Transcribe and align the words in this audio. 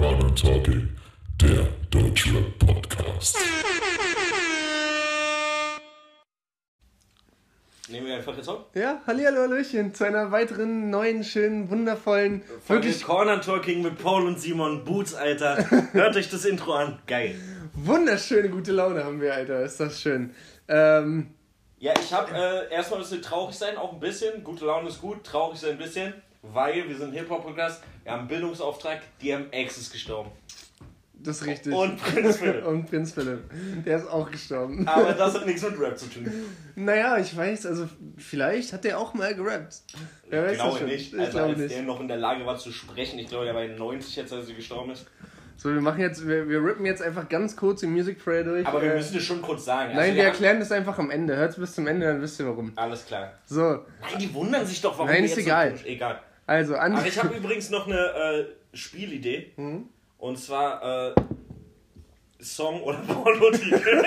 ja. 0.00 0.08
Corner 0.08 0.34
Talking, 0.34 0.88
der 1.40 1.68
Deutschrap 1.90 2.58
Podcast. 2.58 3.36
Nehmen 7.88 8.06
wir 8.06 8.16
einfach 8.16 8.36
jetzt 8.36 8.48
auf. 8.48 8.66
Ja, 8.74 9.00
hallihallo, 9.06 9.40
hallöchen, 9.40 9.94
zu 9.94 10.04
einer 10.04 10.30
weiteren 10.30 10.90
neuen, 10.90 11.24
schönen, 11.24 11.70
wundervollen, 11.70 12.42
Folge 12.66 12.84
wirklich 12.84 13.02
Corner 13.02 13.40
Talking 13.40 13.82
mit 13.82 13.98
Paul 13.98 14.26
und 14.26 14.40
Simon 14.40 14.84
Boots, 14.84 15.14
Alter. 15.14 15.58
Hört 15.92 16.16
euch 16.16 16.30
das 16.30 16.44
Intro 16.44 16.72
an. 16.74 16.98
Geil. 17.06 17.34
wunderschöne 17.74 18.48
gute 18.48 18.72
Laune 18.72 19.04
haben 19.04 19.20
wir, 19.20 19.34
Alter. 19.34 19.62
Ist 19.62 19.80
das 19.80 20.00
schön. 20.00 20.34
Ähm, 20.68 21.34
Ja, 21.78 21.92
ich 21.98 22.12
hab 22.12 22.32
äh, 22.32 22.72
erstmal 22.72 23.00
müssen 23.00 23.14
wir 23.14 23.22
traurig 23.22 23.56
sein, 23.56 23.76
auch 23.76 23.92
ein 23.92 24.00
bisschen. 24.00 24.44
Gute 24.44 24.64
Laune 24.64 24.88
ist 24.88 25.00
gut, 25.00 25.24
traurig 25.24 25.58
sein 25.58 25.72
ein 25.72 25.78
bisschen. 25.78 26.14
Weil 26.42 26.88
wir 26.88 26.96
sind 26.96 27.12
Hip-Hop-Podcast, 27.12 27.82
wir 28.02 28.12
haben 28.12 28.20
einen 28.20 28.28
Bildungsauftrag, 28.28 29.00
die 29.20 29.34
haben 29.34 29.52
Ex 29.52 29.76
ist 29.76 29.92
gestorben. 29.92 30.30
das 31.14 31.42
ist 31.42 31.46
richtig. 31.46 31.74
Und 31.74 31.98
Prinz 31.98 32.38
Philipp. 32.38 32.64
Und 32.66 32.86
Prinz 32.88 33.12
Philipp. 33.12 33.40
Der 33.84 33.98
ist 33.98 34.06
auch 34.08 34.30
gestorben. 34.30 34.88
Aber 34.88 35.12
das 35.12 35.34
hat 35.34 35.44
nichts 35.46 35.62
mit 35.62 35.78
Rap 35.78 35.98
zu 35.98 36.06
tun. 36.08 36.30
Naja, 36.76 37.18
ich 37.18 37.36
weiß, 37.36 37.66
also 37.66 37.86
vielleicht 38.16 38.72
hat 38.72 38.84
der 38.84 38.98
auch 38.98 39.12
mal 39.12 39.34
gerappt. 39.34 39.82
Wer 40.30 40.44
weiß 40.44 40.52
Ich 40.52 40.58
glaube 40.58 40.70
das 40.72 40.78
schon. 40.80 40.88
nicht. 40.88 41.12
Ich 41.12 41.20
Also 41.20 41.32
glaube 41.32 41.48
als 41.50 41.58
nicht. 41.58 41.74
der 41.74 41.82
noch 41.82 42.00
in 42.00 42.08
der 42.08 42.16
Lage 42.16 42.46
war 42.46 42.56
zu 42.56 42.72
sprechen, 42.72 43.18
ich 43.18 43.28
glaube, 43.28 43.44
der 43.44 43.54
war 43.54 43.64
90 43.66 44.16
jetzt, 44.16 44.32
als 44.32 44.48
er 44.48 44.54
gestorben 44.54 44.92
ist. 44.92 45.06
So, 45.58 45.68
wir 45.74 45.82
machen 45.82 46.00
jetzt, 46.00 46.26
wir, 46.26 46.48
wir 46.48 46.64
rippen 46.64 46.86
jetzt 46.86 47.02
einfach 47.02 47.28
ganz 47.28 47.54
kurz 47.54 47.80
die 47.80 47.86
Music 47.86 48.24
Prayer 48.24 48.44
durch. 48.44 48.66
Aber 48.66 48.80
wir 48.80 48.92
Äh, 48.92 48.96
müssen 48.96 49.12
das 49.12 49.22
schon 49.24 49.42
kurz 49.42 49.66
sagen. 49.66 49.90
Also 49.90 50.00
Nein, 50.00 50.14
wir 50.16 50.24
erklären 50.24 50.58
das 50.58 50.72
einfach 50.72 50.98
am 50.98 51.10
Ende. 51.10 51.36
Hört's 51.36 51.56
bis 51.56 51.74
zum 51.74 51.86
Ende, 51.86 52.06
dann 52.06 52.22
wisst 52.22 52.40
ihr 52.40 52.46
warum. 52.46 52.72
Alles 52.76 53.04
klar. 53.04 53.34
So, 53.44 53.60
Nein, 54.00 54.18
die 54.18 54.32
wundern 54.32 54.64
sich 54.64 54.80
doch, 54.80 54.94
warum 54.96 55.10
Nein, 55.12 55.24
ist 55.24 55.36
egal. 55.36 55.76
So, 55.76 55.84
egal. 55.84 56.18
Also, 56.50 56.74
an 56.76 56.94
Aber 56.96 57.06
ich 57.06 57.18
habe 57.18 57.34
übrigens 57.36 57.70
noch 57.70 57.86
eine 57.86 57.96
äh, 57.96 58.76
Spielidee. 58.76 59.52
Mhm. 59.56 59.88
Und 60.18 60.36
zwar 60.38 61.10
äh, 61.10 61.14
Song 62.42 62.82
oder 62.82 62.98
Pornotitel. 63.06 64.02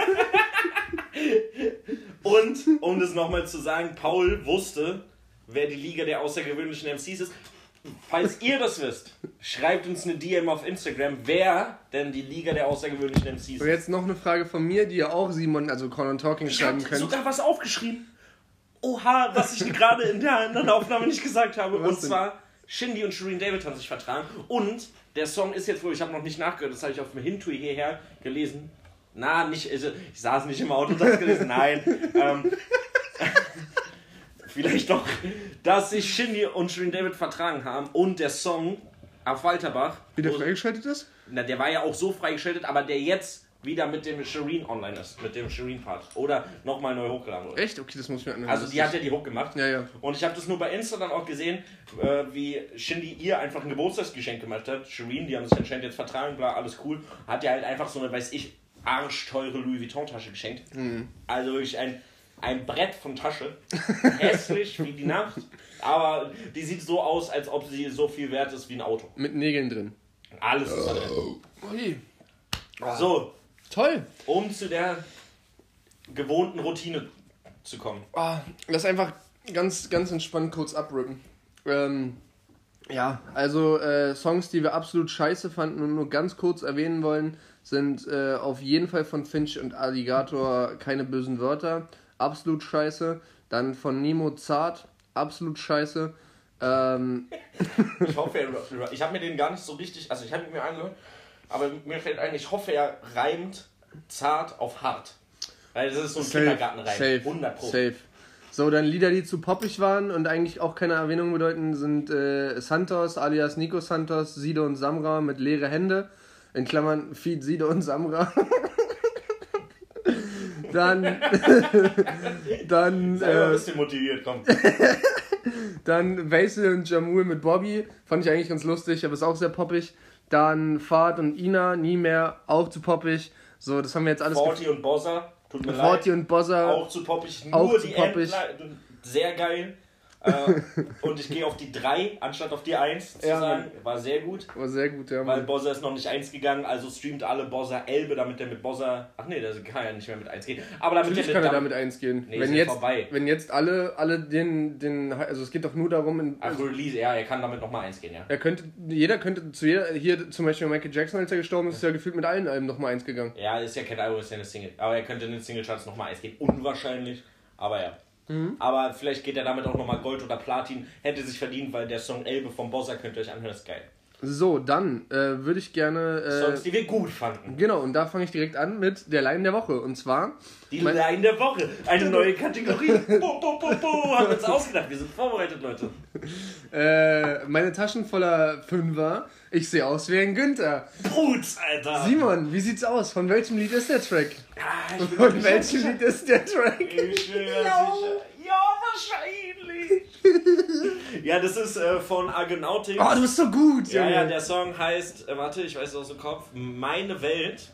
Und 2.23 2.57
um 2.81 2.99
das 2.99 3.13
nochmal 3.13 3.47
zu 3.47 3.59
sagen, 3.59 3.95
Paul 3.95 4.45
wusste, 4.45 5.03
wer 5.47 5.67
die 5.67 5.75
Liga 5.75 6.05
der 6.05 6.21
außergewöhnlichen 6.21 6.89
MCs 6.89 7.21
ist. 7.21 7.31
Falls 8.09 8.41
ihr 8.41 8.59
das 8.59 8.81
wisst, 8.81 9.13
schreibt 9.41 9.87
uns 9.87 10.05
eine 10.05 10.15
DM 10.15 10.47
auf 10.47 10.65
Instagram, 10.65 11.17
wer 11.25 11.79
denn 11.91 12.13
die 12.13 12.21
Liga 12.21 12.53
der 12.53 12.67
außergewöhnlichen 12.67 13.27
MCs 13.35 13.45
So, 13.45 13.53
ist. 13.55 13.65
jetzt 13.65 13.89
noch 13.89 14.03
eine 14.03 14.15
Frage 14.15 14.45
von 14.45 14.63
mir, 14.63 14.85
die 14.85 14.95
ihr 14.97 15.13
auch 15.13 15.31
Simon, 15.31 15.69
also 15.69 15.89
Corn 15.89 16.17
Talking, 16.17 16.47
Ich 16.47 16.55
schreiben 16.55 16.79
habe 16.79 16.89
könnt. 16.89 17.01
sogar 17.01 17.25
was 17.25 17.41
aufgeschrieben. 17.41 18.07
Oha, 18.83 19.31
was 19.33 19.59
ich 19.59 19.71
gerade 19.73 20.03
in 20.03 20.19
der 20.19 20.37
anderen 20.37 20.69
Aufnahme 20.69 21.07
nicht 21.07 21.23
gesagt 21.23 21.57
habe. 21.57 21.81
Was 21.81 21.89
und 21.89 22.01
denn? 22.01 22.09
zwar, 22.09 22.39
Shindy 22.67 23.03
und 23.03 23.13
Shireen 23.13 23.39
David 23.39 23.65
haben 23.65 23.75
sich 23.75 23.87
vertragen. 23.87 24.27
Und 24.49 24.87
der 25.15 25.25
Song 25.25 25.53
ist 25.53 25.67
jetzt 25.67 25.83
wohl, 25.83 25.93
ich 25.93 26.01
habe 26.01 26.11
noch 26.11 26.21
nicht 26.21 26.37
nachgehört, 26.37 26.73
das 26.73 26.83
habe 26.83 26.91
ich 26.91 26.99
auf 26.99 27.11
dem 27.11 27.23
Hintui 27.23 27.57
hierher 27.57 27.99
gelesen. 28.21 28.69
Na, 29.15 29.47
nicht, 29.47 29.71
also, 29.71 29.89
ich 30.13 30.19
saß 30.19 30.45
nicht 30.45 30.59
im 30.59 30.71
Auto 30.71 30.93
und 30.93 30.99
das 31.01 31.17
gelesen, 31.19 31.47
nein. 31.47 31.81
Ähm, 32.15 32.51
vielleicht 34.47 34.89
doch, 34.89 35.05
dass 35.61 35.91
sich 35.91 36.13
Shindy 36.13 36.45
und 36.45 36.71
Shireen 36.71 36.91
David 36.91 37.15
vertragen 37.15 37.63
haben 37.63 37.87
und 37.93 38.19
der 38.19 38.29
Song 38.29 38.81
auf 39.23 39.43
Walterbach, 39.43 39.97
Wie 40.15 40.21
der 40.21 40.33
freigeschaltet 40.33 40.85
ist? 40.85 41.09
na, 41.27 41.43
der 41.43 41.57
war 41.57 41.69
ja 41.69 41.83
auch 41.83 41.93
so 41.93 42.11
freigeschaltet, 42.11 42.65
aber 42.65 42.83
der 42.83 42.99
jetzt 42.99 43.45
wieder 43.63 43.87
mit 43.87 44.05
dem 44.05 44.23
Shireen 44.23 44.65
online 44.65 44.99
ist, 44.99 45.21
mit 45.21 45.35
dem 45.35 45.49
Shireen-Part. 45.49 46.15
Oder 46.15 46.45
nochmal 46.63 46.95
neu 46.95 47.09
hochgeladen 47.09 47.49
wurde. 47.49 47.61
Echt? 47.61 47.79
Okay, 47.79 47.97
das 47.97 48.09
muss 48.09 48.21
ich 48.21 48.27
mir 48.27 48.33
anhören. 48.33 48.49
Also 48.49 48.69
die 48.69 48.81
hat 48.81 48.93
ja 48.93 48.99
die 48.99 49.09
Hook 49.09 49.23
gemacht. 49.23 49.55
Ja, 49.55 49.67
ja. 49.67 49.87
Und 50.01 50.15
ich 50.15 50.23
habe 50.23 50.35
das 50.35 50.47
nur 50.47 50.59
bei 50.59 50.71
Insta 50.71 50.97
dann 50.97 51.11
auch 51.11 51.25
gesehen, 51.25 51.63
äh, 52.01 52.23
wie 52.31 52.61
Shindy 52.75 53.13
ihr 53.13 53.39
einfach 53.39 53.63
ein 53.63 53.69
Geburtstagsgeschenk 53.69 54.41
gemacht 54.41 54.67
hat. 54.67 54.87
Shireen, 54.87 55.27
die 55.27 55.37
haben 55.37 55.45
sich 55.45 55.57
anscheinend 55.57 55.85
jetzt 55.85 55.95
vertragen, 55.95 56.35
bla, 56.35 56.53
alles 56.53 56.77
cool. 56.83 56.99
Hat 57.27 57.43
ja 57.43 57.51
halt 57.51 57.63
einfach 57.63 57.87
so 57.87 57.99
eine, 57.99 58.11
weiß 58.11 58.33
ich, 58.33 58.53
arschteure 58.83 59.57
Louis 59.57 59.79
Vuitton-Tasche 59.79 60.31
geschenkt. 60.31 60.75
Mhm. 60.75 61.07
Also 61.27 61.53
wirklich 61.53 61.77
ein, 61.77 62.01
ein 62.41 62.65
Brett 62.65 62.93
von 62.93 63.15
Tasche. 63.15 63.55
Hässlich 64.19 64.83
wie 64.83 64.91
die 64.91 65.05
Nacht. 65.05 65.37
Aber 65.81 66.31
die 66.53 66.61
sieht 66.63 66.81
so 66.81 67.01
aus, 67.01 67.29
als 67.29 67.47
ob 67.47 67.69
sie 67.69 67.89
so 67.89 68.07
viel 68.07 68.31
wert 68.31 68.53
ist 68.53 68.69
wie 68.69 68.75
ein 68.75 68.81
Auto. 68.81 69.07
Mit 69.15 69.35
Nägeln 69.35 69.69
drin. 69.69 69.93
Alles 70.39 70.71
ist 70.71 70.85
da 70.85 70.93
drin. 70.93 71.09
Ui. 71.71 71.95
So, 72.97 73.33
Toll. 73.73 74.05
um 74.27 74.51
zu 74.51 74.69
der 74.69 75.03
gewohnten 76.13 76.59
Routine 76.59 77.07
zu 77.63 77.77
kommen. 77.77 78.03
Ah, 78.13 78.41
lass 78.67 78.85
einfach 78.85 79.13
ganz, 79.51 79.89
ganz 79.89 80.11
entspannt 80.11 80.53
kurz 80.53 80.73
abrippen. 80.75 81.21
Ähm, 81.65 82.17
ja, 82.89 83.21
also 83.33 83.79
äh, 83.79 84.13
Songs, 84.15 84.49
die 84.49 84.61
wir 84.61 84.73
absolut 84.73 85.09
scheiße 85.09 85.49
fanden 85.49 85.81
und 85.81 85.95
nur 85.95 86.09
ganz 86.09 86.37
kurz 86.37 86.61
erwähnen 86.61 87.01
wollen, 87.01 87.37
sind 87.63 88.05
äh, 88.07 88.35
auf 88.35 88.61
jeden 88.61 88.87
Fall 88.87 89.05
von 89.05 89.25
Finch 89.25 89.57
und 89.59 89.73
Alligator 89.73 90.75
keine 90.77 91.03
bösen 91.03 91.39
Wörter. 91.39 91.87
Absolut 92.17 92.61
scheiße. 92.61 93.21
Dann 93.49 93.73
von 93.73 94.01
Nemo 94.01 94.31
Zart. 94.31 94.87
Absolut 95.13 95.57
scheiße. 95.57 96.13
Ähm, 96.61 97.27
Ich 98.07 98.15
hoffe, 98.15 98.47
ich 98.91 99.01
habe 99.01 99.13
mir 99.13 99.19
den 99.19 99.37
gar 99.37 99.51
nicht 99.51 99.63
so 99.63 99.73
richtig, 99.73 100.09
also 100.11 100.25
ich 100.25 100.33
habe 100.33 100.49
mir 100.51 100.61
angehört, 100.61 100.95
aber 101.53 101.71
mir 101.85 101.99
fällt 101.99 102.19
ein, 102.19 102.35
ich 102.35 102.51
hoffe, 102.51 102.73
er 102.73 102.97
reimt 103.15 103.65
zart 104.07 104.59
auf 104.59 104.81
hart. 104.81 105.13
Weil 105.73 105.89
das 105.89 106.05
ist 106.05 106.13
so 106.13 106.19
ein 106.19 106.29
Kindergartenreim. 106.29 106.97
safe, 106.97 107.19
100 107.19 107.55
Pro. 107.55 107.65
safe. 107.65 107.95
So, 108.51 108.69
dann 108.69 108.85
Lieder, 108.85 109.09
die 109.09 109.23
zu 109.23 109.41
poppig 109.41 109.79
waren 109.79 110.11
und 110.11 110.27
eigentlich 110.27 110.61
auch 110.61 110.75
keine 110.75 110.93
Erwähnung 110.93 111.33
bedeuten, 111.33 111.75
sind 111.75 112.11
äh, 112.11 112.59
Santos 112.61 113.17
alias 113.17 113.57
Nico 113.57 113.79
Santos, 113.79 114.35
Sido 114.35 114.65
und 114.65 114.75
Samra 114.75 115.21
mit 115.21 115.39
leere 115.39 115.67
Hände. 115.67 116.09
In 116.53 116.65
Klammern 116.65 117.15
Feed 117.15 117.43
Sido 117.43 117.67
und 117.67 117.81
Samra. 117.81 118.31
dann 120.71 121.03
dann, 122.67 123.17
Sei 123.17 123.33
mal 123.33 123.43
ein 123.43 123.49
äh, 123.49 123.53
bisschen 123.53 123.77
motiviert, 123.77 124.23
komm. 124.23 124.43
dann 125.83 126.31
Vasil 126.31 126.73
und 126.73 126.89
Jamul 126.89 127.25
mit 127.25 127.41
Bobby. 127.41 127.87
Fand 128.05 128.25
ich 128.25 128.31
eigentlich 128.31 128.49
ganz 128.49 128.63
lustig, 128.63 129.03
aber 129.03 129.13
ist 129.13 129.23
auch 129.23 129.35
sehr 129.35 129.49
poppig. 129.49 129.93
Dann 130.29 130.79
Fahrt 130.79 131.19
und 131.19 131.37
Ina, 131.37 131.75
nie 131.75 131.97
mehr, 131.97 132.37
auch 132.47 132.69
zu 132.69 132.81
poppig. 132.81 133.31
So, 133.59 133.81
das 133.81 133.95
haben 133.95 134.05
wir 134.05 134.11
jetzt 134.11 134.21
alles 134.21 134.37
Forty 134.37 134.67
und 134.67 134.81
Bossa, 134.81 135.31
tut 135.49 135.65
mir 135.65 135.73
Forty 135.73 136.09
leid. 136.09 136.19
und 136.19 136.27
Bozza. 136.27 136.71
Auch 136.71 136.87
zu 136.89 137.03
poppig, 137.03 137.45
nur 137.45 137.53
Auch 137.59 137.73
zu 137.73 137.87
die 137.87 137.93
poppig. 137.93 138.31
Endle 138.33 138.77
sehr 139.03 139.33
geil. 139.35 139.77
Äh, 140.23 140.61
und 141.01 141.19
ich 141.19 141.29
gehe 141.29 141.45
auf 141.45 141.57
die 141.57 141.71
3 141.71 142.17
anstatt 142.19 142.51
auf 142.51 142.63
die 142.63 142.75
1 142.75 143.19
zu 143.19 143.27
Ja, 143.27 143.39
sagen. 143.39 143.71
War 143.83 143.97
sehr 143.97 144.21
gut. 144.21 144.47
War 144.55 144.67
sehr 144.67 144.89
gut, 144.89 145.11
ja. 145.11 145.25
Weil. 145.25 145.41
Bozza 145.41 145.71
ist 145.71 145.81
noch 145.81 145.93
nicht 145.93 146.07
1 146.07 146.31
gegangen, 146.31 146.65
also 146.65 146.89
streamt 146.89 147.23
alle 147.23 147.45
Bozza 147.45 147.83
Elbe, 147.85 148.15
damit 148.15 148.39
der 148.39 148.47
mit 148.47 148.61
Bozza. 148.61 149.09
Ach 149.17 149.25
nee, 149.27 149.39
der 149.39 149.53
kann 149.63 149.85
ja 149.85 149.93
nicht 149.93 150.07
mehr 150.07 150.17
mit 150.17 150.27
1 150.27 150.45
gehen. 150.45 150.63
Aber 150.79 150.95
damit 150.95 151.11
Natürlich 151.11 151.27
der 151.27 151.35
kann 151.35 151.43
er 151.43 151.51
damit, 151.51 151.71
damit 151.71 151.85
eins 151.85 151.99
gehen. 151.99 152.25
Nee, 152.29 152.39
wenn, 152.39 152.51
ist 152.51 152.57
jetzt, 152.57 152.71
vorbei. 152.71 153.07
wenn 153.11 153.27
jetzt 153.27 153.51
alle, 153.51 153.93
alle 153.97 154.19
den, 154.19 154.79
den, 154.79 155.13
also 155.13 155.43
es 155.43 155.51
geht 155.51 155.65
doch 155.65 155.73
nur 155.73 155.89
darum, 155.89 156.19
in, 156.19 156.37
Ach, 156.39 156.57
Release, 156.59 156.97
ja, 156.97 157.13
er 157.13 157.23
kann 157.23 157.41
damit 157.41 157.61
nochmal 157.61 157.85
1 157.85 158.01
gehen, 158.01 158.13
ja. 158.13 158.25
er 158.27 158.37
könnte, 158.37 158.63
jeder 158.87 159.17
könnte 159.17 159.51
zu 159.51 159.67
jeder, 159.67 159.87
hier 159.93 160.31
zum 160.31 160.45
Beispiel 160.45 160.67
Michael 160.67 160.93
Jackson, 160.93 161.19
als 161.19 161.31
er 161.31 161.37
gestorben 161.37 161.69
ist, 161.69 161.75
ist 161.75 161.83
ja 161.83 161.91
gefühlt 161.91 162.15
mit 162.15 162.25
allen 162.25 162.47
Alben 162.47 162.65
nochmal 162.65 162.93
eins 162.93 163.05
gegangen. 163.05 163.33
Ja, 163.35 163.59
ist 163.59 163.75
ja 163.75 163.83
kein 163.83 163.99
Album, 163.99 164.19
ist 164.19 164.31
ja 164.31 164.35
eine 164.35 164.45
Single. 164.45 164.71
Aber 164.77 164.95
er 164.95 165.03
könnte 165.03 165.25
in 165.25 165.31
den 165.31 165.39
Singlecharts 165.41 165.85
nochmal 165.85 166.09
1 166.09 166.21
gehen. 166.21 166.35
Unwahrscheinlich, 166.39 167.23
aber 167.57 167.81
ja. 167.81 167.97
Mhm. 168.27 168.55
Aber 168.59 168.93
vielleicht 168.93 169.23
geht 169.23 169.37
er 169.37 169.43
damit 169.43 169.65
auch 169.65 169.75
nochmal 169.75 170.01
Gold 170.01 170.23
oder 170.23 170.37
Platin. 170.37 170.87
Hätte 171.01 171.23
sich 171.23 171.37
verdient, 171.37 171.73
weil 171.73 171.87
der 171.87 171.99
Song 171.99 172.25
Elbe 172.25 172.49
vom 172.49 172.69
Bozza 172.69 172.95
könnt 172.95 173.15
ihr 173.17 173.21
euch 173.21 173.31
anhören, 173.31 173.53
ist 173.53 173.65
geil. 173.65 173.83
So, 174.25 174.57
dann 174.57 175.01
äh, 175.09 175.15
würde 175.45 175.59
ich 175.59 175.73
gerne, 175.73 176.21
äh, 176.21 176.41
Songs, 176.45 176.63
die 176.63 176.71
wir 176.71 176.85
gut 176.85 177.09
fanden. 177.09 177.57
genau, 177.57 177.81
und 177.81 177.91
da 177.91 178.05
fange 178.05 178.23
ich 178.23 178.31
direkt 178.31 178.55
an 178.55 178.79
mit 178.79 179.11
der 179.11 179.21
Line 179.21 179.43
der 179.43 179.51
Woche. 179.53 179.81
Und 179.81 179.95
zwar, 179.97 180.31
Die 180.71 180.81
Mein- 180.81 180.95
Line 180.95 181.21
der 181.21 181.37
Woche. 181.39 181.67
Eine 181.85 182.09
neue 182.09 182.33
Kategorie. 182.33 182.93
bo, 183.19 183.39
bo, 183.39 183.59
bo, 183.59 183.69
bo. 183.81 184.15
Haben 184.17 184.29
wir 184.29 184.35
uns 184.35 184.43
ausgedacht. 184.45 184.89
Wir 184.89 184.97
sind 184.97 185.11
vorbereitet, 185.13 185.61
Leute. 185.61 185.89
äh, 186.71 187.45
meine 187.47 187.71
Taschen 187.71 188.05
voller 188.05 188.63
Fünfer, 188.63 189.27
ich 189.51 189.69
sehe 189.69 189.85
aus 189.85 190.09
wie 190.09 190.19
ein 190.19 190.33
Günther. 190.33 190.87
Putz, 191.03 191.57
Alter. 191.61 192.05
Simon, 192.05 192.51
wie 192.51 192.59
sieht's 192.59 192.83
aus? 192.83 193.11
Von 193.11 193.29
welchem 193.29 193.57
Lied 193.57 193.71
ist 193.73 193.89
der 193.89 194.01
Track? 194.01 194.31
Ah, 194.57 194.97
Von 195.17 195.43
welchem 195.43 195.61
sicher. 195.63 195.91
Lied 195.91 196.01
ist 196.01 196.27
der 196.27 196.45
Track? 196.45 196.79
Ich 196.79 196.95
bin 197.31 197.41
Ja. 197.65 197.91
sicher. 197.93 198.21
Ja, 198.45 198.59
wahrscheinlich. 198.91 200.03
ja, 201.23 201.39
das 201.39 201.57
ist 201.57 201.77
äh, 201.77 201.99
von 201.99 202.29
Argonautics. 202.29 202.99
Oh, 202.99 203.15
du 203.15 203.21
bist 203.21 203.35
so 203.35 203.49
gut, 203.49 203.87
ja, 203.89 204.03
Junge. 204.03 204.15
ja, 204.15 204.25
der 204.25 204.41
Song 204.41 204.77
heißt, 204.77 205.29
äh, 205.29 205.37
warte, 205.37 205.61
ich 205.61 205.75
weiß 205.75 205.89
es 205.89 205.95
aus 205.95 206.07
dem 206.09 206.17
Kopf, 206.17 206.47
Meine 206.53 207.21
Welt. 207.21 207.69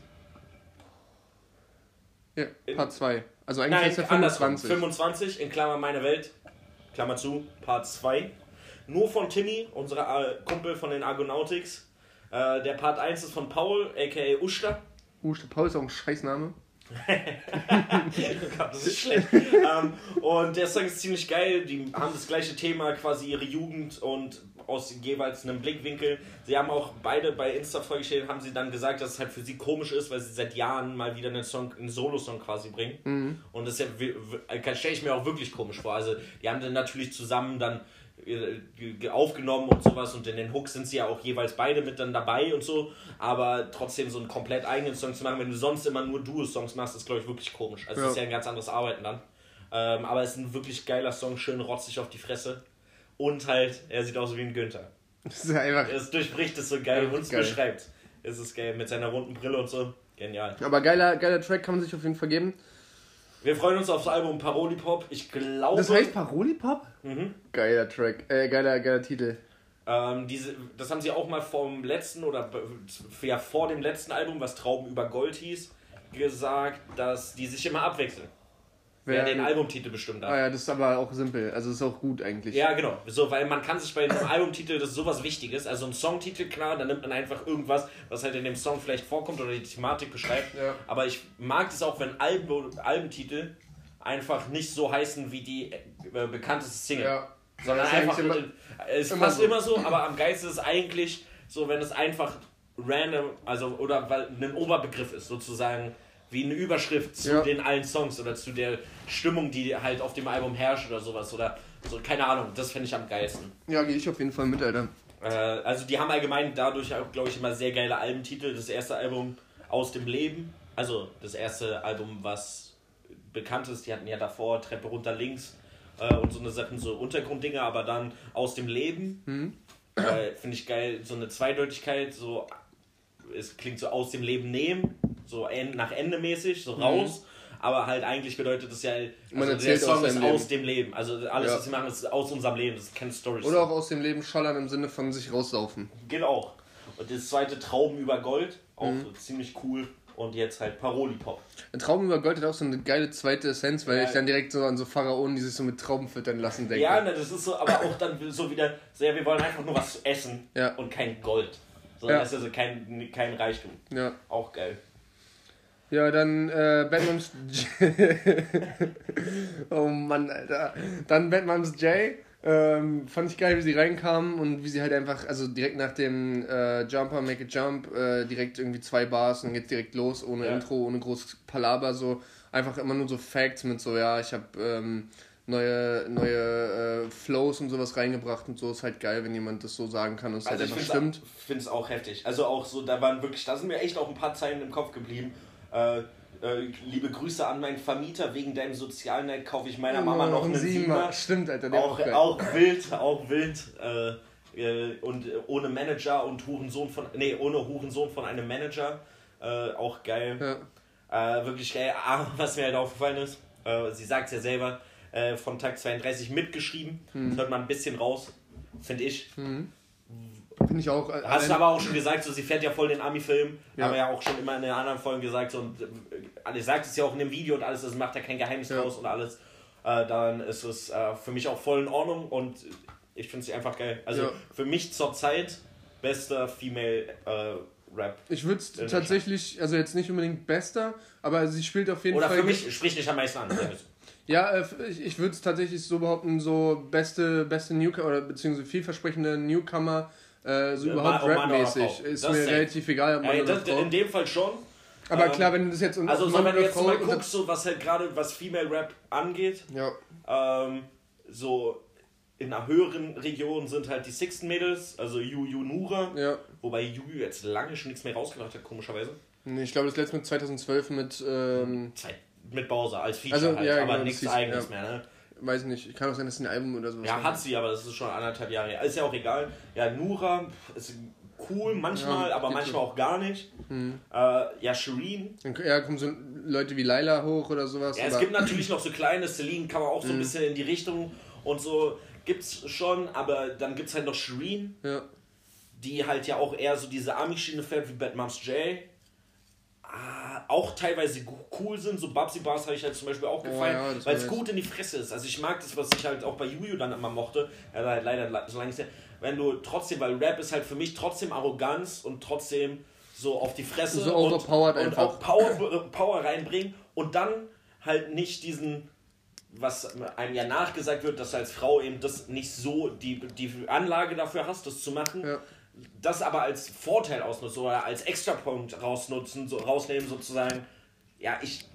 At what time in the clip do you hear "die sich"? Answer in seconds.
77.34-77.66, 155.36-155.54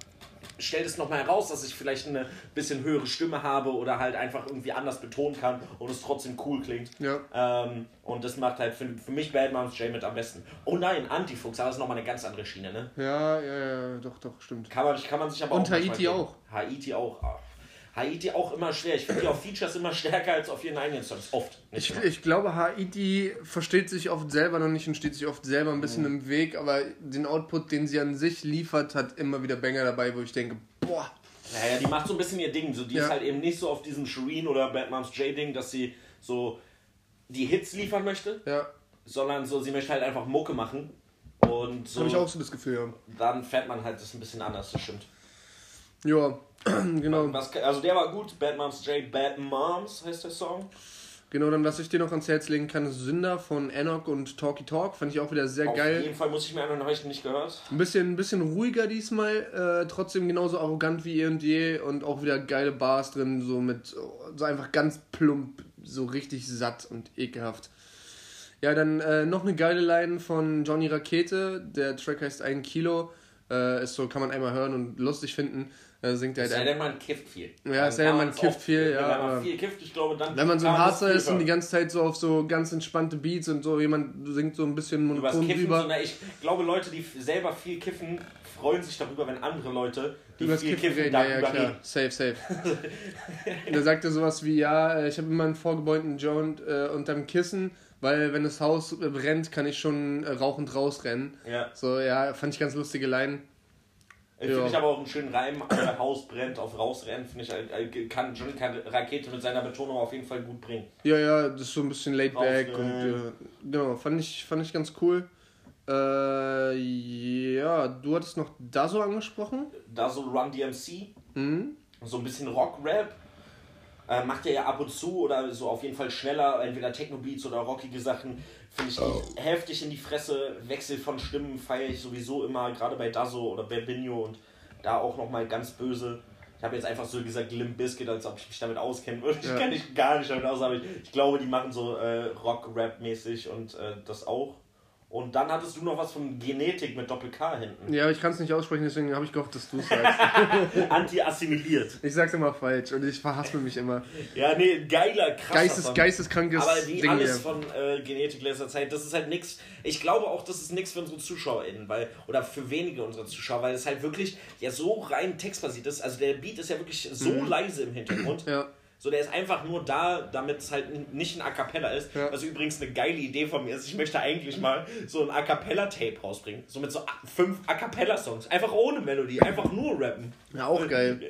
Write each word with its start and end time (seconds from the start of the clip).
stelle 0.58 0.84
das 0.84 0.98
nochmal 0.98 1.20
heraus, 1.20 1.48
dass 1.48 1.64
ich 1.64 1.74
vielleicht 1.74 2.06
eine 2.06 2.26
bisschen 2.54 2.82
höhere 2.84 3.06
Stimme 3.06 3.42
habe 3.42 3.72
oder 3.72 3.98
halt 3.98 4.14
einfach 4.14 4.46
irgendwie 4.46 4.72
anders 4.72 5.00
betonen 5.00 5.38
kann 5.38 5.60
und 5.78 5.90
es 5.90 6.02
trotzdem 6.02 6.38
cool 6.44 6.62
klingt. 6.62 6.90
Ja. 6.98 7.20
Ähm, 7.32 7.86
und 8.02 8.24
das 8.24 8.36
macht 8.36 8.58
halt 8.58 8.74
für, 8.74 8.86
für 8.96 9.10
mich 9.10 9.32
Bad 9.32 9.52
Moms 9.52 9.78
J 9.78 9.90
mit 9.90 10.04
am 10.04 10.14
besten. 10.14 10.44
Oh 10.64 10.76
nein, 10.76 11.10
Antifuchs, 11.10 11.58
aber 11.60 11.68
das 11.68 11.76
ist 11.76 11.80
nochmal 11.80 11.96
eine 11.96 12.06
ganz 12.06 12.24
andere 12.24 12.44
Schiene, 12.44 12.72
ne? 12.72 12.90
Ja, 12.96 13.40
ja, 13.40 13.58
ja, 13.58 13.96
doch, 13.98 14.18
doch, 14.18 14.40
stimmt. 14.40 14.70
Kann 14.70 14.84
man, 14.84 15.02
kann 15.02 15.18
man 15.18 15.30
sich 15.30 15.42
aber 15.42 15.54
Und 15.54 15.62
auch 15.62 15.70
manchmal 15.70 15.90
Haiti 15.90 16.08
auch. 16.08 16.34
Haiti 16.50 16.94
auch. 16.94 17.22
Ah. 17.22 17.38
Haiti 17.96 18.30
auch 18.32 18.52
immer 18.52 18.72
schwer. 18.72 18.96
Ich 18.96 19.06
finde 19.06 19.20
die 19.22 19.26
auf 19.28 19.40
Features 19.42 19.76
immer 19.76 19.92
stärker 19.94 20.32
als 20.34 20.48
auf 20.48 20.64
ihren 20.64 20.76
eigenen 20.76 21.02
Songs. 21.04 21.28
Oft. 21.32 21.58
Ich, 21.70 21.94
ich 22.02 22.22
glaube, 22.22 22.54
Haiti 22.54 23.32
versteht 23.44 23.88
sich 23.88 24.10
oft 24.10 24.30
selber 24.32 24.58
noch 24.58 24.68
nicht 24.68 24.88
und 24.88 24.96
steht 24.96 25.14
sich 25.14 25.26
oft 25.26 25.44
selber 25.46 25.72
ein 25.72 25.80
bisschen 25.80 26.02
Mhm. 26.02 26.06
im 26.20 26.28
Weg, 26.28 26.56
aber 26.56 26.82
den 26.98 27.24
Output, 27.24 27.70
den 27.70 27.86
sie 27.86 28.00
an 28.00 28.16
sich 28.16 28.42
liefert, 28.42 28.94
hat 28.96 29.18
immer 29.18 29.42
wieder 29.42 29.56
Banger 29.56 29.84
dabei, 29.84 30.14
wo 30.16 30.20
ich 30.22 30.32
denke, 30.32 30.56
boah, 30.80 31.10
Naja, 31.52 31.78
die 31.78 31.86
macht 31.86 32.08
so 32.08 32.14
ein 32.14 32.18
bisschen 32.18 32.40
ihr 32.40 32.50
Ding. 32.50 32.72
So, 32.74 32.84
die 32.84 32.94
Ja. 32.96 33.04
ist 33.04 33.10
halt 33.10 33.22
eben 33.22 33.38
nicht 33.38 33.58
so 33.58 33.68
auf 33.68 33.82
diesem 33.82 34.06
Shireen 34.06 34.48
oder 34.48 34.72
Bad 34.72 34.90
Moms 34.90 35.14
J-Ding, 35.16 35.52
dass 35.52 35.70
sie 35.70 35.94
so 36.20 36.58
die 37.28 37.44
Hits 37.44 37.74
liefern 37.74 38.02
möchte, 38.02 38.40
ja, 38.46 38.66
sondern 39.04 39.44
so, 39.46 39.60
sie 39.60 39.70
möchte 39.70 39.92
halt 39.92 40.02
einfach 40.02 40.24
Mucke 40.26 40.54
machen. 40.54 40.90
Und 41.46 41.86
so, 41.86 42.00
habe 42.00 42.08
ich 42.08 42.16
auch 42.16 42.26
so 42.26 42.38
das 42.38 42.50
Gefühl. 42.50 42.74
Ja, 42.76 42.94
dann 43.18 43.44
fährt 43.44 43.68
man 43.68 43.84
halt 43.84 44.00
das 44.00 44.14
ein 44.14 44.20
bisschen 44.20 44.40
anders, 44.42 44.72
das 44.72 44.80
stimmt. 44.80 45.06
Ja 46.04 46.38
genau. 46.64 47.32
Was, 47.32 47.54
also 47.56 47.80
der 47.80 47.94
war 47.94 48.10
gut, 48.12 48.38
Bad 48.38 48.56
Moms 48.56 48.84
J, 48.86 49.10
Bad 49.10 49.38
Moms 49.38 50.04
heißt 50.06 50.24
der 50.24 50.30
Song. 50.30 50.70
Genau, 51.34 51.50
dann 51.50 51.64
was 51.64 51.80
ich 51.80 51.88
dir 51.88 51.98
noch 51.98 52.12
ans 52.12 52.28
Herz 52.28 52.48
legen 52.48 52.68
kann, 52.68 52.86
ist 52.86 53.00
Sünder 53.00 53.40
von 53.40 53.68
Enoch 53.68 54.06
und 54.06 54.38
Talky 54.38 54.62
Talk. 54.64 54.94
Fand 54.94 55.10
ich 55.10 55.18
auch 55.18 55.32
wieder 55.32 55.48
sehr 55.48 55.68
Auf 55.68 55.76
geil. 55.76 56.02
jeden 56.02 56.14
Fall 56.14 56.30
muss 56.30 56.46
ich 56.46 56.54
mir 56.54 56.62
habe 56.62 56.92
ich 56.92 57.04
nicht 57.04 57.24
gehört. 57.24 57.60
Ein 57.72 57.76
bisschen, 57.76 58.12
ein 58.12 58.16
bisschen 58.16 58.40
ruhiger 58.40 58.86
diesmal, 58.86 59.82
äh, 59.82 59.88
trotzdem 59.88 60.28
genauso 60.28 60.60
arrogant 60.60 61.04
wie 61.04 61.20
eh 61.20 61.26
und 61.26 61.42
je 61.42 61.80
und 61.80 62.04
auch 62.04 62.22
wieder 62.22 62.38
geile 62.38 62.70
Bars 62.70 63.10
drin, 63.10 63.42
so 63.42 63.60
mit 63.60 63.86
so 63.86 64.44
einfach 64.44 64.70
ganz 64.70 65.00
plump, 65.10 65.64
so 65.82 66.04
richtig 66.04 66.46
satt 66.46 66.86
und 66.88 67.10
ekelhaft. 67.16 67.68
Ja, 68.62 68.72
dann 68.74 69.00
äh, 69.00 69.26
noch 69.26 69.42
eine 69.42 69.56
geile 69.56 69.80
Line 69.80 70.20
von 70.20 70.62
Johnny 70.62 70.86
Rakete, 70.86 71.60
der 71.60 71.96
Track 71.96 72.20
heißt 72.22 72.42
ein 72.42 72.62
Kilo, 72.62 73.10
äh, 73.50 73.82
ist 73.82 73.94
so, 73.94 74.06
kann 74.06 74.22
man 74.22 74.30
einmal 74.30 74.52
hören 74.52 74.72
und 74.72 75.00
lustig 75.00 75.34
finden, 75.34 75.72
äh, 76.04 76.16
singt 76.16 76.36
er 76.36 76.46
sei 76.46 76.58
halt 76.58 76.68
denn, 76.68 76.78
man 76.78 76.98
kifft 76.98 77.28
viel. 77.28 77.50
Ja, 77.64 77.90
sei 77.90 78.04
denn, 78.04 78.16
man 78.16 78.34
kifft 78.34 78.60
viel, 78.60 78.90
ja, 78.90 79.08
Wenn 79.08 79.26
man 79.26 79.42
viel 79.42 79.56
kifft, 79.56 79.80
ich 79.80 79.94
glaube, 79.94 80.16
dann. 80.16 80.36
wenn 80.36 80.46
man 80.46 80.58
so 80.58 80.66
ein 80.66 80.76
Harzer 80.76 81.10
ist 81.12 81.28
und 81.28 81.38
die 81.38 81.46
ganze 81.46 81.70
Zeit 81.70 81.90
so 81.90 82.02
auf 82.02 82.16
so 82.16 82.46
ganz 82.46 82.72
entspannte 82.72 83.16
Beats 83.16 83.48
und 83.48 83.62
so, 83.62 83.80
jemand 83.80 84.28
singt 84.28 84.54
so 84.54 84.64
ein 84.64 84.74
bisschen 84.74 85.06
monoton 85.06 85.46
Kiffen, 85.46 85.62
drüber. 85.62 85.80
sondern 85.80 86.00
ich 86.02 86.16
glaube, 86.42 86.62
Leute, 86.62 86.90
die 86.90 87.02
selber 87.18 87.52
viel 87.52 87.78
kiffen, 87.78 88.20
freuen 88.60 88.82
sich 88.82 88.98
darüber, 88.98 89.26
wenn 89.26 89.42
andere 89.42 89.72
Leute, 89.72 90.16
die 90.38 90.44
Übers 90.44 90.60
viel 90.60 90.74
Kiffen 90.76 90.88
kiffen, 90.88 91.02
reden, 91.04 91.14
ja, 91.14 91.24
ja, 91.24 91.38
klar. 91.38 91.54
reden. 91.54 91.76
Safe, 91.80 92.10
safe. 92.10 92.36
da 93.72 93.82
sagt 93.82 94.04
er 94.04 94.10
sowas 94.10 94.44
wie, 94.44 94.56
ja, 94.56 94.98
äh, 94.98 95.08
ich 95.08 95.16
habe 95.16 95.28
immer 95.28 95.44
einen 95.44 95.54
vorgebeugten 95.54 96.18
Joint 96.18 96.60
äh, 96.66 96.88
unterm 96.88 97.26
Kissen, 97.26 97.70
weil 98.02 98.34
wenn 98.34 98.44
das 98.44 98.60
Haus 98.60 98.92
äh, 98.92 99.08
brennt, 99.08 99.52
kann 99.52 99.64
ich 99.64 99.78
schon 99.78 100.24
äh, 100.24 100.32
rauchend 100.32 100.74
rausrennen. 100.74 101.38
Ja. 101.48 101.70
So, 101.72 101.98
ja, 101.98 102.34
fand 102.34 102.52
ich 102.52 102.60
ganz 102.60 102.74
lustige 102.74 103.06
Finde 104.38 104.56
Ja. 104.58 104.66
ich 104.66 104.76
aber 104.76 104.88
auch 104.88 104.98
einen 104.98 105.06
schönen 105.06 105.32
Reim, 105.32 105.62
äh, 105.70 105.98
Haus 105.98 106.26
brennt 106.26 106.58
auf 106.58 106.76
rausrennen, 106.76 107.24
finde 107.24 107.44
ich, 107.44 107.52
äh, 107.52 108.06
kann 108.08 108.34
Johnny 108.34 108.52
kann 108.52 108.76
Rakete 108.84 109.30
mit 109.30 109.40
seiner 109.40 109.62
Betonung 109.62 109.96
auf 109.96 110.12
jeden 110.12 110.26
Fall 110.26 110.42
gut 110.42 110.60
bringen. 110.60 110.84
Ja, 111.04 111.16
ja, 111.18 111.48
das 111.48 111.62
ist 111.62 111.74
so 111.74 111.82
ein 111.82 111.88
bisschen 111.88 112.14
laid 112.14 112.34
back 112.34 112.76
und 112.76 112.84
äh, 112.84 113.14
genau, 113.62 113.94
fand 113.94 114.20
ich, 114.20 114.44
fand 114.44 114.62
ich 114.62 114.72
ganz 114.72 114.92
cool. 115.00 115.28
Äh, 115.88 116.74
ja, 117.54 117.88
du 117.88 118.16
hattest 118.16 118.36
noch 118.36 118.50
da 118.58 118.88
so 118.88 119.00
angesprochen. 119.00 119.66
Da 119.94 120.08
so 120.08 120.22
Run 120.22 120.50
DMC, 120.50 121.14
Mhm. 121.34 121.76
so 122.02 122.18
ein 122.18 122.24
bisschen 122.24 122.48
Rock-Rap. 122.48 123.14
Äh, 124.06 124.22
macht 124.24 124.44
er 124.44 124.52
ja 124.52 124.64
ab 124.66 124.78
und 124.80 124.90
zu 124.90 125.20
oder 125.20 125.50
so 125.54 125.70
auf 125.70 125.82
jeden 125.82 125.96
Fall 125.96 126.10
schneller, 126.10 126.62
entweder 126.62 126.92
Techno-Beats 126.92 127.46
oder 127.46 127.58
rockige 127.58 127.98
Sachen. 127.98 128.42
Finde 128.74 128.90
ich 128.90 129.42
heftig 129.42 129.82
in 129.84 129.90
die 129.90 129.96
Fresse. 129.96 130.56
Wechsel 130.62 130.98
von 130.98 131.18
Stimmen 131.18 131.58
feiere 131.58 131.88
ich 131.90 132.00
sowieso 132.00 132.44
immer, 132.44 132.72
gerade 132.72 132.96
bei 132.96 133.08
Dazo 133.08 133.52
oder 133.52 133.64
Berbinho 133.64 134.24
und 134.24 134.38
da 134.82 134.98
auch 134.98 135.16
nochmal 135.16 135.46
ganz 135.46 135.70
böse. 135.72 136.20
Ich 136.58 136.64
habe 136.64 136.76
jetzt 136.76 136.84
einfach 136.84 137.04
so 137.04 137.22
gesagt 137.22 137.52
Limp 137.52 137.76
Bizkit, 137.76 138.08
als 138.08 138.26
ob 138.26 138.38
ich 138.38 138.48
mich 138.48 138.58
damit 138.58 138.76
auskennen 138.76 139.22
würde. 139.22 139.38
Ich 139.40 139.46
Ja. 139.46 139.56
kenne 139.56 139.72
mich 139.72 139.94
gar 139.94 140.18
nicht 140.18 140.30
damit 140.30 140.44
aus, 140.44 140.60
aber 140.62 140.74
ich, 140.74 140.82
ich 141.04 141.12
glaube, 141.12 141.38
die 141.38 141.46
machen 141.46 141.70
so 141.70 141.96
äh, 141.96 142.24
Rock-Rap-mäßig 142.26 143.48
und 143.50 143.74
äh, 143.74 143.94
das 144.06 144.26
auch. 144.26 144.56
Und 145.14 145.32
dann 145.32 145.46
hattest 145.46 145.76
du 145.76 145.84
noch 145.84 145.96
was 145.96 146.10
von 146.10 146.40
Genetik 146.40 146.96
mit 146.96 147.08
Doppel-K 147.08 147.58
hinten. 147.60 147.94
Ja, 147.94 148.02
aber 148.02 148.10
ich 148.10 148.20
kann 148.20 148.32
es 148.32 148.40
nicht 148.40 148.52
aussprechen, 148.52 148.82
deswegen 148.82 149.14
habe 149.14 149.24
ich 149.24 149.30
gehofft, 149.30 149.54
dass 149.54 149.70
du 149.70 149.78
es 149.78 149.88
sagst. 149.88 150.20
Anti-assimiliert. 150.90 152.00
ich 152.02 152.12
sag's 152.12 152.34
immer 152.34 152.52
falsch 152.52 152.90
und 152.90 153.08
ich 153.08 153.20
verhaspel 153.20 153.60
mich 153.60 153.76
immer. 153.76 154.02
Ja, 154.34 154.58
nee, 154.58 154.84
geiler, 154.88 155.30
krasser 155.36 155.54
Geistes, 155.54 155.94
geisteskrankes 155.94 156.60
Aber 156.60 156.88
wie 156.88 157.00
Ding 157.00 157.10
alles 157.10 157.30
hier. 157.34 157.40
von 157.42 157.62
äh, 157.62 158.00
Genetik 158.02 158.42
letzter 158.42 158.66
Zeit, 158.66 158.92
das 158.92 159.04
ist 159.04 159.14
halt 159.14 159.28
nix. 159.28 159.60
Ich 159.84 160.00
glaube 160.00 160.26
auch, 160.26 160.42
das 160.42 160.60
ist 160.60 160.72
nix 160.72 160.90
für 160.90 160.98
unsere 160.98 161.18
ZuschauerInnen, 161.18 161.88
weil, 161.88 162.08
oder 162.26 162.42
für 162.42 162.68
wenige 162.68 163.04
unserer 163.04 163.26
Zuschauer, 163.26 163.62
weil 163.62 163.74
es 163.76 163.86
halt 163.86 164.02
wirklich 164.02 164.36
ja 164.58 164.72
so 164.72 165.00
rein 165.02 165.38
textbasiert 165.38 165.86
ist. 165.86 166.00
Also 166.00 166.18
der 166.18 166.34
Beat 166.34 166.58
ist 166.58 166.70
ja 166.70 166.78
wirklich 166.78 167.08
so 167.12 167.30
leise 167.44 167.84
im 167.84 167.94
Hintergrund. 167.94 168.44
Mhm. 168.46 168.52
Ja. 168.52 168.66
So, 168.98 169.10
der 169.10 169.20
ist 169.20 169.32
einfach 169.32 169.64
nur 169.64 169.84
da, 169.84 170.22
damit 170.22 170.58
es 170.58 170.72
halt 170.72 171.12
nicht 171.12 171.36
ein 171.36 171.42
A 171.42 171.50
Cappella 171.50 171.90
ist. 171.90 172.14
Ja. 172.14 172.32
Was 172.32 172.42
übrigens 172.42 172.80
eine 172.80 172.90
geile 172.92 173.18
Idee 173.18 173.46
von 173.46 173.64
mir 173.64 173.76
ist. 173.76 173.86
Ich 173.86 173.94
möchte 173.94 174.18
eigentlich 174.18 174.58
mal 174.58 174.86
so 175.06 175.22
ein 175.22 175.30
A 175.30 175.42
Cappella-Tape 175.42 176.18
rausbringen. 176.22 176.64
So 176.66 176.80
mit 176.80 176.90
so 176.90 177.04
fünf 177.34 177.58
A 177.66 177.74
Cappella-Songs. 177.74 178.46
Einfach 178.50 178.72
ohne 178.72 179.00
Melodie, 179.00 179.42
einfach 179.42 179.70
nur 179.70 180.00
rappen. 180.00 180.32
Ja, 180.54 180.68
auch 180.68 180.88
geil. 180.88 181.20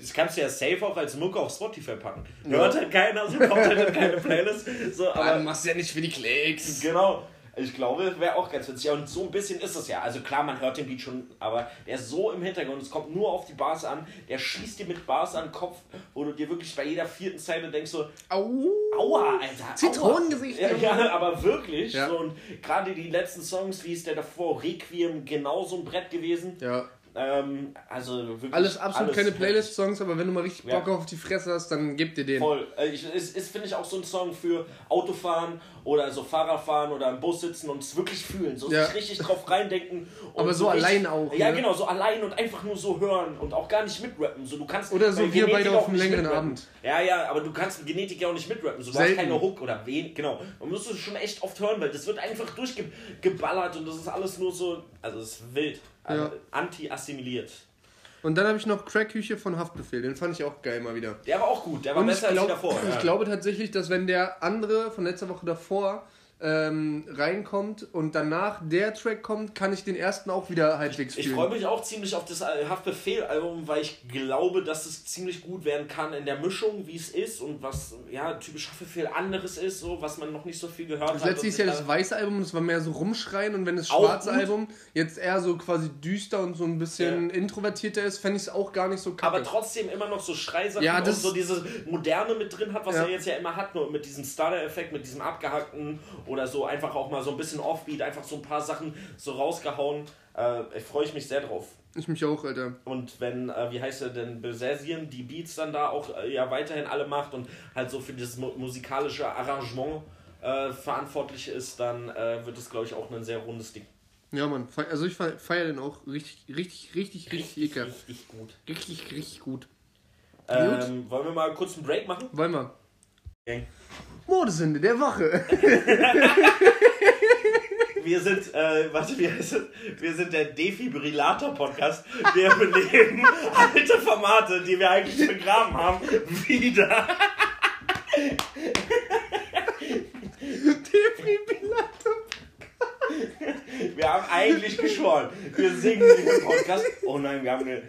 Das 0.00 0.12
kannst 0.12 0.36
du 0.36 0.42
ja 0.42 0.48
safe 0.48 0.86
auch 0.86 0.96
als 0.96 1.16
Mucke 1.16 1.40
auf 1.40 1.52
Spotify 1.52 1.96
packen. 1.96 2.24
Hört 2.48 2.76
halt 2.76 2.90
keiner, 2.90 3.28
so 3.28 3.38
kommt 3.38 3.66
halt 3.66 3.88
in 3.88 3.94
keine 3.94 4.16
Playlist. 4.18 4.68
So, 4.92 5.12
aber 5.12 5.40
machst 5.40 5.66
ja 5.66 5.74
nicht 5.74 5.90
für 5.90 6.00
die 6.00 6.10
Klicks. 6.10 6.80
Genau. 6.80 7.26
Ich 7.56 7.74
glaube, 7.74 8.18
wäre 8.18 8.36
auch 8.36 8.50
ganz 8.50 8.68
witzig. 8.68 8.84
Ja, 8.84 8.92
Und 8.94 9.08
so 9.08 9.22
ein 9.22 9.30
bisschen 9.30 9.60
ist 9.60 9.76
es 9.76 9.88
ja. 9.88 10.00
Also 10.02 10.20
klar, 10.20 10.42
man 10.42 10.60
hört 10.60 10.76
den 10.76 10.86
Beat 10.86 11.00
schon, 11.00 11.28
aber 11.38 11.70
der 11.86 11.96
ist 11.96 12.08
so 12.10 12.32
im 12.32 12.42
Hintergrund. 12.42 12.82
Es 12.82 12.90
kommt 12.90 13.14
nur 13.14 13.30
auf 13.32 13.46
die 13.46 13.54
Bars 13.54 13.84
an. 13.84 14.06
Der 14.28 14.38
schießt 14.38 14.80
dir 14.80 14.86
mit 14.86 15.06
Bars 15.06 15.34
an 15.34 15.46
den 15.46 15.52
Kopf, 15.52 15.78
wo 16.14 16.24
du 16.24 16.32
dir 16.32 16.48
wirklich 16.48 16.74
bei 16.74 16.84
jeder 16.84 17.06
vierten 17.06 17.38
Zeile 17.38 17.70
denkst 17.70 17.90
so, 17.90 18.06
Au. 18.28 18.50
aua, 18.98 19.38
Alter. 19.40 19.74
Zitronengesicht. 19.74 20.60
Ja, 20.60 20.76
ja, 20.76 21.12
aber 21.12 21.42
wirklich. 21.42 21.92
Ja. 21.92 22.08
So, 22.08 22.18
und 22.18 22.32
gerade 22.62 22.94
die 22.94 23.10
letzten 23.10 23.42
Songs, 23.42 23.84
wie 23.84 23.92
ist 23.92 24.06
der 24.06 24.14
davor, 24.16 24.62
Requiem, 24.62 25.24
genau 25.24 25.64
so 25.64 25.76
ein 25.76 25.84
Brett 25.84 26.10
gewesen. 26.10 26.56
Ja. 26.60 26.88
Ähm, 27.16 27.72
also 27.88 28.26
wirklich. 28.26 28.52
Alles 28.52 28.76
absolut 28.76 29.10
alles 29.10 29.16
keine. 29.24 29.32
Playlist-Songs, 29.32 30.00
aber 30.00 30.18
wenn 30.18 30.26
du 30.26 30.32
mal 30.32 30.42
richtig 30.42 30.64
Ja. 30.64 30.80
Bock 30.80 30.98
auf 30.98 31.06
die 31.06 31.14
Fresse 31.16 31.52
hast, 31.52 31.68
dann 31.70 31.96
gib 31.96 32.14
dir 32.16 32.24
den. 32.26 32.40
Voll. 32.40 32.66
Äh, 32.76 32.88
Ich, 32.88 33.04
ist, 33.14 33.36
ist 33.36 33.52
finde 33.52 33.68
ich, 33.68 33.74
auch 33.74 33.84
so 33.84 33.98
ein 33.98 34.04
Song 34.04 34.32
für 34.32 34.66
Autofahren 34.88 35.60
oder 35.84 36.10
so 36.10 36.24
Fahrradfahren 36.24 36.90
oder 36.92 37.10
im 37.10 37.20
Bus 37.20 37.42
sitzen 37.42 37.70
und 37.70 37.82
es 37.82 37.94
wirklich 37.96 38.24
fühlen. 38.24 38.56
So 38.56 38.70
Ja. 38.72 38.86
richtig 38.86 39.18
drauf 39.18 39.48
reindenken. 39.48 40.08
Und 40.34 40.40
Aber 40.40 40.52
so 40.54 40.68
allein 40.68 41.06
auch, 41.06 41.32
Ja, 41.34 41.50
ne? 41.50 41.56
genau, 41.56 41.72
so 41.72 41.84
allein 41.84 42.22
und 42.24 42.36
einfach 42.36 42.64
nur 42.64 42.76
so 42.76 42.98
hören 42.98 43.38
und 43.38 43.52
auch 43.54 43.68
gar 43.68 43.84
nicht 43.84 44.00
mitrappen. 44.02 44.44
So, 44.44 44.56
du 44.56 44.64
kannst 44.66 44.92
Oder 44.92 45.12
so 45.12 45.32
wir 45.32 45.46
beide 45.46 45.70
auf 45.76 45.86
einem 45.88 45.96
längeren 45.98 46.22
mitrappen. 46.22 46.48
Abend. 46.48 46.66
Ja, 46.82 47.00
ja, 47.00 47.30
aber 47.30 47.40
du 47.42 47.52
kannst 47.52 47.86
Genetik 47.86 48.20
ja 48.20 48.28
auch 48.28 48.32
nicht 48.32 48.48
mitrappen. 48.48 48.82
So, 48.82 48.90
du 48.90 48.96
Selten. 48.96 49.18
hast 49.18 49.24
keine 49.24 49.40
Hook 49.40 49.60
oder 49.62 49.80
wen. 49.84 50.12
Genau. 50.14 50.40
Man 50.58 50.70
muss 50.70 50.90
es 50.90 50.98
schon 50.98 51.14
echt 51.14 51.40
oft 51.42 51.60
hören, 51.60 51.80
weil 51.80 51.90
das 51.90 52.04
wird 52.08 52.18
einfach 52.18 52.50
durchgeballert 52.50 53.76
und 53.76 53.86
das 53.86 53.96
ist 53.96 54.08
alles 54.08 54.38
nur 54.38 54.50
so. 54.52 54.82
Also, 55.00 55.18
es 55.20 55.32
ist 55.40 55.54
wild. 55.54 55.80
Also, 56.04 56.24
Ja. 56.24 56.32
Anti-assimiliert. 56.50 57.50
Und 58.22 58.36
dann 58.36 58.46
habe 58.46 58.56
ich 58.56 58.64
noch 58.64 58.86
Crackküche 58.86 59.36
von 59.36 59.58
Haftbefehl. 59.58 60.00
Den 60.00 60.16
fand 60.16 60.38
ich 60.38 60.44
auch 60.44 60.62
geil 60.62 60.80
mal 60.80 60.94
wieder. 60.94 61.16
Der 61.26 61.40
war 61.40 61.48
auch 61.48 61.62
gut, 61.62 61.84
der 61.84 61.94
war 61.94 62.00
Und 62.00 62.06
besser 62.06 62.32
glaub, 62.32 62.48
als 62.50 62.60
die 62.60 62.66
davor. 62.68 62.80
ich 62.88 62.94
ja. 62.94 63.00
glaube 63.00 63.24
tatsächlich, 63.26 63.70
dass 63.70 63.90
wenn 63.90 64.06
der 64.06 64.42
andere 64.42 64.90
von 64.90 65.04
letzter 65.04 65.28
Woche 65.28 65.44
davor 65.44 66.06
ähm, 66.46 67.04
reinkommt 67.08 67.86
und 67.94 68.14
danach 68.14 68.60
der 68.62 68.92
Track 68.92 69.22
kommt, 69.22 69.54
kann 69.54 69.72
ich 69.72 69.82
den 69.82 69.96
ersten 69.96 70.28
auch 70.28 70.50
wieder 70.50 70.78
halbwegs 70.78 71.16
Ich 71.16 71.24
fühlen. 71.24 71.36
freue 71.36 71.48
mich 71.48 71.64
auch 71.64 71.82
ziemlich 71.82 72.14
auf 72.14 72.26
das 72.26 72.42
Haftbefehl-Album, 72.42 73.66
weil 73.66 73.80
ich 73.80 74.06
glaube, 74.08 74.62
dass 74.62 74.84
es 74.86 75.06
ziemlich 75.06 75.40
gut 75.42 75.64
werden 75.64 75.88
kann 75.88 76.12
in 76.12 76.26
der 76.26 76.38
Mischung, 76.38 76.86
wie 76.86 76.96
es 76.96 77.08
ist 77.08 77.40
und 77.40 77.62
was 77.62 77.94
ja 78.10 78.34
typisch 78.34 78.68
Haftbefehl 78.68 79.06
anderes 79.06 79.56
ist, 79.58 79.80
so 79.80 80.00
was 80.02 80.18
man 80.18 80.32
noch 80.32 80.44
nicht 80.44 80.58
so 80.58 80.68
viel 80.68 80.86
gehört 80.86 81.14
Das 81.14 81.22
hat. 81.22 81.30
letzte 81.30 81.42
und 81.46 81.48
ist 81.48 81.58
ja 81.58 81.66
das 81.66 81.78
da- 81.78 81.88
weiße 81.88 82.14
Album, 82.14 82.40
das 82.40 82.52
war 82.52 82.60
mehr 82.60 82.80
so 82.80 82.92
rumschreien 82.92 83.54
und 83.54 83.64
wenn 83.66 83.76
das 83.76 83.88
schwarze. 83.88 84.30
Album 84.32 84.68
jetzt 84.92 85.16
eher 85.18 85.40
so 85.40 85.56
quasi 85.56 85.88
düster 86.02 86.40
und 86.40 86.54
so 86.56 86.64
ein 86.64 86.78
bisschen 86.78 87.30
introvertierter 87.30 88.02
ist, 88.04 88.18
fände 88.18 88.36
ich 88.36 88.42
es 88.42 88.48
auch 88.50 88.72
gar 88.72 88.88
nicht 88.88 89.00
so 89.00 89.12
kacke. 89.14 89.34
aber 89.36 89.42
trotzdem 89.42 89.88
immer 89.88 90.08
noch 90.08 90.20
so 90.20 90.34
Schreisachen 90.34 90.84
Ja, 90.84 91.00
das- 91.00 91.16
und 91.16 91.22
so 91.22 91.32
diese 91.32 91.64
Moderne 91.88 92.34
mit 92.34 92.56
drin 92.56 92.72
hat, 92.74 92.84
was 92.84 92.96
Ja. 92.96 93.04
er 93.04 93.10
jetzt 93.10 93.26
ja 93.26 93.34
immer 93.36 93.56
hat, 93.56 93.74
nur 93.74 93.90
mit 93.90 94.04
diesem 94.04 94.24
Starter-Effekt, 94.24 94.92
mit 94.92 95.04
diesem 95.04 95.20
abgehackten 95.22 95.98
oder 96.34 96.46
so 96.46 96.66
einfach 96.66 96.94
auch 96.94 97.10
mal 97.10 97.22
so 97.22 97.30
ein 97.30 97.36
bisschen 97.36 97.60
Offbeat, 97.60 98.02
einfach 98.02 98.22
so 98.24 98.36
ein 98.36 98.42
paar 98.42 98.60
Sachen 98.60 98.92
so 99.16 99.32
rausgehauen. 99.32 100.04
Äh, 100.34 100.80
freue 100.80 101.04
ich 101.06 101.14
mich 101.14 101.26
sehr 101.26 101.40
drauf. 101.40 101.68
ich 101.94 102.08
mich 102.08 102.24
auch, 102.24 102.44
Alter. 102.44 102.74
Und 102.84 103.20
wenn, 103.20 103.48
äh, 103.48 103.70
wie 103.70 103.80
heißt 103.80 104.02
er 104.02 104.08
denn, 104.10 104.42
Besesien 104.42 105.08
die 105.08 105.22
Beats 105.22 105.54
dann 105.54 105.72
da 105.72 105.88
auch 105.88 106.14
äh, 106.16 106.32
ja 106.34 106.50
weiterhin 106.50 106.86
alle 106.86 107.06
macht 107.06 107.32
und 107.34 107.48
halt 107.74 107.88
so 107.90 108.00
für 108.00 108.12
dieses 108.12 108.36
mu 108.36 108.48
musikalische 108.56 109.26
Arrangement 109.26 110.02
äh, 110.42 110.72
verantwortlich 110.72 111.48
ist, 111.48 111.78
dann 111.80 112.08
äh, 112.10 112.44
wird 112.44 112.58
es, 112.58 112.68
glaube 112.68 112.84
ich, 112.86 112.92
auch 112.94 113.10
ein 113.10 113.24
sehr 113.24 113.38
rundes 113.38 113.72
Ding. 113.72 113.86
Ja, 114.32 114.48
Mann. 114.48 114.66
Also 114.90 115.06
ich 115.06 115.14
fe- 115.14 115.38
feiere 115.38 115.66
den 115.68 115.78
auch 115.78 116.04
richtig, 116.08 116.44
richtig, 116.48 116.94
richtig, 116.96 117.32
richtig 117.32 117.64
ekelhaft. 117.70 118.08
richtig 118.08 118.28
gut. 118.28 118.52
Richtig, 118.68 119.12
richtig 119.12 119.40
gut. 119.40 119.68
Ähm, 120.48 121.08
wollen 121.08 121.26
wir 121.26 121.32
mal 121.32 121.54
kurz 121.54 121.76
einen 121.76 121.86
Break 121.86 122.08
machen? 122.08 122.28
Wollen 122.32 122.50
wir. 122.52 122.74
Gang. 123.46 123.66
Modesünde 124.26 124.80
der 124.80 124.98
Woche. 124.98 125.44
Wir 128.04 128.20
sind, 128.20 128.52
äh, 128.54 128.92
warte, 128.92 129.18
wie 129.18 129.30
heißt 129.30 129.54
es? 129.54 129.62
Wir 129.98 130.12
sind 130.12 130.30
der 130.32 130.44
Defibrillator-Podcast. 130.46 132.04
Wir 132.34 132.50
beleben 132.50 133.24
alte 133.54 133.98
Formate, 133.98 134.60
die 134.62 134.78
wir 134.78 134.90
eigentlich 134.90 135.26
begraben 135.26 135.74
haben, 135.74 136.00
wieder. 136.46 137.08
Defibrillator. 140.42 142.12
Wir 143.96 144.12
haben 144.12 144.24
eigentlich 144.30 144.76
geschworen, 144.76 145.28
wir 145.56 145.70
singen 145.74 146.06
diesen 146.18 146.44
Podcast. 146.44 146.84
Oh 147.06 147.16
nein, 147.18 147.42
wir 147.42 147.52
haben 147.52 147.66
eine. 147.66 147.82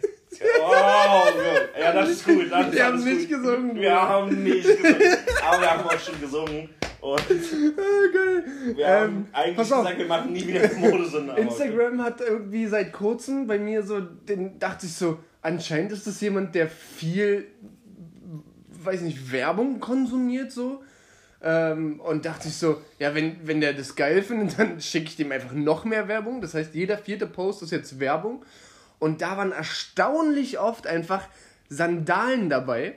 Oh, 0.61 0.69
Gott. 0.69 1.69
ja, 1.79 1.93
das 1.93 2.09
ist 2.09 2.25
gut. 2.25 2.51
Das 2.51 2.67
ist 2.67 2.73
Wir 2.73 2.85
haben 2.85 2.93
alles 2.93 3.05
nicht 3.05 3.29
gut. 3.29 3.41
gesungen, 3.41 3.75
Wir 3.75 3.93
haben 3.93 4.43
nicht 4.43 4.63
gesungen. 4.81 5.14
Aber 5.43 5.61
wir 5.61 5.71
haben 5.71 5.87
auch 5.87 5.99
schon 5.99 6.19
gesungen. 6.19 6.69
Und 7.01 7.19
Ah, 7.19 7.23
geil. 8.13 8.43
wir 8.75 8.85
Ähm, 8.85 8.91
haben 9.01 9.27
eigentlich 9.33 9.57
pass 9.57 9.71
auf. 9.71 9.83
gesagt, 9.83 9.99
wir 9.99 10.05
machen 10.07 10.33
nie 10.33 10.47
wieder 10.47 10.73
Modesünde. 10.75 11.33
aber 11.33 11.41
okay. 11.41 11.49
Instagram 11.49 12.01
hat 12.03 12.21
irgendwie 12.21 12.65
seit 12.67 12.91
kurzem 12.93 13.45
bei 13.45 13.59
mir 13.59 13.83
so, 13.83 13.99
den 13.99 14.57
dachte 14.59 14.87
ich 14.87 14.93
so, 14.95 15.19
anscheinend 15.43 15.91
ist 15.91 16.07
das 16.07 16.19
jemand, 16.21 16.55
der 16.55 16.67
viel, 16.67 17.45
weiß 18.83 19.01
nicht, 19.01 19.31
Werbung 19.31 19.79
konsumiert 19.79 20.51
so. 20.51 20.81
Ähm, 21.43 21.99
und 21.99 22.25
dachte 22.25 22.47
ich 22.47 22.55
so, 22.55 22.81
ja, 22.97 23.13
wenn, 23.13 23.35
wenn 23.45 23.61
der 23.61 23.73
das 23.73 23.95
geil 23.95 24.23
findet, 24.23 24.57
dann 24.57 24.81
schicke 24.81 25.09
ich 25.09 25.15
dem 25.15 25.31
einfach 25.31 25.51
noch 25.51 25.85
mehr 25.85 26.07
Werbung. 26.07 26.41
Das 26.41 26.55
heißt, 26.55 26.73
jeder 26.73 26.97
vierte 26.97 27.27
Post 27.27 27.61
ist 27.61 27.71
jetzt 27.71 27.99
Werbung. 27.99 28.43
Und 28.97 29.21
da 29.21 29.37
waren 29.37 29.51
erstaunlich 29.51 30.57
oft 30.57 30.87
einfach 30.87 31.27
Sandalen 31.69 32.49
dabei. 32.49 32.95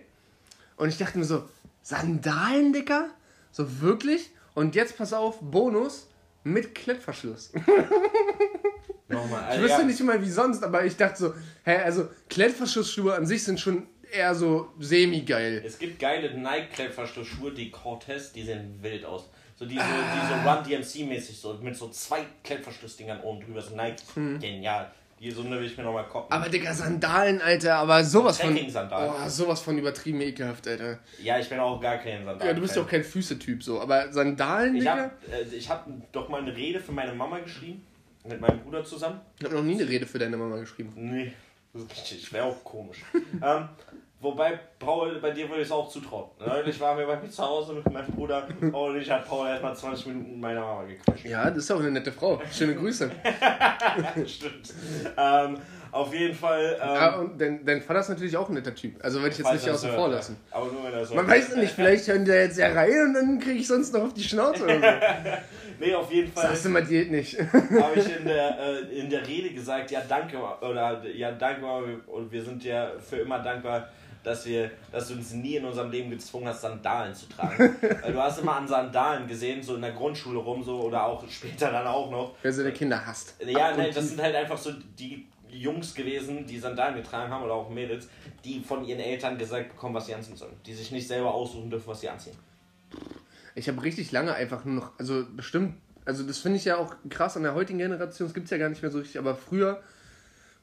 Und 0.77 0.89
ich 0.89 0.97
dachte 0.97 1.19
mir 1.19 1.25
so, 1.25 1.45
Sandalen, 1.93 2.75
Dicker? 2.75 3.09
So 3.51 3.81
wirklich? 3.81 4.29
Und 4.55 4.75
jetzt 4.75 4.99
pass 4.99 5.15
auf, 5.15 5.39
Bonus 5.41 6.11
mit 6.45 6.75
Klettverschluss. 6.75 7.51
Nochmal. 9.09 9.41
Ich 9.45 9.49
Also, 9.49 9.63
wüsste 9.63 9.81
ja, 9.81 9.87
nicht 9.87 10.01
mal 10.03 10.21
wie 10.23 10.29
sonst, 10.31 10.63
aber 10.63 10.85
ich 10.85 10.97
dachte 10.99 11.19
so, 11.19 11.35
hä, 11.65 11.77
also 11.79 12.09
Klettverschlussschuhe 12.29 13.15
an 13.15 13.25
sich 13.25 13.43
sind 13.43 13.59
schon 13.59 13.87
eher 14.13 14.35
so 14.35 14.69
semi-geil. 14.79 15.63
Es 15.65 15.79
gibt 15.79 15.99
geile 15.99 16.37
Nike-Klettverschlussschuhe, 16.39 17.53
die 17.53 17.71
Cortez, 17.71 18.33
die 18.33 18.43
sehen 18.43 18.79
wild 18.83 19.07
aus. 19.07 19.31
So 19.57 19.65
diese, 19.65 19.81
Ah. 19.83 20.63
diese 20.67 20.75
Run-DMC-mäßig, 20.77 21.41
so 21.41 21.55
mit 21.55 21.75
so 21.75 21.89
zwei 21.89 22.27
Klettverschlussdingern 22.45 23.23
oben 23.23 23.41
drüber. 23.43 23.63
So 23.63 23.75
Nike, 23.75 23.97
genial. 24.41 24.93
Die 25.21 25.35
eine 25.35 25.59
will 25.59 25.67
ich 25.67 25.77
mir 25.77 25.83
nochmal 25.85 26.07
koppen. 26.07 26.33
Aber 26.33 26.49
Digga, 26.49 26.73
Sandalen, 26.73 27.41
Alter, 27.43 27.77
aber 27.77 28.05
sowas 28.05 28.41
von. 28.41 28.51
Trekking-Sandalen. 28.55 29.13
Oh, 29.25 29.29
sowas 29.29 29.61
von 29.61 29.77
übertrieben 29.77 30.21
ekelhaft, 30.21 30.69
Alter. 30.69 31.01
ja, 31.23 31.39
ich 31.39 31.49
bin 31.49 31.59
auch 31.59 31.81
gar 31.81 31.99
kein 31.99 32.25
Sandalen. 32.25 32.47
Ja, 32.49 32.55
du 32.55 32.61
bist 32.61 32.77
ja 32.77 32.83
auch 32.83 32.89
kein 32.89 33.03
Füße-Typ 33.03 33.63
so, 33.63 33.81
aber 33.81 34.13
Sandalen, 34.13 34.75
Ich 34.77 34.81
Digga? 34.81 34.97
habe 34.97 35.11
äh, 35.33 35.57
ich 35.57 35.69
hab 35.69 35.87
doch 36.13 36.29
mal 36.29 36.41
eine 36.43 36.55
Rede 36.55 36.79
für 36.81 36.93
meine 36.93 37.13
Mama 37.15 37.39
geschrieben. 37.41 37.85
Mit 38.29 38.41
meinem 38.41 38.61
Bruder 38.61 38.85
zusammen. 38.85 39.21
Ich 39.39 39.45
habe 39.45 39.55
noch 39.55 39.63
nie 39.63 39.75
eine 39.81 39.89
Rede 39.89 40.05
für 40.07 40.19
deine 40.19 40.37
Mama 40.37 40.59
geschrieben. 40.59 40.93
Nee, 40.97 41.33
das 41.73 42.33
wäre 42.33 42.45
auch 42.45 42.63
komisch. 42.63 42.99
ähm, 43.43 43.69
wobei, 44.21 44.59
Paul, 44.79 45.19
bei 45.21 45.31
dir 45.31 45.49
würde 45.49 45.63
ich 45.63 45.69
es 45.69 45.73
auch 45.73 45.89
zutrauen. 45.89 46.31
Neulich 46.45 46.79
waren 46.81 46.99
wir 46.99 47.07
bei 47.07 47.17
mir 47.21 47.31
zu 47.31 47.43
Hause 47.43 47.75
mit 47.75 47.91
meinem 47.93 48.07
Bruder 48.07 48.47
und 48.73 48.97
ich 48.97 49.11
hat 49.11 49.27
Paul 49.27 49.49
erstmal 49.49 49.75
20 49.77 50.07
Minuten 50.07 50.41
meiner 50.41 50.61
Mama 50.61 50.85
gequatscht. 50.85 51.25
Ja, 51.25 51.49
das 51.51 51.59
ist 51.65 51.71
auch 51.71 51.81
eine 51.81 51.91
nette 51.91 52.13
Frau. 52.13 52.41
Schöne 52.53 52.75
Grüße. 52.75 53.11
Stimmt. 54.27 54.75
Ähm, 55.17 55.59
auf 55.91 56.13
jeden 56.13 56.35
Fall. 56.35 56.77
Ähm, 56.81 56.95
Ja, 56.95 57.17
und 57.17 57.41
dein, 57.41 57.65
dein 57.65 57.81
Vater 57.81 58.01
ist 58.01 58.09
natürlich 58.11 58.37
auch 58.37 58.49
ein 58.49 58.55
netter 58.55 58.75
Typ. 58.75 59.03
Also 59.03 59.21
würde 59.21 59.31
ich 59.33 59.39
jetzt 59.39 59.53
nicht 59.53 59.71
außen 59.71 59.91
vor 59.93 60.09
lassen. 60.09 60.37
Aber 60.51 60.67
nur 60.67 60.85
wenn 60.85 60.93
er 60.93 61.01
es 61.01 61.11
Man 61.11 61.27
hört. 61.27 61.37
weiß 61.37 61.51
ja 61.51 61.57
nicht, 61.57 61.73
vielleicht 61.73 62.07
hören 62.09 62.25
die 62.25 62.31
da 62.31 62.37
jetzt 62.37 62.59
ja 62.59 62.69
rein 62.73 63.07
und 63.07 63.15
dann 63.15 63.39
kriege 63.39 63.59
ich 63.61 63.67
sonst 63.67 63.95
noch 63.95 64.03
auf 64.03 64.15
die 64.15 64.23
Schnauze 64.23 64.65
oder 64.65 64.75
so. 64.79 64.87
Nee, 65.81 65.95
auf 65.95 66.11
jeden 66.11 66.33
Fall 66.33 66.49
Sagst 66.49 66.65
du 66.65 66.71
mal, 66.71 66.83
geht 66.83 67.09
nicht. 67.13 67.39
habe 67.53 67.93
ich 67.95 68.17
in 68.19 68.25
der, 68.25 68.59
äh, 68.59 68.99
in 68.99 69.09
der 69.09 69.25
Rede 69.25 69.51
gesagt, 69.51 69.93
ja 69.93 70.03
danke, 70.09 70.37
oder 70.61 71.05
ja 71.07 71.31
danke 71.31 71.65
und 72.09 72.33
wir 72.33 72.43
sind 72.43 72.65
dir 72.65 72.95
für 72.99 73.19
immer 73.19 73.39
dankbar, 73.39 73.89
dass, 74.29 74.47
wir, 74.47 74.71
dass 74.93 75.09
du 75.09 75.15
uns 75.15 75.33
nie 75.33 75.57
in 75.57 75.65
unserem 75.65 75.91
Leben 75.91 76.11
gezwungen 76.11 76.49
hast, 76.49 76.61
Sandalen 76.61 77.15
zu 77.15 77.29
tragen. 77.29 77.77
Weil 78.03 78.13
du 78.13 78.23
hast 78.23 78.39
immer 78.41 78.57
an 78.57 78.69
Sandalen 78.69 79.27
gesehen, 79.27 79.63
so 79.63 79.75
in 79.75 79.83
der 79.83 79.93
Grundschule 79.93 80.39
rum, 80.39 80.63
so 80.63 80.81
oder 80.83 81.05
auch 81.05 81.29
später 81.29 81.73
dann 81.73 81.87
auch 81.87 82.11
noch. 82.11 82.35
Wer 82.43 82.53
so 82.53 82.63
der 82.63 82.73
Kinder 82.73 83.05
hasst. 83.05 83.35
Ja, 83.45 83.77
nein, 83.77 83.91
das 83.95 84.09
sind 84.09 84.21
halt 84.21 84.35
einfach 84.35 84.59
so 84.59 84.73
die 84.99 85.27
Jungs 85.51 85.95
gewesen, 85.95 86.47
die 86.47 86.59
Sandalen 86.59 86.97
getragen 86.97 87.33
haben 87.33 87.43
oder 87.43 87.55
auch 87.55 87.71
Mädels, 87.71 88.09
die 88.45 88.61
von 88.61 88.85
ihren 88.85 89.01
Eltern 89.01 89.39
gesagt 89.39 89.71
bekommen, 89.71 89.95
was 89.95 90.07
sie 90.07 90.15
anziehen 90.15 90.37
sollen. 90.37 90.55
Die 90.67 90.75
sich 90.75 90.91
nicht 90.93 91.09
selber 91.09 91.33
aussuchen 91.33 91.71
dürfen, 91.71 91.89
was 91.89 92.01
sie 92.01 92.09
anziehen. 92.09 92.37
Ich 93.55 93.69
habe 93.69 93.83
richtig 93.83 94.13
lange 94.13 94.35
einfach 94.35 94.65
nur 94.65 94.75
noch, 94.75 94.99
also 94.99 95.25
bestimmt, 95.35 95.75
also 96.05 96.23
das 96.23 96.39
finde 96.39 96.59
ich 96.59 96.65
ja 96.65 96.77
auch 96.77 96.95
krass 97.09 97.37
an 97.37 97.43
der 97.43 97.55
heutigen 97.55 97.79
Generation, 97.79 98.29
es 98.29 98.35
gibt 98.35 98.45
es 98.45 98.51
ja 98.51 98.59
gar 98.59 98.69
nicht 98.69 98.83
mehr 98.83 98.91
so 98.91 98.99
richtig, 98.99 99.19
aber 99.19 99.35
früher, 99.35 99.83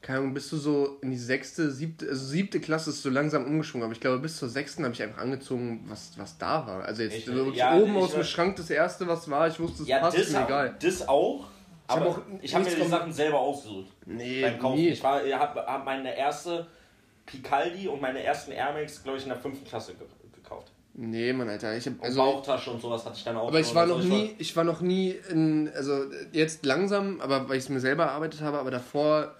keine 0.06 0.20
Ahnung, 0.20 0.34
bist 0.34 0.52
du 0.52 0.56
so 0.56 0.98
in 1.02 1.10
die 1.10 1.16
sechste, 1.18 1.68
siebte, 1.72 2.08
also 2.08 2.24
siebte 2.24 2.60
Klasse 2.60 2.90
ist 2.90 3.02
so 3.02 3.10
langsam 3.10 3.44
umgeschwungen, 3.44 3.84
aber 3.86 3.92
ich 3.92 3.98
glaube 4.00 4.20
bis 4.20 4.36
zur 4.36 4.48
sechsten 4.48 4.84
habe 4.84 4.94
ich 4.94 5.02
einfach 5.02 5.20
angezogen, 5.20 5.84
was, 5.88 6.12
was 6.16 6.38
da 6.38 6.64
war. 6.64 6.84
Also 6.84 7.02
jetzt 7.02 7.16
Ich- 7.18 7.24
so 7.24 7.34
wirklich 7.34 7.56
ja, 7.56 7.76
oben 7.76 7.96
aus 7.96 8.12
dem 8.12 8.22
Schrank 8.22 8.54
das 8.54 8.70
erste, 8.70 9.08
was 9.08 9.28
war, 9.28 9.48
ich 9.48 9.58
wusste, 9.58 9.82
es 9.82 9.88
Ja, 9.88 9.98
passt, 9.98 10.16
das, 10.16 10.30
mir 10.30 10.44
egal. 10.44 10.76
das 10.80 11.08
auch. 11.08 11.46
Aber 11.88 12.06
auch 12.06 12.20
ich 12.40 12.54
habe 12.54 12.64
mir 12.64 12.74
die 12.76 12.86
Sachen 12.86 13.12
selber 13.12 13.40
ausgesucht. 13.40 13.88
Nee, 14.06 14.42
beim 14.42 14.58
Kaufen. 14.60 14.76
nie. 14.76 14.88
Ich 14.90 15.02
habe 15.02 15.66
hab 15.66 15.84
meine 15.84 16.16
erste 16.16 16.66
Picaldi 17.26 17.88
und 17.88 18.00
meine 18.00 18.22
ersten 18.22 18.52
Air 18.52 18.72
Max, 18.74 19.02
glaube 19.02 19.18
ich, 19.18 19.24
in 19.24 19.30
der 19.30 19.38
fünften 19.38 19.64
Klasse 19.66 19.94
ge 19.94 20.06
gekauft. 20.32 20.70
Nee, 20.94 21.32
Mann, 21.32 21.48
Alter, 21.48 21.76
ich 21.76 21.84
habe 21.86 21.96
also 22.00 22.18
Bauchtasche 22.18 22.70
und 22.70 22.80
sowas 22.80 23.04
hatte 23.04 23.16
ich 23.18 23.24
dann 23.24 23.36
auch. 23.36 23.48
Aber 23.48 23.58
ich 23.60 23.74
war 23.74 23.86
noch 23.86 24.02
nie, 24.02 24.34
ich 24.38 24.54
war 24.56 24.62
noch 24.64 24.80
nie 24.80 25.16
in, 25.30 25.68
also 25.74 26.04
jetzt 26.32 26.64
langsam, 26.64 27.20
aber 27.20 27.48
weil 27.48 27.58
ich 27.58 27.64
es 27.64 27.68
mir 27.70 27.80
selber 27.80 28.04
erarbeitet 28.04 28.40
habe, 28.40 28.58
aber 28.58 28.70
davor 28.70 29.34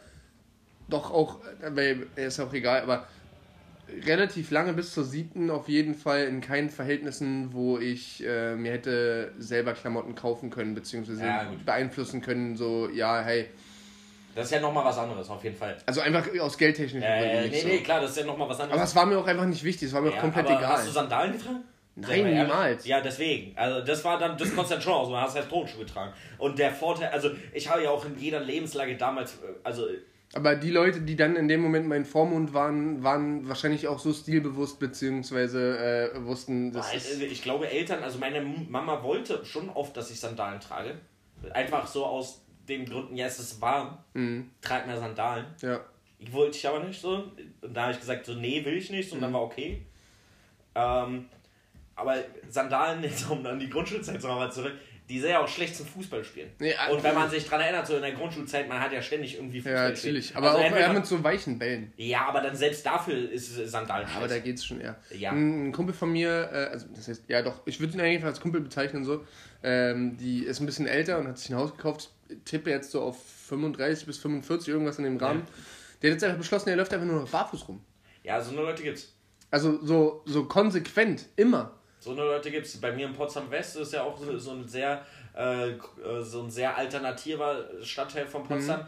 doch 0.89 1.11
auch, 1.11 1.41
weil 1.69 2.07
ist 2.17 2.41
auch 2.41 2.53
egal, 2.53 2.83
aber 2.83 3.07
relativ 4.05 4.51
lange 4.51 4.73
bis 4.73 4.93
zur 4.93 5.05
siebten 5.05 5.51
auf 5.51 5.69
jeden 5.69 5.95
Fall 5.95 6.25
in 6.25 6.41
keinen 6.41 6.71
Verhältnissen, 6.71 7.53
wo 7.53 7.79
ich 7.79 8.25
äh, 8.27 8.57
mir 8.57 8.73
hätte 8.73 9.33
selber 9.39 9.75
Klamotten 9.75 10.15
kaufen 10.15 10.51
können, 10.51 10.75
beziehungsweise 10.75 11.25
Ja, 11.27 11.53
beeinflussen 11.65 12.21
können, 12.21 12.57
so, 12.57 12.89
ja, 12.89 13.21
hey, 13.23 13.49
Das 14.35 14.47
ist 14.47 14.51
ja 14.53 14.61
nochmal 14.61 14.85
was 14.85 14.99
anderes, 14.99 15.29
auf 15.31 15.43
jeden 15.45 15.57
Fall. 15.57 15.77
also 15.87 16.01
einfach 16.01 16.27
aus 16.41 16.59
geldtechnischen 16.59 17.01
Gründen 17.01 17.37
Äh, 17.37 17.43
nicht 17.49 17.53
nee, 17.53 17.61
so. 17.63 17.69
nee, 17.69 17.79
klar, 17.81 18.01
das 18.01 18.11
ist 18.11 18.19
ja 18.19 18.25
nochmal 18.25 18.49
was 18.49 18.59
anderes. 18.61 18.75
Aber 18.75 18.85
es 18.85 18.95
war 18.97 19.07
mir 19.07 19.19
auch 19.19 19.27
einfach 19.27 19.47
nicht 19.47 19.63
wichtig, 19.63 19.89
es 19.89 19.95
war 19.95 20.03
mir 20.03 20.11
auch 20.11 20.15
Ja, 20.15 20.21
komplett 20.21 20.47
aber 20.47 20.59
egal. 20.59 20.73
Hast 20.79 20.89
du 20.89 20.93
Sandalen 20.93 21.33
getragen? 21.33 21.63
Nein, 21.99 22.35
niemals. 22.35 22.85
Ja, 22.85 23.01
deswegen. 23.01 23.57
Also 23.57 23.81
das 23.87 24.05
war 24.05 24.19
dann, 24.19 24.37
das 24.37 24.49
konntest 24.55 24.71
du 24.73 24.75
dann 24.75 24.83
schon 24.83 24.93
aus, 24.93 25.09
du 25.09 25.17
hast 25.17 25.35
halt 25.37 25.49
Tonschuhe 25.49 25.85
getragen. 25.85 26.13
Und 26.37 26.59
der 26.59 26.71
Vorteil, 26.73 27.09
also 27.09 27.31
ich 27.55 27.71
habe 27.71 27.83
ja 27.85 27.91
auch 27.91 28.05
in 28.05 28.19
jeder 28.19 28.41
Lebenslage 28.41 28.97
damals, 28.97 29.35
äh, 29.37 29.37
also 29.65 29.87
Aber 30.35 30.55
die 30.57 30.71
Leute, 30.71 31.01
die 31.03 31.17
dann 31.17 31.37
in 31.37 31.49
dem 31.49 31.61
Moment 31.61 31.87
mein 31.87 32.05
Vormund 32.05 32.53
waren, 32.53 33.03
waren 33.03 33.49
wahrscheinlich 33.49 33.87
auch 33.89 33.99
so 33.99 34.13
stilbewusst, 34.13 34.79
beziehungsweise 34.79 35.79
äh, 36.15 36.25
wussten, 36.25 36.73
das 36.73 36.91
Weil, 36.91 36.97
ist. 36.97 37.21
äh, 37.21 37.27
ich 37.27 37.43
glaube, 37.43 37.69
Eltern, 37.71 38.03
also 38.03 38.19
meine 38.19 38.41
Mama 38.43 39.03
wollte 39.03 39.45
schon 39.45 39.71
oft, 39.71 39.97
dass 39.97 40.11
ich 40.11 40.19
Sandalen 40.21 40.61
trage. 40.61 40.97
Einfach 41.55 41.87
so 41.87 42.05
aus 42.05 42.43
den 42.69 42.85
Gründen, 42.85 43.17
ja, 43.17 43.27
es 43.27 43.39
ist 43.39 43.61
warm, 43.61 43.99
Mhm. 44.15 44.51
trag 44.61 44.87
mehr 44.87 44.99
Sandalen. 44.99 45.47
Ja. 45.63 45.81
Ich 46.19 46.33
wollte 46.33 46.57
ich 46.57 46.67
aber 46.67 46.83
nicht 46.83 47.01
so. 47.01 47.25
Und 47.61 47.75
da 47.75 47.83
habe 47.83 47.93
ich 47.93 48.01
gesagt, 48.01 48.27
so, 48.27 48.35
nee, 48.35 48.65
will 48.65 48.77
ich 48.77 48.91
nicht. 48.91 49.13
Und 49.13 49.21
dann 49.21 49.33
war 49.33 49.43
okay. 49.43 49.83
Ähm, 50.75 51.27
aber 51.95 52.17
Sandalen, 52.49 53.03
jetzt 53.05 53.31
um 53.31 53.45
an 53.47 53.59
die 53.59 53.71
Grundschulzeit 53.71 54.21
zu 54.21 54.27
nochmal 54.29 54.51
zurück. 54.53 54.73
Die 55.09 55.21
sind 55.21 55.31
ja 55.31 55.41
auch 55.41 55.49
schlecht 55.49 55.77
zum 55.77 55.87
Fußball 55.87 56.25
spielen. 56.25 56.51
Ja, 56.61 56.89
und 56.91 57.03
wenn 57.03 57.15
man 57.15 57.31
sich 57.31 57.47
dran 57.47 57.61
erinnert, 57.61 57.87
so 57.87 57.95
in 57.97 58.03
der 58.03 58.13
Grundschulzeit, 58.13 58.69
man 58.69 58.81
hat 58.81 58.93
ja 58.93 59.01
ständig 59.01 59.37
irgendwie 59.37 59.61
Fußball 59.61 59.75
Ja, 59.75 59.89
natürlich. 59.89 60.35
Aber 60.35 60.51
Also 60.51 60.65
auch 60.65 60.77
eher 60.77 60.93
mit 60.93 61.07
so 61.07 61.23
weichen 61.23 61.59
Bällen. 61.59 61.93
Ja, 61.97 62.27
aber 62.27 62.41
dann 62.41 62.57
selbst 62.57 62.85
dafür 62.85 63.31
ist 63.31 63.55
Sandalen 63.55 64.09
Aber 64.17 64.27
da 64.27 64.39
geht's 64.39 64.65
schon 64.65 64.81
eher. 64.81 64.97
Ja. 65.17 65.31
Ein 65.31 65.71
Kumpel 65.73 65.95
von 65.95 66.11
mir, 66.11 66.51
äh, 66.53 66.73
also 66.73 66.87
das 66.95 67.07
heißt, 67.07 67.25
ja 67.29 67.43
doch, 67.43 67.61
ich 67.67 67.79
würde 67.79 67.95
ihn 67.95 68.01
eigentlich 68.01 68.25
als 68.25 68.41
Kumpel 68.41 68.61
bezeichnen 68.61 69.05
so. 69.05 69.25
Ähm, 69.63 70.17
die 70.17 70.45
ist 70.45 70.61
ein 70.61 70.67
bisschen 70.67 70.87
älter 70.87 71.19
und 71.19 71.29
hat 71.29 71.39
sich 71.39 71.51
ein 71.51 71.57
Haus 71.57 71.77
gekauft. 71.77 72.11
Tippe 72.45 72.71
jetzt 72.71 72.91
so 72.91 73.03
auf 73.03 73.23
35 73.49 74.07
bis 74.07 74.19
45, 74.19 74.69
irgendwas 74.69 74.99
in 74.99 75.05
dem 75.05 75.17
Rahmen. 75.19 75.47
Der 76.03 76.11
hat 76.11 76.17
jetzt 76.17 76.25
einfach 76.25 76.39
beschlossen, 76.39 76.69
er 76.69 76.77
läuft 76.77 76.93
einfach 76.93 77.07
nur 77.07 77.21
noch 77.21 77.29
barfuß 77.31 77.69
rum. 77.69 77.81
Ja, 78.25 78.41
so 78.41 78.51
eine 78.51 78.63
Leute 78.63 78.83
gibt's. 78.83 79.13
Also 79.51 79.79
so, 79.85 80.23
so 80.27 80.45
konsequent, 80.45 81.27
immer. 81.37 81.79
So 82.07 82.13
eine 82.13 82.23
Leute 82.23 82.51
gibt's. 82.53 82.77
Bei 82.81 82.93
mir 82.93 83.07
in 83.07 83.13
Potsdam 83.13 83.51
West 83.51 83.77
ist 83.77 83.93
ja 83.93 84.05
auch 84.05 84.17
so, 84.17 84.39
so 84.39 84.53
ein 84.53 84.67
sehr 84.69 85.05
äh, 85.37 85.71
äh, 85.73 85.77
so 86.23 86.43
ein 86.45 86.51
sehr 86.51 86.77
alternativer 86.77 87.65
Stadtteil 87.83 88.27
von 88.27 88.45
Potsdam. 88.45 88.87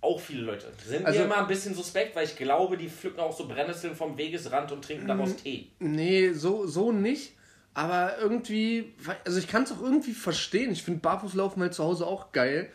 Auch 0.00 0.20
viele 0.20 0.42
Leute. 0.42 0.66
Sind 0.86 1.00
Mhm. 1.00 1.06
Also- 1.06 1.18
mir 1.18 1.24
immer 1.26 1.38
ein 1.38 1.46
bisschen 1.48 1.74
suspekt, 1.74 2.14
weil 2.14 2.24
ich 2.26 2.36
glaube, 2.36 2.76
die 2.76 2.88
pflücken 2.88 3.20
auch 3.20 3.36
so 3.36 3.48
Brennnesseln 3.48 3.94
vom 3.96 4.16
Wegesrand 4.16 4.70
und 4.70 4.84
trinken 4.84 5.08
daraus 5.08 5.34
Tee. 5.36 5.70
Nee, 5.80 6.32
so, 6.32 6.66
so 6.66 6.92
nicht. 6.92 7.32
Aber 7.74 8.18
irgendwie, 8.20 8.94
also 9.24 9.38
ich 9.38 9.48
kann 9.48 9.64
es 9.64 9.72
auch 9.72 9.82
irgendwie 9.82 10.12
verstehen. 10.12 10.70
Ich 10.70 10.82
finde 10.84 11.00
Barfußlaufen 11.00 11.60
halt 11.60 11.74
zu 11.74 11.82
Hause 11.82 12.06
auch 12.06 12.30
geil. 12.32 12.70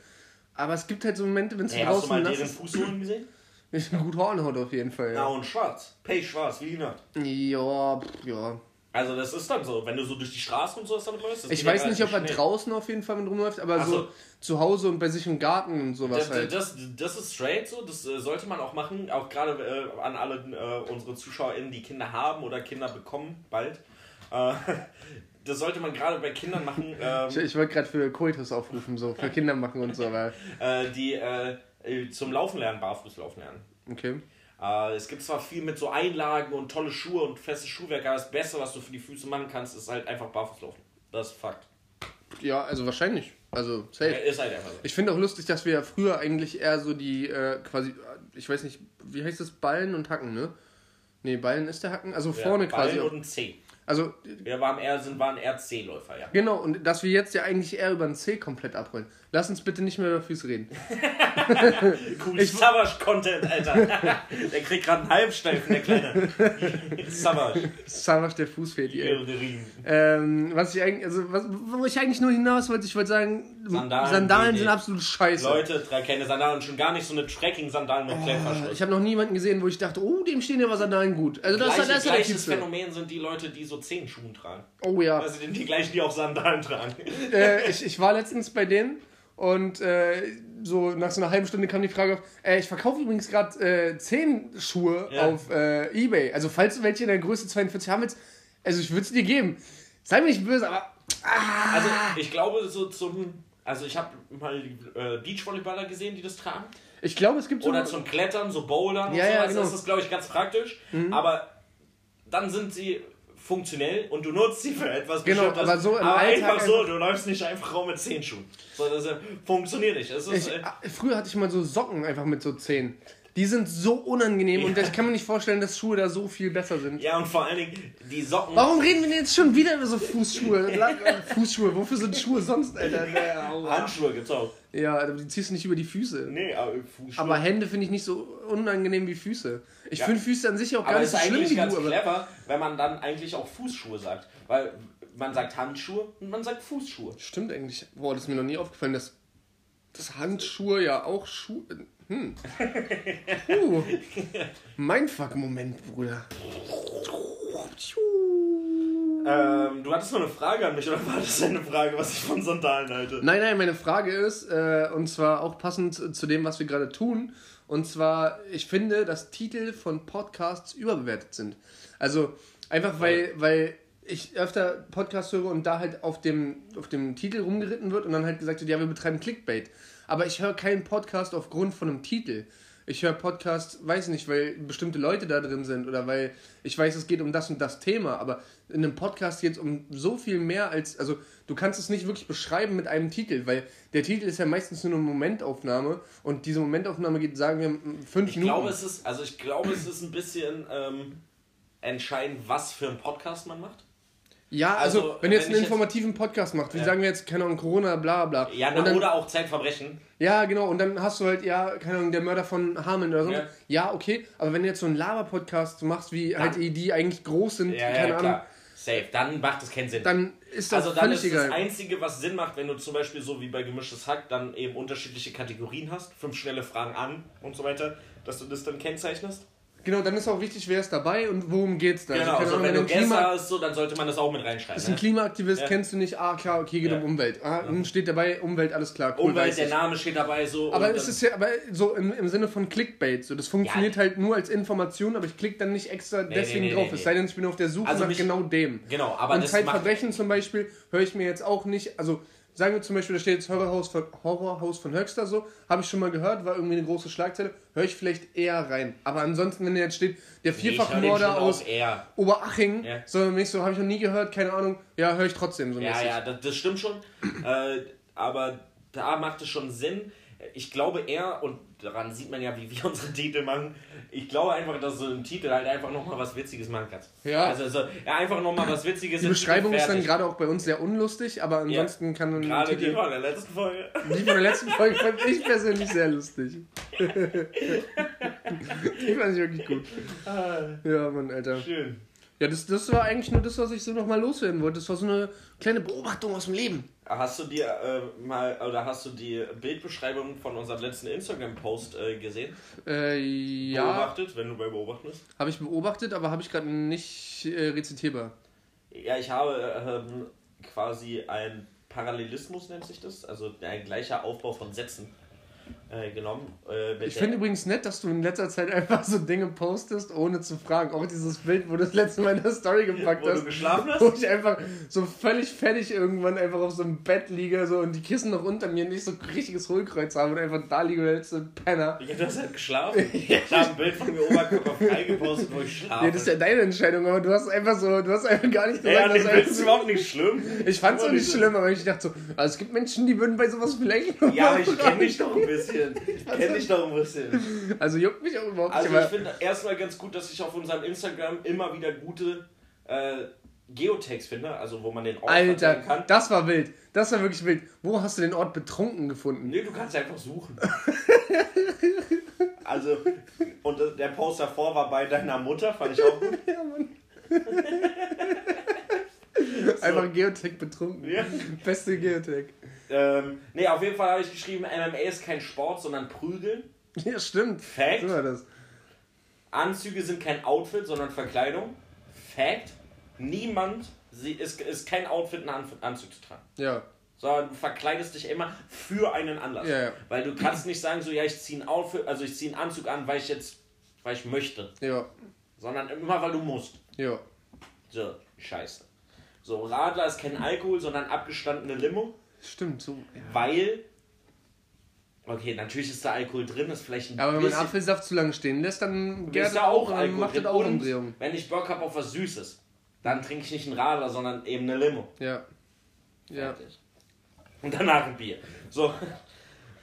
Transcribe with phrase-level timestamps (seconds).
[0.56, 2.48] Aber es gibt halt so Momente, wenn es Hey, hast du draußen mal deren.
[2.50, 3.26] Fußsohlen gesehen?
[3.72, 5.10] Ich bin gut Hornhaut auf jeden Fall.
[5.10, 5.96] Ja, Ja, und schwarz.
[6.04, 7.04] Pay schwarz, wie die Nacht.
[7.16, 8.60] ja, pff, ja.
[8.92, 11.44] Also das ist dann so, wenn du so durch die Straßen und so damit läufst.
[11.44, 12.36] das Ich ja weiß nicht, ob er schnell.
[12.36, 14.08] draußen auf jeden Fall mit rumläuft, aber so so.
[14.40, 16.52] zu Hause und bei sich im Garten und sowas Das, halt.
[16.54, 20.16] das, das ist straight so, das äh, sollte man auch machen, auch gerade äh, an
[20.16, 23.80] alle äh, unsere ZuschauerInnen, die Kinder haben oder Kinder bekommen, bald.
[24.32, 24.54] Äh,
[25.46, 28.98] das sollte man gerade bei Kindern machen, ähm, Ich, ich wollte gerade für Coitus aufrufen,
[28.98, 31.58] so für Kinder machen und so, aber äh, die äh,
[32.10, 33.62] zum Laufen lernen, barfuß laufen lernen.
[33.92, 34.20] okay.
[34.62, 38.16] Äh, es gibt zwar viel mit so Einlagen und tolle Schuhe und festes Schuhwerk, aber
[38.16, 40.82] das Beste, was du für die Füße machen kannst, ist halt einfach barfuß laufen.
[41.12, 41.66] Das ist Fakt.
[42.42, 43.34] Ja, also wahrscheinlich.
[43.52, 44.12] Also safe.
[44.12, 44.80] Ist halt einfach so.
[44.84, 47.96] Ich finde auch lustig, dass wir ja früher eigentlich eher so die äh, quasi,
[48.36, 50.54] ich weiß nicht, wie heißt das, Ballen und Hacken, ne?
[51.24, 52.98] Nee, Ballen ist der Hacken, also vorne ja, quasi.
[52.98, 53.56] Ballen und ein C.
[53.86, 56.28] Also Wir waren eher, sind, waren eher C-Läufer, ja.
[56.32, 59.08] genau, und dass wir jetzt ja eigentlich eher über ein C komplett abrollen.
[59.32, 60.70] Lass uns bitte nicht mehr über Füße reden.
[62.26, 63.74] Cool Savage-Content, Alter.
[64.52, 66.30] der kriegt gerade einen Halbsteifen, der Kleine.
[67.08, 67.72] Savage.
[67.86, 69.60] Savage der Fußfeti, ey.
[69.84, 73.44] Ähm, was ich eigentlich, also was, wo ich eigentlich nur hinaus wollte, ich wollte sagen,
[73.66, 75.44] Sandalen, Sandalen sind absolut scheiße.
[75.48, 78.74] Leute, trage keine Sandalen und schon gar nicht so eine Trekking-Sandalen mit Klettverschluss.
[78.74, 81.44] Ich habe noch niemanden gesehen, wo ich dachte, oh, dem stehen aber Sandalen gut.
[81.44, 82.52] Also das, Gleiche, das ist der gleiches Tiefste.
[82.52, 84.64] Phänomen sind die Leute, die so Zehenschuhen tragen.
[84.86, 85.20] Oh ja.
[85.20, 86.94] Also die, die gleichen, die auch Sandalen tragen.
[87.32, 88.98] äh, ich, ich war letztens bei denen
[89.40, 93.02] und äh, so nach so einer halben Stunde kam die Frage auf, äh, ich verkaufe
[93.02, 93.58] übrigens gerade
[93.94, 95.28] äh, 10 Schuhe Ja.
[95.28, 96.34] auf äh, Ebay.
[96.34, 98.18] Also falls du welche in der Größe 42 haben willst,
[98.66, 99.56] also ich würde es dir geben.
[100.04, 100.92] Sei mir nicht böse, aber
[101.74, 103.34] Also ich glaube so zum...
[103.64, 104.58] Also ich habe mal
[104.96, 106.66] äh, Beachvolleyballer gesehen, die das tragen.
[107.02, 107.70] ich glaube, es gibt so...
[107.70, 109.34] Oder zum Klettern, so Bouldern Ja, und so.
[109.36, 109.62] ja, also genau.
[109.70, 110.82] Das ist, glaube ich, ganz praktisch.
[111.12, 111.50] Aber
[112.30, 113.00] dann sind sie
[113.50, 115.70] funktionell und du nutzt sie für etwas Genau, Bestimmtes.
[115.70, 118.46] aber so im aber Alltag einfach so, du läufst nicht einfach rum mit Zehenschuhen.
[118.78, 120.12] So, das äh, funktioniert nicht.
[120.12, 122.96] Es ist, ich, äh, ah, früher hatte ich mal so Socken einfach mit so 10.
[123.36, 126.52] Die sind so unangenehm und ich kann mir nicht vorstellen, dass Schuhe da so viel
[126.52, 127.02] besser sind.
[127.02, 128.56] ja, und vor allen Dingen die Socken.
[128.56, 130.78] Warum reden wir denn jetzt schon wieder über so Fußschuhe?
[131.34, 133.08] Fußschuhe, wofür sind Schuhe sonst, Alter?
[133.68, 134.52] Handschuhe gibt's auch.
[134.72, 136.28] Ja, aber die ziehst du nicht über die Füße.
[136.30, 137.24] Nee, aber Fußschuhe.
[137.24, 139.62] Aber Hände finde ich nicht so unangenehm wie Füße.
[139.90, 140.06] Ich Ja.
[140.06, 141.80] finde Füße an sich auch gar aber nicht ist so schlimm eigentlich wie ganz du.
[141.80, 144.28] Aber clever, wenn man dann eigentlich auch Fußschuhe sagt.
[144.48, 144.74] Weil
[145.16, 147.16] man sagt Handschuhe und man sagt Fußschuhe.
[147.18, 147.88] stimmt eigentlich.
[147.96, 149.16] Boah, das ist mir noch nie aufgefallen, dass,
[149.94, 151.64] dass Handschuhe ja auch Schuhe.
[152.08, 152.36] Hm.
[153.48, 153.84] Puh.
[154.78, 156.26] Mein Fuck-Moment, Bruder.
[159.30, 162.22] Ähm, du hattest noch eine Frage an mich, oder war das eine Frage, was ich
[162.22, 163.20] von Sandalen halte?
[163.22, 166.90] Nein, nein, meine Frage ist, äh, und zwar auch passend zu dem, was wir gerade
[166.90, 167.34] tun.
[167.68, 171.56] Und zwar, ich finde, dass Titel von Podcasts überbewertet sind.
[172.00, 172.34] Also
[172.70, 177.42] einfach, weil, weil ich öfter Podcasts höre und da halt auf dem, auf dem Titel
[177.42, 179.70] rumgeritten wird und dann halt gesagt wird, ja, wir betreiben Clickbait.
[180.08, 182.46] Aber ich höre keinen Podcast aufgrund von einem Titel.
[182.90, 186.32] Ich höre Podcasts, weiß nicht, weil bestimmte Leute da drin sind oder weil
[186.64, 188.18] ich weiß, es geht um das und das Thema.
[188.18, 191.90] Aber in einem Podcast geht es um so viel mehr als, also du kannst es
[191.90, 193.62] nicht wirklich beschreiben mit einem Titel, weil
[193.94, 197.70] der Titel ist ja meistens nur eine Momentaufnahme und diese Momentaufnahme geht, sagen wir,
[198.08, 198.56] fünf Ich Minuten.
[198.56, 201.18] glaube, es ist, also ich glaube, es ist ein bisschen ähm,
[201.82, 203.84] entscheidend, was für einen Podcast man macht.
[204.52, 206.86] Ja, also, also, wenn du jetzt einen ich jetzt- informativen Podcast machst, wie Ja.
[206.86, 208.50] sagen wir jetzt, keine Ahnung, Corona, bla bla.
[208.52, 210.00] Ja, na, dann, oder auch Zeitverbrechen.
[210.20, 213.24] Ja, genau, und dann hast du halt, ja, keine Ahnung, der Mörder von Hameln oder
[213.26, 213.32] so.
[213.32, 213.48] Ja.
[213.68, 217.58] Ja, okay, aber wenn du jetzt so einen Laber-Podcast machst, wie halt die, eigentlich groß
[217.58, 218.46] sind, Ja, keine ja, Ahnung, klar.
[218.76, 219.06] Safe.
[219.12, 220.04] Dann macht es keinen Sinn.
[220.04, 221.48] dann ist das also dann ist egal.
[221.48, 224.54] das Einzige, was Sinn macht, wenn du zum Beispiel so wie bei Gemischtes Hack dann
[224.56, 228.80] eben unterschiedliche Kategorien hast, fünf schnelle Fragen an und so weiter, dass du das dann
[228.80, 229.46] kennzeichnest.
[229.90, 232.14] Genau, dann ist auch wichtig, wer ist dabei und worum geht's da.
[232.16, 234.80] Genau, also Ahnung, wenn du Klima, hast, so, dann sollte man das auch mit reinschreiben.
[234.80, 234.98] ist ein Ne?
[235.00, 235.68] Klimaaktivist, Ja.
[235.68, 236.98] kennst du nicht, ah klar, okay, geht Ja.
[236.98, 237.40] um Umwelt.
[237.44, 239.68] Ah, hm, steht dabei, Umwelt, alles klar, cool, Umwelt, der.
[239.70, 240.72] Name steht dabei so.
[240.74, 243.26] Aber es ist ja aber so im, im Sinne von Clickbait.
[243.26, 246.68] So, das funktioniert halt nur als Information, aber ich klicke dann nicht extra deswegen nee,
[246.70, 246.84] nee, drauf.
[246.84, 247.04] nee, Es nee.
[247.06, 248.80] sei denn, ich bin auf der Suche Also nach mich- genau dem.
[248.90, 252.22] Genau, aber Und das macht Zeitverbrechen zum Beispiel höre ich mir jetzt auch nicht, also
[252.54, 255.88] sagen wir zum Beispiel, da steht jetzt Horrorhaus von, Horrorhaus von Höxter so, habe ich
[255.90, 258.96] schon mal gehört, war irgendwie eine große Schlagzeile, höre ich vielleicht eher rein.
[259.04, 262.06] Aber ansonsten, wenn da jetzt steht, der Vierfachmörder aus eher.
[262.16, 263.02] Oberaching, Ja.
[263.06, 265.80] so nicht so, habe ich noch nie gehört, keine Ahnung, ja, höre ich trotzdem so
[265.80, 266.06] Ja, mäßig.
[266.08, 266.94] ja, das, das stimmt schon.
[267.46, 267.82] äh,
[268.16, 268.60] aber
[268.92, 270.12] da macht es schon Sinn.
[270.54, 273.76] Ich glaube eher, und daran sieht man ja, wie wir unsere Titel machen,
[274.12, 277.00] ich glaube einfach, dass so ein Titel halt einfach nochmal was Witziges machen kann.
[277.24, 277.46] Ja.
[277.46, 279.22] Also, also ja, einfach nochmal was Witziges.
[279.22, 282.42] Die im Beschreibung ist dann gerade auch bei uns sehr unlustig, aber ansonsten kann ein
[282.42, 282.96] Gerade die Titel...
[282.96, 283.90] von der letzten Folge.
[284.10, 286.58] Die von der letzten Folge fand ich persönlich sehr lustig.
[287.00, 287.06] die
[289.16, 289.86] fand ich wirklich gut.
[290.26, 291.62] Ja, Mann, Alter.
[291.62, 292.02] Schön.
[292.40, 294.80] Ja, das, das war eigentlich nur das, was ich so nochmal loswerden wollte.
[294.80, 296.86] Das war so eine kleine Beobachtung aus dem Leben.
[297.10, 302.20] Hast du dir äh, mal, oder hast du die Bildbeschreibung von unserem letzten Instagram-Post äh,
[302.20, 302.56] gesehen?
[302.86, 305.24] Äh, ja, Beobachtet, wenn du bei Beobachten bist?
[305.40, 308.32] habe ich beobachtet, aber habe ich gerade nicht äh, rezitierbar.
[308.92, 310.28] Ja, ich habe ähm,
[310.72, 315.12] quasi ein Parallelismus, nennt sich das, also ein gleicher Aufbau von Sätzen
[315.92, 316.54] äh, genommen.
[316.70, 320.16] Äh, Ich der- finde übrigens nett, dass du in letzter Zeit einfach so Dinge postest,
[320.16, 320.92] ohne zu fragen.
[320.94, 323.46] Auch dieses Bild, wo du das letzte Mal in der Story gepackt wo du hast.
[323.46, 324.02] geschlafen hast?
[324.02, 327.94] Wo ich einfach so völlig fertig irgendwann einfach auf so einem Bett liege so, und
[327.96, 331.08] die Kissen noch unter mir nicht so richtiges Hohlkreuz haben und einfach da liege wie
[331.10, 332.00] letzte Penner.
[332.08, 333.06] Ja, du hast halt geschlafen.
[333.14, 336.06] Ich habe ein Bild von mir Oberkörper frei gepostet, wo ich schlafe.
[336.06, 338.68] Nee, das ist ja deine Entscheidung, aber du hast einfach so, du hast einfach gar
[338.68, 340.44] nicht ja, gesagt, dass Bild einfach ist überhaupt nicht schlimm.
[340.66, 343.20] Ich fand's auch Aber nicht schlimm, aber ich dachte so, also es gibt Menschen, die
[343.20, 345.79] würden bei sowas vielleicht Ja, aber ich kenne dich doch ein bisschen.
[346.08, 347.76] Ich kenne dich doch ein bisschen.
[347.80, 348.98] Also juckt mich auch überhaupt Also nicht.
[348.98, 352.46] ich aber- finde erstmal ganz gut, dass ich auf unserem Instagram immer wieder gute
[352.86, 353.18] äh,
[353.70, 356.04] Geotags finde, also wo man den Ort Alter, kann.
[356.08, 356.72] das war wild.
[356.92, 357.62] Das war wirklich wild.
[357.84, 359.50] Wo hast du den Ort betrunken gefunden?
[359.50, 360.58] Nee, du kannst einfach suchen.
[362.64, 362.98] also,
[363.62, 366.38] und der Post davor war bei deiner Mutter, fand ich auch gut.
[366.48, 366.90] Ja, Mann.
[369.82, 371.08] Einfach Geotech betrunken.
[371.10, 371.24] Ja.
[371.64, 372.48] Beste Geotech.
[372.90, 376.64] Ähm, nee, auf jeden Fall habe ich geschrieben, MMA ist kein Sport, sondern Prügeln.
[377.06, 377.62] Ja, stimmt.
[377.62, 378.04] Fact.
[378.04, 378.46] Das.
[379.52, 381.76] Anzüge sind kein Outfit, sondern Verkleidung.
[382.36, 382.72] Fact.
[383.18, 386.42] Niemand sie- ist, ist kein Outfit, einen Anzug zu tragen.
[386.58, 386.82] Ja.
[387.18, 389.68] sondern du verkleidest dich immer für einen Anlass.
[389.68, 389.92] Ja, ja.
[390.08, 392.62] Weil du kannst nicht sagen, so ja, ich ziehe ein Outfit, also ich ziehe einen
[392.62, 393.58] Anzug an, weil ich jetzt,
[394.04, 395.06] weil ich möchte, Ja.
[395.58, 396.76] sondern immer, weil du musst.
[396.98, 397.20] Ja.
[397.90, 398.86] So, scheiße.
[399.44, 402.98] So, Radler ist kein Alkohol, sondern abgestandene Limo, Stimmt, so.
[403.14, 403.22] Ja.
[403.34, 403.84] weil,
[405.26, 408.34] okay, natürlich ist da Alkohol drin, ist vielleicht ein Aber wenn man Apfelsaft zu lange
[408.34, 410.44] stehen lässt, dann ist gärt da er auch dann Alkohol macht drin.
[410.44, 411.14] das auch Und Umdrehung.
[411.20, 412.62] wenn ich Bock habe auf was Süßes,
[413.04, 415.08] dann trinke ich nicht einen Radler, sondern eben eine Limo.
[415.20, 415.46] Ja.
[416.30, 416.54] Ja.
[416.54, 416.80] Fertig.
[417.62, 418.38] Und danach ein Bier.
[418.70, 418.94] So.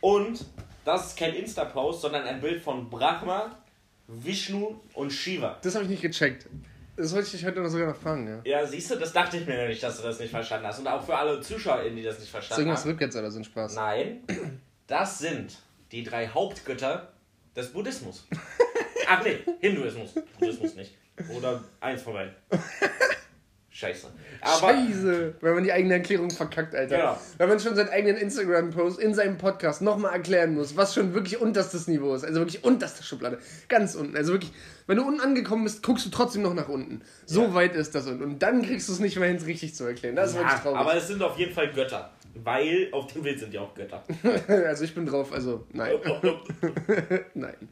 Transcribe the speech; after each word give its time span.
Und 0.01 0.45
das 0.85 1.09
ist 1.09 1.19
kein 1.19 1.35
Insta-Post, 1.35 2.01
sondern 2.03 2.23
ein 2.25 2.41
Bild 2.41 2.63
von 2.63 2.89
Brahma, 2.89 3.59
Vishnu 4.07 4.81
und 4.95 5.11
Shiva. 5.13 5.59
Das 5.63 5.75
habe 5.75 5.85
ich 5.85 5.91
nicht 5.91 6.03
gecheckt. 6.03 6.47
Das 6.97 7.13
wollte 7.13 7.27
ich 7.27 7.33
dich 7.33 7.45
heute 7.45 7.61
noch 7.61 7.69
sogar 7.69 7.89
noch 7.89 7.97
fragen, 7.97 8.27
ja. 8.27 8.41
Ja, 8.45 8.67
siehst 8.67 8.91
du, 8.91 8.97
das 8.97 9.13
dachte 9.13 9.37
ich 9.37 9.47
mir 9.47 9.57
nämlich, 9.57 9.81
dass 9.81 9.99
du 9.99 10.03
das 10.03 10.19
nicht 10.19 10.31
verstanden 10.31 10.67
hast. 10.67 10.79
Und 10.79 10.87
auch 10.89 11.05
für 11.05 11.17
alle 11.17 11.41
ZuschauerInnen, 11.41 11.97
die 11.97 12.03
das 12.03 12.19
nicht 12.19 12.31
verstanden 12.31 12.63
irgendwas 12.63 12.83
haben. 12.85 12.91
rückwärts 12.93 13.17
oder 13.17 13.31
so 13.31 13.39
ein 13.39 13.45
Spaß? 13.45 13.75
Nein, 13.75 14.21
das 14.87 15.19
sind 15.19 15.59
die 15.93 16.03
drei 16.03 16.29
Hauptgötter 16.29 17.13
des 17.55 17.73
Buddhismus. 17.73 18.27
Ach 19.09 19.23
nee, 19.23 19.39
Hinduismus. 19.61 20.15
Buddhismus 20.39 20.75
nicht. 20.75 20.95
Oder 21.35 21.63
eins 21.81 22.03
von 22.03 22.15
beiden. 22.15 22.35
Scheiße. 23.77 24.07
Aber 24.41 24.73
Scheiße, 24.73 25.35
wenn 25.43 25.55
man 25.55 25.63
die 25.63 25.71
eigene 25.71 25.93
Erklärung 25.93 26.31
verkackt, 26.31 26.75
Alter. 26.75 26.97
Genau. 26.97 27.19
Wenn 27.37 27.49
man 27.51 27.61
schon 27.61 27.77
seinen 27.77 27.91
eigenen 27.91 28.17
Instagram-Post 28.17 28.99
in 28.99 29.13
seinem 29.13 29.37
Podcast 29.37 29.83
nochmal 29.83 30.15
erklären 30.15 30.55
muss, 30.55 30.79
was 30.79 30.95
schon 30.95 31.13
wirklich 31.13 31.39
unterstes 31.43 31.87
Niveau 31.87 32.15
ist. 32.15 32.25
Also 32.25 32.41
wirklich 32.41 32.65
unterste 32.65 33.03
Schublade. 33.03 33.39
Ganz 33.69 33.95
unten. 33.95 34.17
Also 34.17 34.33
wirklich, 34.33 34.51
wenn 34.87 34.97
du 34.97 35.07
unten 35.07 35.21
angekommen 35.21 35.65
bist, 35.65 35.83
guckst 35.83 36.07
du 36.07 36.11
trotzdem 36.11 36.41
noch 36.41 36.55
nach 36.55 36.71
unten. 36.71 37.03
So 37.27 37.43
Ja. 37.43 37.55
weit 37.55 37.77
ist 37.77 37.95
das 37.95 38.07
unten. 38.07 38.23
Und 38.23 38.39
dann 38.43 38.63
kriegst 38.63 38.89
du 38.89 38.95
es 38.95 38.99
nicht 38.99 39.19
mehr 39.19 39.29
hin, 39.29 39.37
es 39.37 39.45
richtig 39.45 39.75
zu 39.75 39.85
erklären. 39.85 40.17
Das 40.17 40.31
ist 40.31 40.37
wirklich 40.37 40.55
ja, 40.55 40.59
traurig. 40.61 40.79
aber 40.81 40.95
es 40.97 41.07
sind 41.09 41.23
auf 41.23 41.39
jeden 41.39 41.53
Fall 41.53 41.71
Götter. 41.71 42.11
Weil 42.43 42.89
auf 42.93 43.13
dem 43.13 43.25
Bild 43.25 43.39
sind 43.39 43.53
ja 43.53 43.61
auch 43.61 43.75
Götter. 43.75 44.03
also 44.49 44.85
ich 44.85 44.95
bin 44.95 45.05
drauf, 45.05 45.35
also 45.35 45.67
nein. 45.75 45.97
nein. 47.35 47.69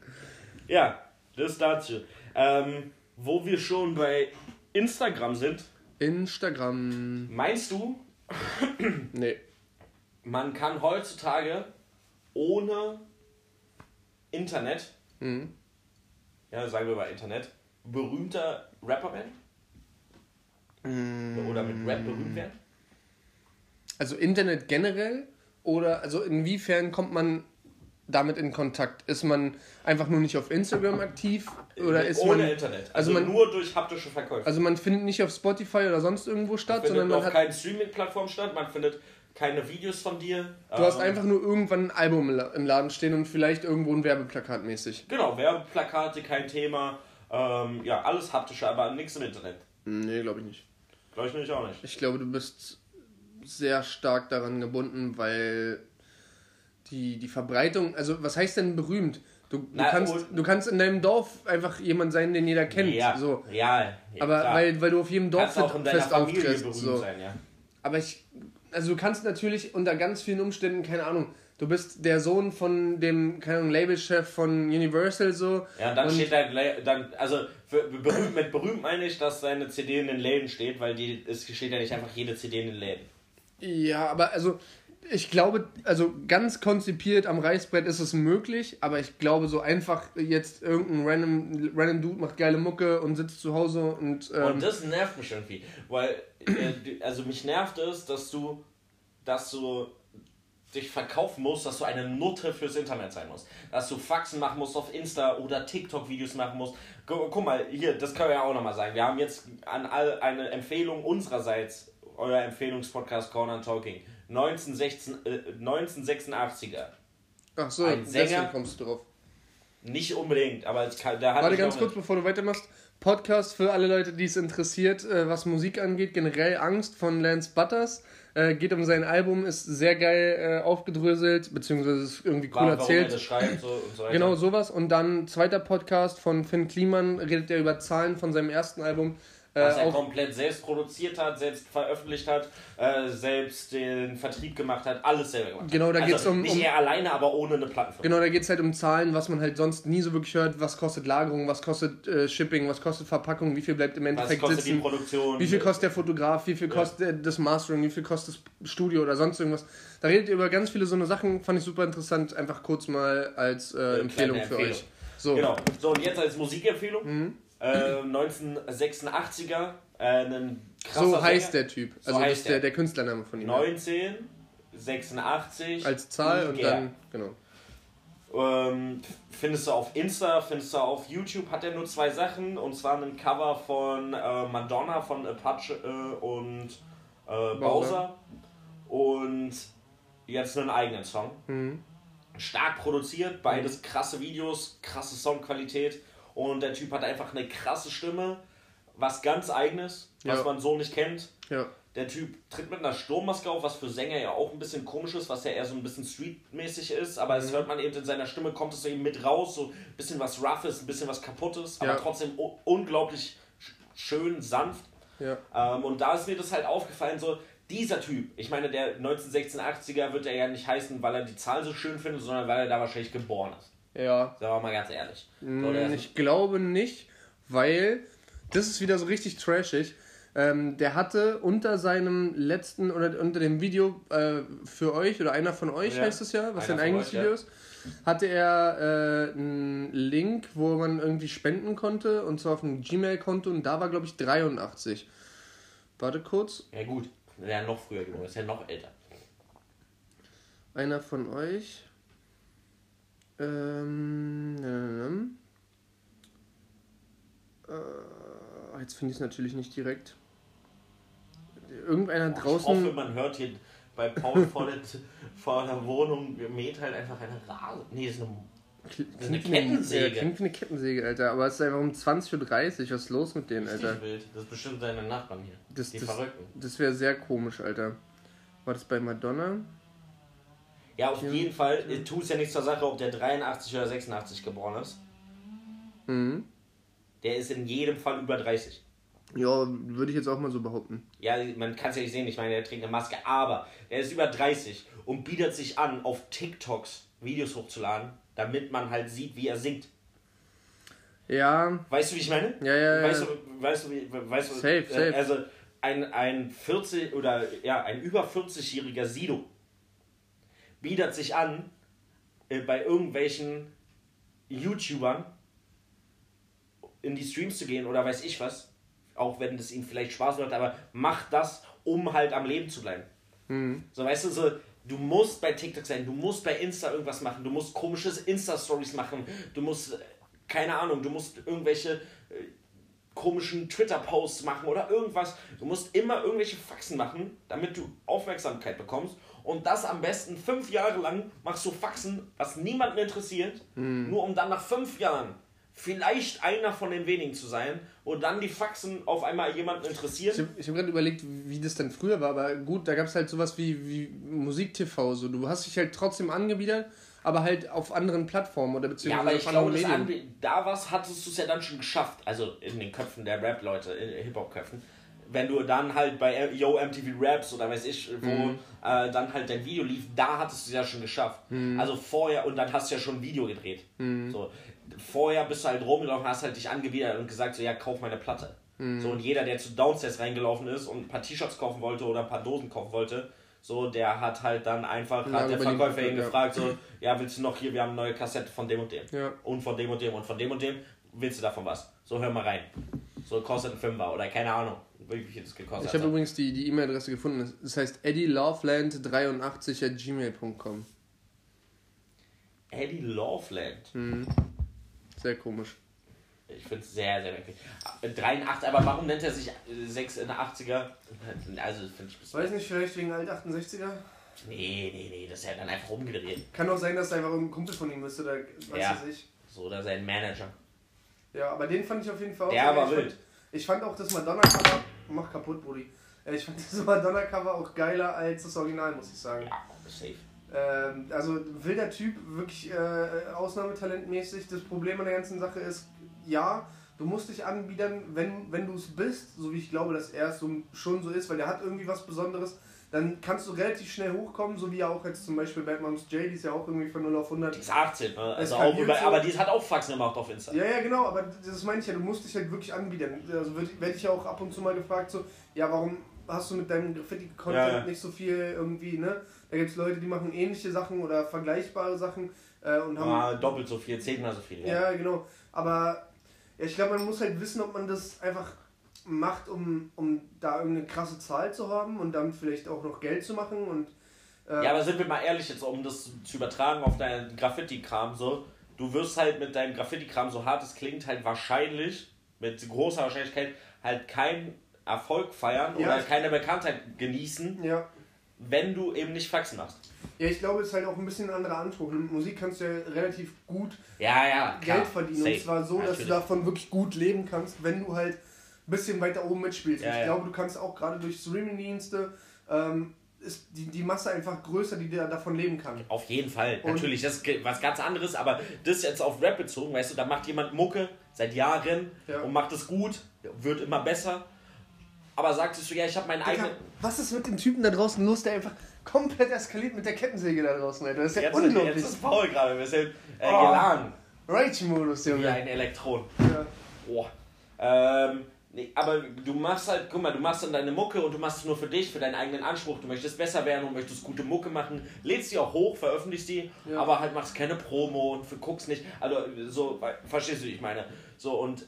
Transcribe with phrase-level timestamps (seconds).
[0.67, 0.99] Ja,
[1.35, 2.01] das dazu.
[2.35, 4.27] Ähm, wo wir schon bei
[4.73, 5.63] Instagram sind,
[5.99, 7.33] Instagram.
[7.33, 7.99] meinst du,
[9.13, 9.37] Nee.
[10.23, 11.65] man kann heutzutage
[12.33, 12.99] ohne
[14.31, 15.53] Internet, Mhm.
[16.51, 17.51] ja, sagen wir mal Internet,
[17.83, 19.31] berühmter Rapper werden?
[20.83, 21.47] Mhm.
[21.47, 22.51] Oder mit Rap berühmt werden?
[23.97, 25.27] Also Internet generell?
[25.63, 27.43] Oder also inwiefern kommt man
[28.07, 29.03] damit in Kontakt?
[29.09, 31.47] Ist man einfach nur nicht auf Instagram aktiv?
[31.77, 32.51] Oder ist ohne man.
[32.51, 32.89] Internet.
[32.93, 34.45] also Also, man- nur durch haptische Verkäufe.
[34.45, 37.33] Also man findet nicht auf Spotify oder sonst irgendwo statt, findet sondern man auf hat.
[37.33, 38.99] keinen Streaming-Plattform statt, man findet
[39.33, 40.55] keine Videos von dir.
[40.69, 44.03] Du hast Ähm, einfach nur irgendwann ein Album im Laden stehen und vielleicht irgendwo ein
[44.03, 45.07] Werbeplakat mäßig.
[45.09, 46.99] Genau, Werbeplakate, kein Thema.
[47.29, 49.55] Ähm, ja, alles haptische, aber nichts im Internet.
[49.83, 50.65] Nee, glaube ich nicht.
[51.13, 51.79] Glaube ich nämlich auch nicht.
[51.83, 52.79] Ich glaube, du bist
[53.43, 55.79] sehr stark daran gebunden, weil
[56.91, 59.21] die, die Verbreitung, also was heißt denn berühmt?
[59.49, 62.93] Du, du, Na, kannst, du kannst in deinem Dorf einfach jemand sein, den jeder kennt.
[62.93, 63.43] Ja, So.
[63.49, 63.95] real.
[64.13, 64.53] Ja, Aber klar.
[64.55, 66.63] weil, weil du auf jedem Dorffest Familie auftrittst.
[66.63, 66.97] berühmt So.
[66.97, 67.33] sein, ja.
[67.83, 68.23] Aber ich,
[68.71, 71.27] also du kannst natürlich unter ganz vielen Umständen, keine Ahnung,
[71.59, 75.67] du bist der Sohn von dem, keine Ahnung, Labelchef von Universal so.
[75.79, 76.43] Ja, und dann und, steht da,
[76.83, 80.79] dann, also für, berühmt, mit berühmt meine ich, dass seine CD in den Läden steht,
[80.79, 83.05] weil die, es steht ja nicht einfach jede CD in den Läden.
[83.59, 84.59] Ja, aber also
[85.11, 90.03] Ich glaube, also ganz konzipiert am Reißbrett ist es möglich, aber ich glaube, so einfach
[90.15, 94.31] jetzt irgendein random, random Dude macht geile Mucke und sitzt zu Hause und.
[94.33, 95.63] Ähm, Und das nervt mich irgendwie.
[95.89, 98.63] Weil, äh, also mich nervt es, dass du,
[99.23, 99.87] dass du
[100.73, 103.47] dich verkaufen musst, dass du eine Nutte fürs Internet sein musst.
[103.71, 106.75] Dass du Faxen machen musst auf Insta oder TikTok-Videos machen musst.
[107.05, 108.95] Gu guck mal, hier, das können wir ja auch nochmal sagen.
[108.95, 114.01] Wir haben jetzt an all eine Empfehlung unsererseits, euer Empfehlungspodcast Corner Talking.
[114.29, 116.87] 1916, äh, 1986er.
[117.55, 119.01] ach so, ein deswegen Sänger- kommst du drauf.
[119.81, 122.63] Nicht unbedingt, aber es kann, da hat Warte ganz kurz, bevor du weitermachst.
[122.99, 126.13] Podcast für alle Leute, die es interessiert, äh, was Musik angeht.
[126.13, 128.03] Generell Angst von Lance Butters.
[128.33, 132.69] Äh, geht um sein Album, ist sehr geil äh, aufgedröselt, beziehungsweise ist irgendwie cool er
[132.71, 133.13] erzählt.
[133.13, 134.03] das schreibt so, und so.
[134.11, 134.71] Genau, sowas.
[134.71, 139.15] Und dann zweiter Podcast von Finn Kliman, redet er über Zahlen von seinem ersten Album.
[139.57, 144.53] Äh, Was er auch, komplett selbst produziert hat, selbst veröffentlicht hat, äh, selbst den Vertrieb
[144.53, 145.71] gemacht hat, alles selber gemacht.
[145.71, 148.01] Genau, da also geht's um- Nicht um- er alleine, aber ohne eine Plattenfirma.
[148.03, 150.59] genau, da geht es halt um Zahlen, was man halt sonst nie so wirklich hört.
[150.59, 154.09] Was kostet Lagerung, was kostet äh, Shipping, was kostet Verpackung, wie viel bleibt im Was
[154.09, 154.81] Endeffekt kostet die sitzen.
[154.81, 155.39] Produktion?
[155.39, 159.03] Wie viel kostet der Fotograf, wie viel kostet das Mastering, wie viel kostet das Studio
[159.03, 159.65] oder sonst irgendwas.
[160.01, 162.89] Da redet ihr über ganz viele so eine Sachen, fand ich super interessant, einfach kurz
[162.89, 164.71] mal als äh, Empfehlung für Empfehlung.
[164.71, 164.83] euch.
[165.17, 165.55] So, Genau.
[165.79, 167.35] So, und jetzt als Musikempfehlung.
[167.59, 169.73] Äh, 1986er.
[169.97, 171.63] Äh, ein krasser so heißt Sänger.
[171.63, 171.93] der Typ.
[171.93, 172.73] So Also das heißt ist der, der.
[172.73, 173.49] Künstlername von ihm.
[173.49, 175.85] 1986.
[175.85, 177.29] Als Zahl und dann, genau.
[178.33, 182.73] Ähm, findest du auf Insta, findest du auf YouTube, hat er nur zwei Sachen und
[182.75, 186.67] zwar ein Cover von äh, Madonna, von Apache äh, und
[187.27, 188.15] äh, Bowser
[188.89, 189.53] und
[190.27, 191.31] jetzt einen eigenen Song.
[191.47, 191.81] Mhm.
[192.37, 196.01] Stark produziert, beides krasse Videos, krasse Songqualität
[196.35, 198.37] und der Typ hat einfach eine krasse Stimme,
[198.97, 200.43] was ganz eigenes, was Ja.
[200.43, 201.29] man so nicht kennt.
[201.49, 201.65] Ja.
[201.95, 205.15] Der Typ tritt mit einer Sturmmaske auf, was für Sänger ja auch ein bisschen komisch
[205.15, 207.41] ist, was ja eher so ein bisschen streetmäßig ist, aber Mhm.
[207.45, 210.19] es hört man eben in seiner Stimme, kommt es eben mit raus, so ein bisschen
[210.19, 211.97] was Roughes, ein bisschen was Kaputtes, aber Ja.
[211.97, 214.83] trotzdem unglaublich sch- schön, sanft.
[215.19, 215.37] Ja.
[215.53, 217.37] Ähm, und da ist mir das halt aufgefallen, so
[217.69, 221.63] dieser Typ, ich meine, der 1986er wird er ja nicht heißen, weil er die Zahl
[221.63, 223.71] so schön findet, sondern weil er da wahrscheinlich geboren ist.
[223.95, 224.35] Ja.
[224.39, 225.27] Sagen wir mal ganz ehrlich.
[225.41, 227.07] Mm, ist- Ich glaube nicht,
[227.47, 228.01] weil
[228.51, 229.95] das ist wieder so richtig trashig.
[230.37, 235.53] Ähm, der hatte unter seinem letzten oder unter dem Video äh, für euch oder einer
[235.53, 236.03] von euch Ja.
[236.03, 237.33] heißt es ja, was sein eigenes euch, Video ja.
[237.35, 237.47] ist,
[238.05, 243.49] hatte er äh, einen Link, wo man irgendwie spenden konnte und zwar auf einem Gmail-Konto
[243.49, 245.07] und da war glaube ich 83.
[245.99, 248.89] Warte kurz, ja gut, der ist noch früher geboren, ist ja noch älter.
[250.73, 251.83] einer von euch.
[253.39, 255.31] Ähm, ähm,
[257.67, 260.15] äh, jetzt finde ich es natürlich nicht direkt.
[261.87, 262.95] Irgendeiner Ich hoffe, draußen.
[262.95, 263.49] man hört hier
[263.95, 264.77] bei Paul vor der,
[265.35, 267.85] vor der Wohnung mäht halt einfach eine Rase.
[267.91, 268.39] Nee, ist eine, eine
[268.89, 270.15] Klingt eine- Kettensäge.
[270.15, 271.31] Ja, klingt wie eine Kettensäge, Alter.
[271.31, 272.91] Aber es ist einfach um 20.30 Uhr.
[272.91, 274.01] Was ist los mit denen, Alter?
[274.01, 274.25] wild.
[274.33, 275.55] Das ist bestimmt seine Nachbarn hier.
[275.73, 276.43] Das, die das, Verrückten.
[276.59, 277.95] das wäre sehr komisch, Alter.
[278.63, 279.57] War das bei Madonna?
[280.97, 284.43] Ja, auf jeden Fall tut es ja nichts zur Sache, ob der 83 oder 86
[284.43, 284.97] geboren ist.
[286.07, 286.45] Mhm.
[287.23, 288.81] Der ist in jedem Fall über 30.
[289.35, 291.05] Ja, würde ich jetzt auch mal so behaupten.
[291.19, 293.99] Ja, man kann es ja nicht sehen, ich meine, er trägt eine Maske, aber er
[293.99, 299.35] ist über 30 und bietet sich an, auf TikToks Videos hochzuladen, damit man halt sieht,
[299.35, 299.87] wie er singt.
[301.27, 302.53] Ja, Weißt du, wie ich meine?
[302.61, 303.03] Ja, ja, ja.
[303.03, 303.27] Weißt du,
[303.61, 305.15] weißt du, wie, weißt du, Safe, äh, safe.
[305.15, 305.37] Also
[305.81, 309.43] ein, ein 40 oder ja, ein über 40-jähriger Sido
[310.85, 311.71] bietet sich an,
[312.47, 313.73] äh, bei irgendwelchen
[314.49, 315.25] YouTubern
[317.01, 318.71] in die Streams zu gehen oder weiß ich was,
[319.15, 322.83] auch wenn das ihm vielleicht Spaß macht, aber macht das, um halt am Leben zu
[322.83, 323.01] bleiben.
[323.93, 324.51] So, weißt du, so,
[324.83, 328.93] du musst bei TikTok sein, du musst bei Insta irgendwas machen, du musst komische Insta-Stories
[328.93, 329.97] machen, du musst, äh,
[330.47, 331.93] keine Ahnung, du musst irgendwelche
[332.29, 332.43] äh,
[333.15, 335.35] komischen Twitter-Posts machen oder irgendwas.
[335.57, 339.15] Du musst immer irgendwelche Faxen machen, damit du Aufmerksamkeit bekommst.
[339.45, 344.33] Und das am besten fünf Jahre lang machst du Faxen, was niemanden interessiert, nur um
[344.35, 345.35] dann nach fünf Jahren
[345.75, 349.89] vielleicht einer von den wenigen zu sein und dann die Faxen auf einmal jemanden Ich
[349.91, 350.37] interessieren.
[350.37, 353.15] habe ich hab gerade überlegt, wie das denn früher war, aber gut, da gab es
[353.15, 355.13] halt sowas wie, wie Musik-TV.
[355.15, 355.27] So.
[355.27, 356.87] Du hast dich halt trotzdem angebiedert,
[357.23, 360.35] aber halt auf anderen Plattformen oder Ja, beziehungsweise aber ich auf glaube, anderen das Medien.
[360.39, 362.19] Da was hattest du es ja dann schon geschafft.
[362.23, 364.81] Also in den Köpfen der Rap-Leute, in den Hip-Hop-Köpfen.
[365.29, 368.59] Wenn du dann halt bei Yo MTV Raps oder weiß ich, wo Mhm.
[368.83, 371.39] äh, dann halt dein Video lief, da hattest du es ja schon geschafft.
[371.49, 371.79] Mhm.
[371.79, 373.83] Also vorher, und dann hast du ja schon ein Video gedreht.
[374.31, 374.51] So,
[374.97, 378.17] vorher bist du halt rumgelaufen, hast halt dich angewidert und gesagt, so ja, kauf meine
[378.17, 378.55] Platte.
[378.77, 378.99] Mhm.
[379.01, 382.19] So, und jeder, der zu Downstairs reingelaufen ist und ein paar T-Shirts kaufen wollte oder
[382.21, 386.01] ein paar Dosen kaufen wollte, So, der hat halt dann einfach, Ja, hat der Verkäufer
[386.03, 386.23] ihn ja.
[386.23, 388.91] gefragt, so, ja, willst du noch hier, wir haben eine neue Kassette von dem und
[388.91, 389.01] dem.
[389.11, 389.31] Ja.
[389.43, 390.75] Und von dem und dem und von dem und dem,
[391.13, 391.91] willst du davon was?
[392.03, 392.59] So, hör mal rein.
[393.23, 394.75] So, kostet ein Fünfer oder keine Ahnung,
[395.09, 397.53] wie viel das gekostet Ich habe übrigens die die E-Mail-Adresse gefunden.
[397.61, 400.85] Das heißt eddieloveland83 at gmail.com.
[402.71, 403.91] Eddie Loveland.
[405.21, 405.75] Sehr komisch.
[406.47, 407.61] Ich finde es sehr, sehr merkwürdig.
[408.15, 409.49] 83, aber warum nennt er sich
[409.87, 410.89] 6 in der 80er?
[411.57, 412.33] Also, finde ich.
[412.33, 413.89] Weiß nicht, vielleicht wegen alt 68er?
[414.47, 416.53] Nee, nee, nee, das ist ja dann einfach umgedreht.
[416.53, 418.97] Kann auch sein, dass er einfach ein Kumpel von ihm ist oder weiß Ja.
[419.01, 419.27] es ich.
[419.47, 420.51] So, oder sein Manager.
[421.33, 423.11] Ja, aber den fand ich auf jeden Fall auch Der war ich wild.
[423.11, 424.83] Fand, ich fand auch das Madonna-Cover.
[425.09, 425.89] Mach kaputt, Brudi.
[426.25, 429.45] Äh, Ich fand das Madonna-Cover auch geiler als das Original, muss ich sagen.
[429.45, 430.15] Ja, safe.
[430.53, 434.47] Ähm, also wilder Typ, wirklich äh, Ausnahmetalentmäßig.
[434.47, 435.87] Das Problem an der ganzen Sache ist,
[436.25, 440.11] ja, du musst dich anbiedern, wenn, wenn du es bist, so wie ich glaube, dass
[440.11, 442.57] er es so, schon so ist, weil der hat irgendwie was Besonderes,
[442.95, 446.29] dann kannst du relativ schnell hochkommen, so wie auch jetzt zum Beispiel Bad Moms J,
[446.29, 447.53] die ist ja auch irgendwie von 0 auf 100.
[447.53, 448.21] Die ist 18, ne?
[448.21, 450.53] Also auch über, aber die hat auch Faxen gemacht auf Insta.
[450.53, 453.21] Ja, ja, genau, aber das meine ich ja, du musst dich halt wirklich anbiedern.
[453.29, 455.25] Also werde ich ja auch ab und zu mal gefragt, so,
[455.55, 457.85] ja, warum hast du mit deinem Graffiti-Content Ja, ja.
[457.85, 459.19] nicht so viel irgendwie, ne?
[459.51, 462.29] Da gibt es Leute, die machen ähnliche Sachen oder vergleichbare Sachen
[462.61, 463.11] äh, und haben.
[463.11, 464.65] Ah, doppelt so viel, zehnmal so viel.
[464.65, 465.27] Ja, genau.
[465.51, 466.01] Aber
[466.57, 468.53] ja, ich glaube, man muss halt wissen, ob man das einfach
[469.05, 473.23] macht, um, um da irgendeine krasse Zahl zu haben und damit vielleicht auch noch Geld
[473.23, 473.87] zu machen und.
[474.49, 478.15] Äh, Ja, aber sind wir mal ehrlich jetzt, um das zu übertragen auf deinen Graffiti-Kram
[478.15, 478.45] so,
[478.77, 483.53] du wirst halt mit deinem Graffiti-Kram, so hart es klingt, halt wahrscheinlich, mit großer Wahrscheinlichkeit,
[483.83, 484.53] halt keinen
[484.85, 485.87] Erfolg feiern Ja.
[485.87, 487.87] oder keine Bekanntheit genießen, ja.
[488.39, 489.77] wenn du eben nicht Faxen machst.
[490.17, 491.91] Ja, ich glaube, es ist halt auch ein bisschen ein anderer Anspruch.
[491.91, 494.59] Mit Musik kannst du ja relativ gut Ja, ja.
[494.61, 495.17] Geld verdienen.
[495.23, 495.33] Safe.
[495.33, 496.07] Und zwar so, dass Natürlich.
[496.07, 498.17] du davon wirklich gut leben kannst, wenn du halt
[498.67, 499.83] ein bisschen weiter oben mitspielst.
[499.83, 500.05] Ja, ich ja.
[500.05, 502.13] glaube, du kannst auch gerade durch Streaming-Dienste,
[502.49, 505.83] ähm, ist die, die Masse einfach größer, die da davon leben kann.
[505.87, 509.37] Auf jeden Fall, Und- natürlich, das ist was ganz anderes, aber das jetzt auf Rap
[509.37, 512.19] bezogen, weißt du, da macht jemand Mucke seit Jahren Ja.
[512.21, 512.99] und macht es gut,
[513.41, 514.25] wird immer besser,
[515.15, 516.51] aber sagst du, ja, ich habe meinen eigenen...
[516.81, 518.51] Was ist mit dem Typen da draußen los, der einfach
[518.83, 521.03] komplett eskaliert mit der Kettensäge da draußen, Alter?
[521.03, 521.75] Das ist ja Jetzt, unglaublich.
[521.77, 522.87] jetzt ist Paul gerade ein bisschen
[523.17, 523.47] äh, Oh.
[523.47, 523.93] geladen,
[524.27, 525.31] Rage-Modus, wie Junge.
[525.31, 526.03] ein Elektron.
[526.19, 526.45] Ja.
[526.85, 527.09] Boah.
[527.57, 531.17] Ähm, nee, aber du machst halt, guck mal, du machst dann deine Mucke und du
[531.19, 532.79] machst es nur für dich, für deinen eigenen Anspruch.
[532.79, 536.49] Du möchtest besser werden und möchtest gute Mucke machen, lädst die auch hoch, veröffentlichst die,
[536.69, 536.81] Ja.
[536.81, 538.83] aber halt machst keine Promo und für- guckst nicht.
[538.99, 540.85] Also so, verstehst du, wie ich meine?
[541.17, 541.67] So und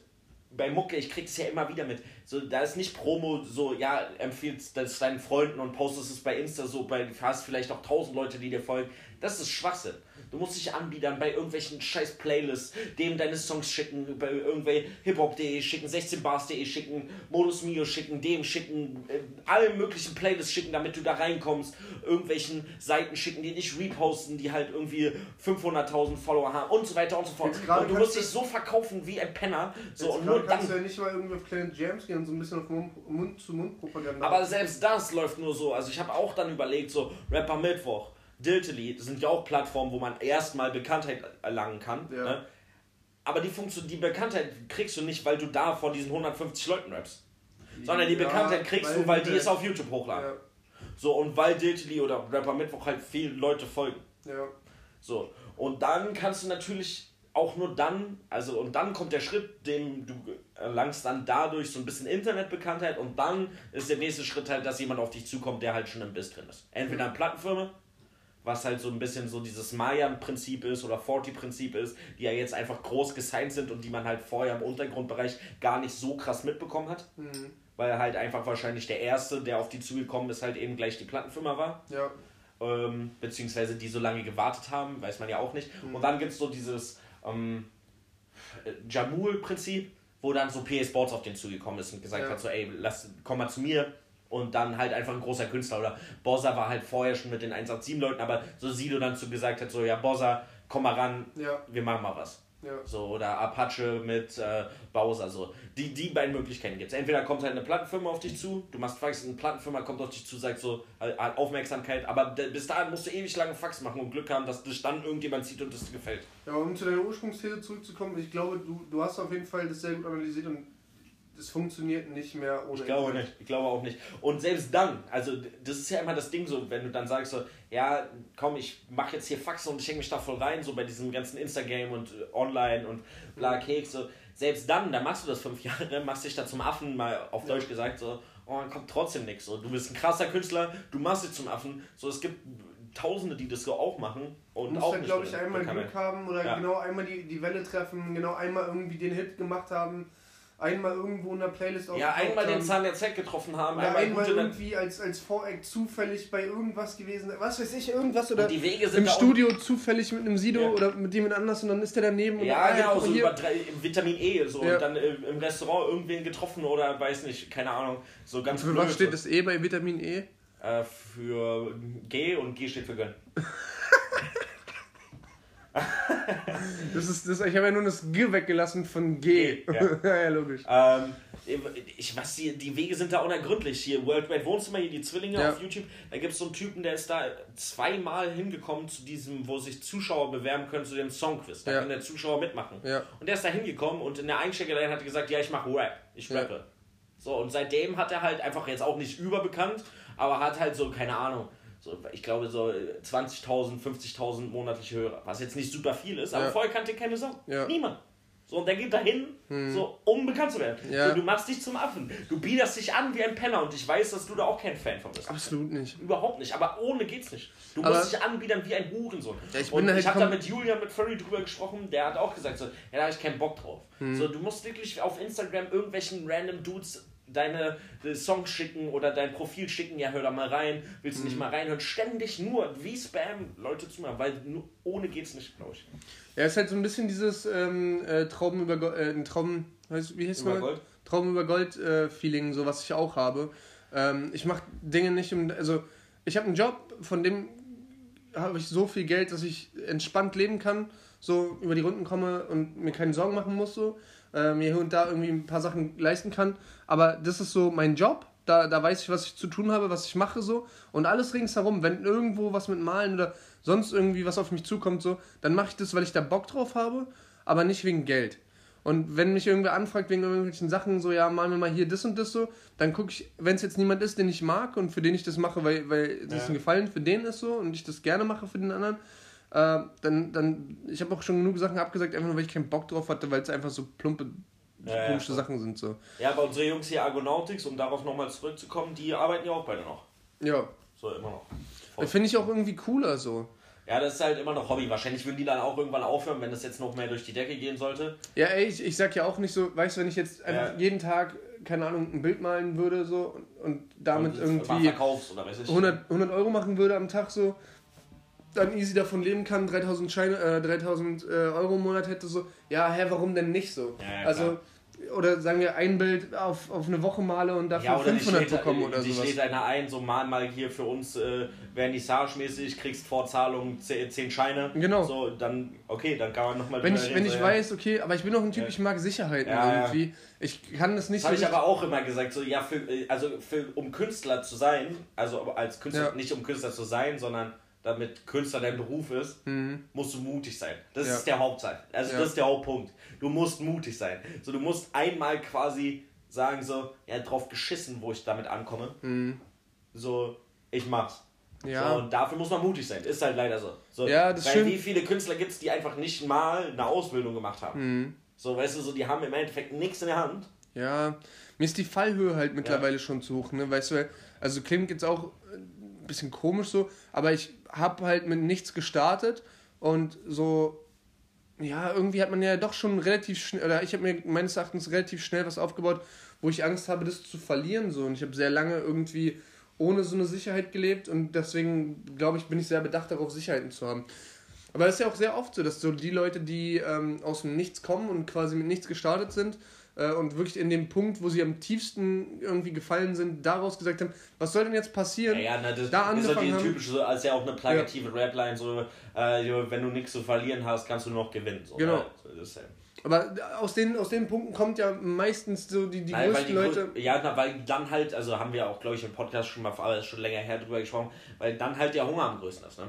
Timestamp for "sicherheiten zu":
383.32-383.88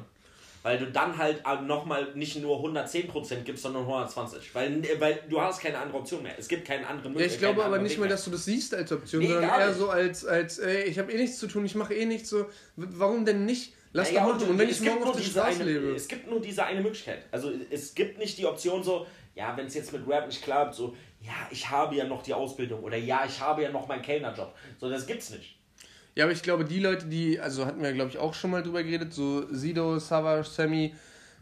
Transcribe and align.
Weil 0.68 0.78
du 0.78 0.92
dann 0.92 1.16
halt 1.16 1.42
nochmal 1.66 2.12
nicht 2.14 2.36
nur 2.42 2.58
110% 2.58 3.36
gibst, 3.40 3.62
sondern 3.62 3.84
120. 3.84 4.54
Weil, 4.54 4.82
weil 4.98 5.22
du 5.26 5.40
hast 5.40 5.62
keine 5.62 5.78
andere 5.78 5.96
Option 5.96 6.22
mehr. 6.22 6.34
Es 6.38 6.46
gibt 6.46 6.66
keinen 6.66 6.84
anderen 6.84 7.18
Ja, 7.18 7.24
ich 7.24 7.38
glaube 7.38 7.64
aber 7.64 7.78
nicht 7.78 7.92
Weg 7.92 8.00
mehr. 8.00 8.08
dass 8.10 8.26
du 8.26 8.30
das 8.30 8.44
siehst 8.44 8.74
als 8.74 8.92
Option, 8.92 9.22
Nee, 9.22 9.28
sondern 9.28 9.48
eher 9.48 9.68
nicht. 9.68 9.78
so 9.78 9.88
als, 9.88 10.26
als 10.26 10.58
ey, 10.58 10.82
ich 10.84 10.98
habe 10.98 11.10
eh 11.10 11.16
nichts 11.16 11.38
zu 11.38 11.46
tun, 11.46 11.64
ich 11.64 11.74
mache 11.74 11.94
eh 11.94 12.04
nichts 12.04 12.28
so. 12.28 12.44
Warum 12.76 13.24
denn 13.24 13.46
nicht? 13.46 13.72
Lass 13.94 14.12
Naja, 14.12 14.26
doch 14.26 14.34
machen. 14.34 14.50
Und 14.50 14.58
wenn 14.58 14.68
es 14.68 14.82
ich 14.82 14.86
morgen 14.90 15.04
auf 15.04 15.16
der 15.16 15.22
Straße 15.22 15.62
eine, 15.62 15.72
lebe. 15.72 15.94
Es 15.94 16.06
gibt 16.06 16.28
nur 16.28 16.38
diese 16.38 16.62
eine 16.62 16.82
Möglichkeit. 16.82 17.24
Also 17.30 17.50
es 17.70 17.94
gibt 17.94 18.18
nicht 18.18 18.36
die 18.36 18.44
Option 18.44 18.84
so, 18.84 19.06
ja, 19.34 19.56
wenn 19.56 19.68
es 19.68 19.74
jetzt 19.74 19.90
mit 19.94 20.06
Rap 20.06 20.26
nicht 20.26 20.42
klappt, 20.42 20.74
so, 20.74 20.94
ja, 21.22 21.32
ich 21.50 21.70
habe 21.70 21.96
ja 21.96 22.04
noch 22.04 22.22
die 22.22 22.34
Ausbildung 22.34 22.82
oder 22.82 22.98
ja, 22.98 23.24
ich 23.26 23.40
habe 23.40 23.62
ja 23.62 23.70
noch 23.70 23.88
meinen 23.88 24.02
Kellnerjob. 24.02 24.54
So, 24.78 24.90
das 24.90 25.06
gibt's 25.06 25.30
nicht. 25.30 25.57
Ja, 26.18 26.24
aber 26.24 26.32
ich 26.32 26.42
glaube, 26.42 26.64
die 26.64 26.80
Leute, 26.80 27.06
die, 27.06 27.38
also 27.38 27.64
hatten 27.64 27.80
wir, 27.80 27.92
glaube 27.92 28.10
ich, 28.10 28.18
auch 28.18 28.34
schon 28.34 28.50
mal 28.50 28.60
drüber 28.60 28.82
geredet, 28.82 29.14
so 29.14 29.46
Sido, 29.54 30.00
Savage, 30.00 30.48
Sammy, 30.48 30.92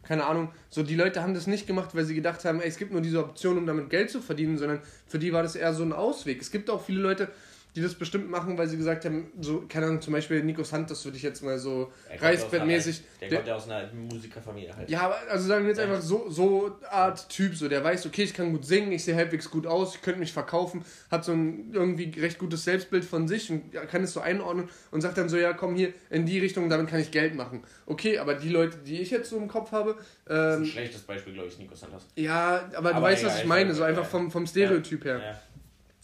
keine 0.03 0.27
Ahnung, 0.27 0.51
so 0.68 0.83
die 0.83 0.97
Leute 0.97 1.22
haben 1.22 1.33
das 1.33 1.47
nicht 1.47 1.66
gemacht, 1.66 1.95
weil 1.95 2.05
sie 2.05 2.14
gedacht 2.14 2.45
haben, 2.45 2.61
ey, 2.61 2.68
es 2.68 2.77
gibt 2.77 2.93
nur 2.93 3.01
diese 3.01 3.20
Option, 3.20 3.57
um 3.57 3.64
damit 3.64 3.89
Geld 3.89 4.11
zu 4.11 4.20
verdienen, 4.20 4.59
sondern 4.59 4.83
für 5.07 5.18
die 5.18 5.33
war 5.33 5.43
das 5.43 5.57
eher 5.57 5.72
so 5.72 5.83
ein 5.83 5.95
Ausweg. 5.95 6.43
Es 6.43 6.51
gibt 6.51 6.68
auch 6.68 6.85
viele 6.85 7.01
Leute, 7.01 7.29
die 7.77 7.83
das 7.83 7.95
bestimmt 7.95 8.31
machen, 8.31 8.57
weil 8.57 8.66
sie 8.68 8.79
gesagt 8.79 9.05
haben, 9.05 9.31
so, 9.39 9.64
keine 9.68 9.87
Ahnung, 9.87 10.01
zum 10.01 10.14
Beispiel 10.14 10.43
Nico 10.43 10.64
Santos 10.64 11.05
würde 11.05 11.18
ich 11.18 11.22
jetzt 11.22 11.43
mal 11.43 11.59
so 11.59 11.93
ja 12.11 12.18
reißbrettmäßig. 12.20 13.03
Der 13.20 13.29
der- 13.29 13.39
kommt 13.39 13.49
ja 13.49 13.55
aus 13.57 13.68
einer 13.68 13.93
Musikerfamilie 13.93 14.74
halt. 14.74 14.89
Ja, 14.89 15.03
aber 15.03 15.16
also 15.31 15.47
sagen 15.47 15.64
wir 15.64 15.68
jetzt 15.68 15.79
einfach 15.81 16.01
so, 16.01 16.31
so 16.31 16.74
Art 16.91 17.29
Typ, 17.29 17.55
so 17.55 17.68
der 17.68 17.85
weiß, 17.85 18.07
okay, 18.07 18.22
ich 18.22 18.33
kann 18.33 18.51
gut 18.51 18.64
singen, 18.64 18.91
ich 18.93 19.05
sehe 19.05 19.14
halbwegs 19.14 19.51
gut 19.51 19.66
aus, 19.66 19.95
ich 19.97 20.01
könnte 20.03 20.20
mich 20.20 20.33
verkaufen, 20.33 20.85
hat 21.11 21.24
so 21.27 21.33
ein 21.33 21.70
irgendwie 21.72 22.18
recht 22.18 22.39
gutes 22.39 22.64
Selbstbild 22.64 23.05
von 23.05 23.29
sich 23.29 23.51
und 23.51 23.72
kann 23.91 24.03
es 24.03 24.14
so 24.14 24.20
einordnen 24.20 24.70
und 24.91 25.03
sagt 25.03 25.18
dann 25.18 25.29
so, 25.29 25.37
ja, 25.37 25.53
komm 25.53 25.74
hier 25.77 25.93
in 26.09 26.24
die 26.24 26.39
Richtung, 26.39 26.70
damit 26.70 26.89
kann 26.89 27.01
ich 27.01 27.11
Geld 27.11 27.35
machen. 27.35 27.62
Okay, 27.85 28.18
aber 28.18 28.35
die 28.35 28.49
Leute, 28.49 28.79
die 28.79 29.01
ich 29.03 29.11
jetzt 29.11 29.29
so 29.29 29.37
im 29.37 29.49
Kopf 29.49 29.72
habe, 29.72 29.97
Das 30.24 30.35
ist 30.55 30.57
ein 30.57 30.62
ähm, 30.62 30.64
schlechtes 30.70 31.03
Beispiel, 31.03 31.35
glaube 31.35 31.49
ich, 31.49 31.59
Nico 31.59 31.74
Santos. 31.74 32.07
ja, 32.16 32.70
aber 32.74 32.89
du 32.91 32.97
Aber 32.97 33.07
weißt, 33.07 33.22
egal, 33.22 33.35
was 33.35 33.41
ich 33.43 33.47
meine, 33.47 33.74
so 33.74 33.83
einfach 33.83 34.05
ja. 34.05 34.09
vom, 34.09 34.31
vom 34.31 34.47
Stereotyp 34.47 35.05
her. 35.05 35.20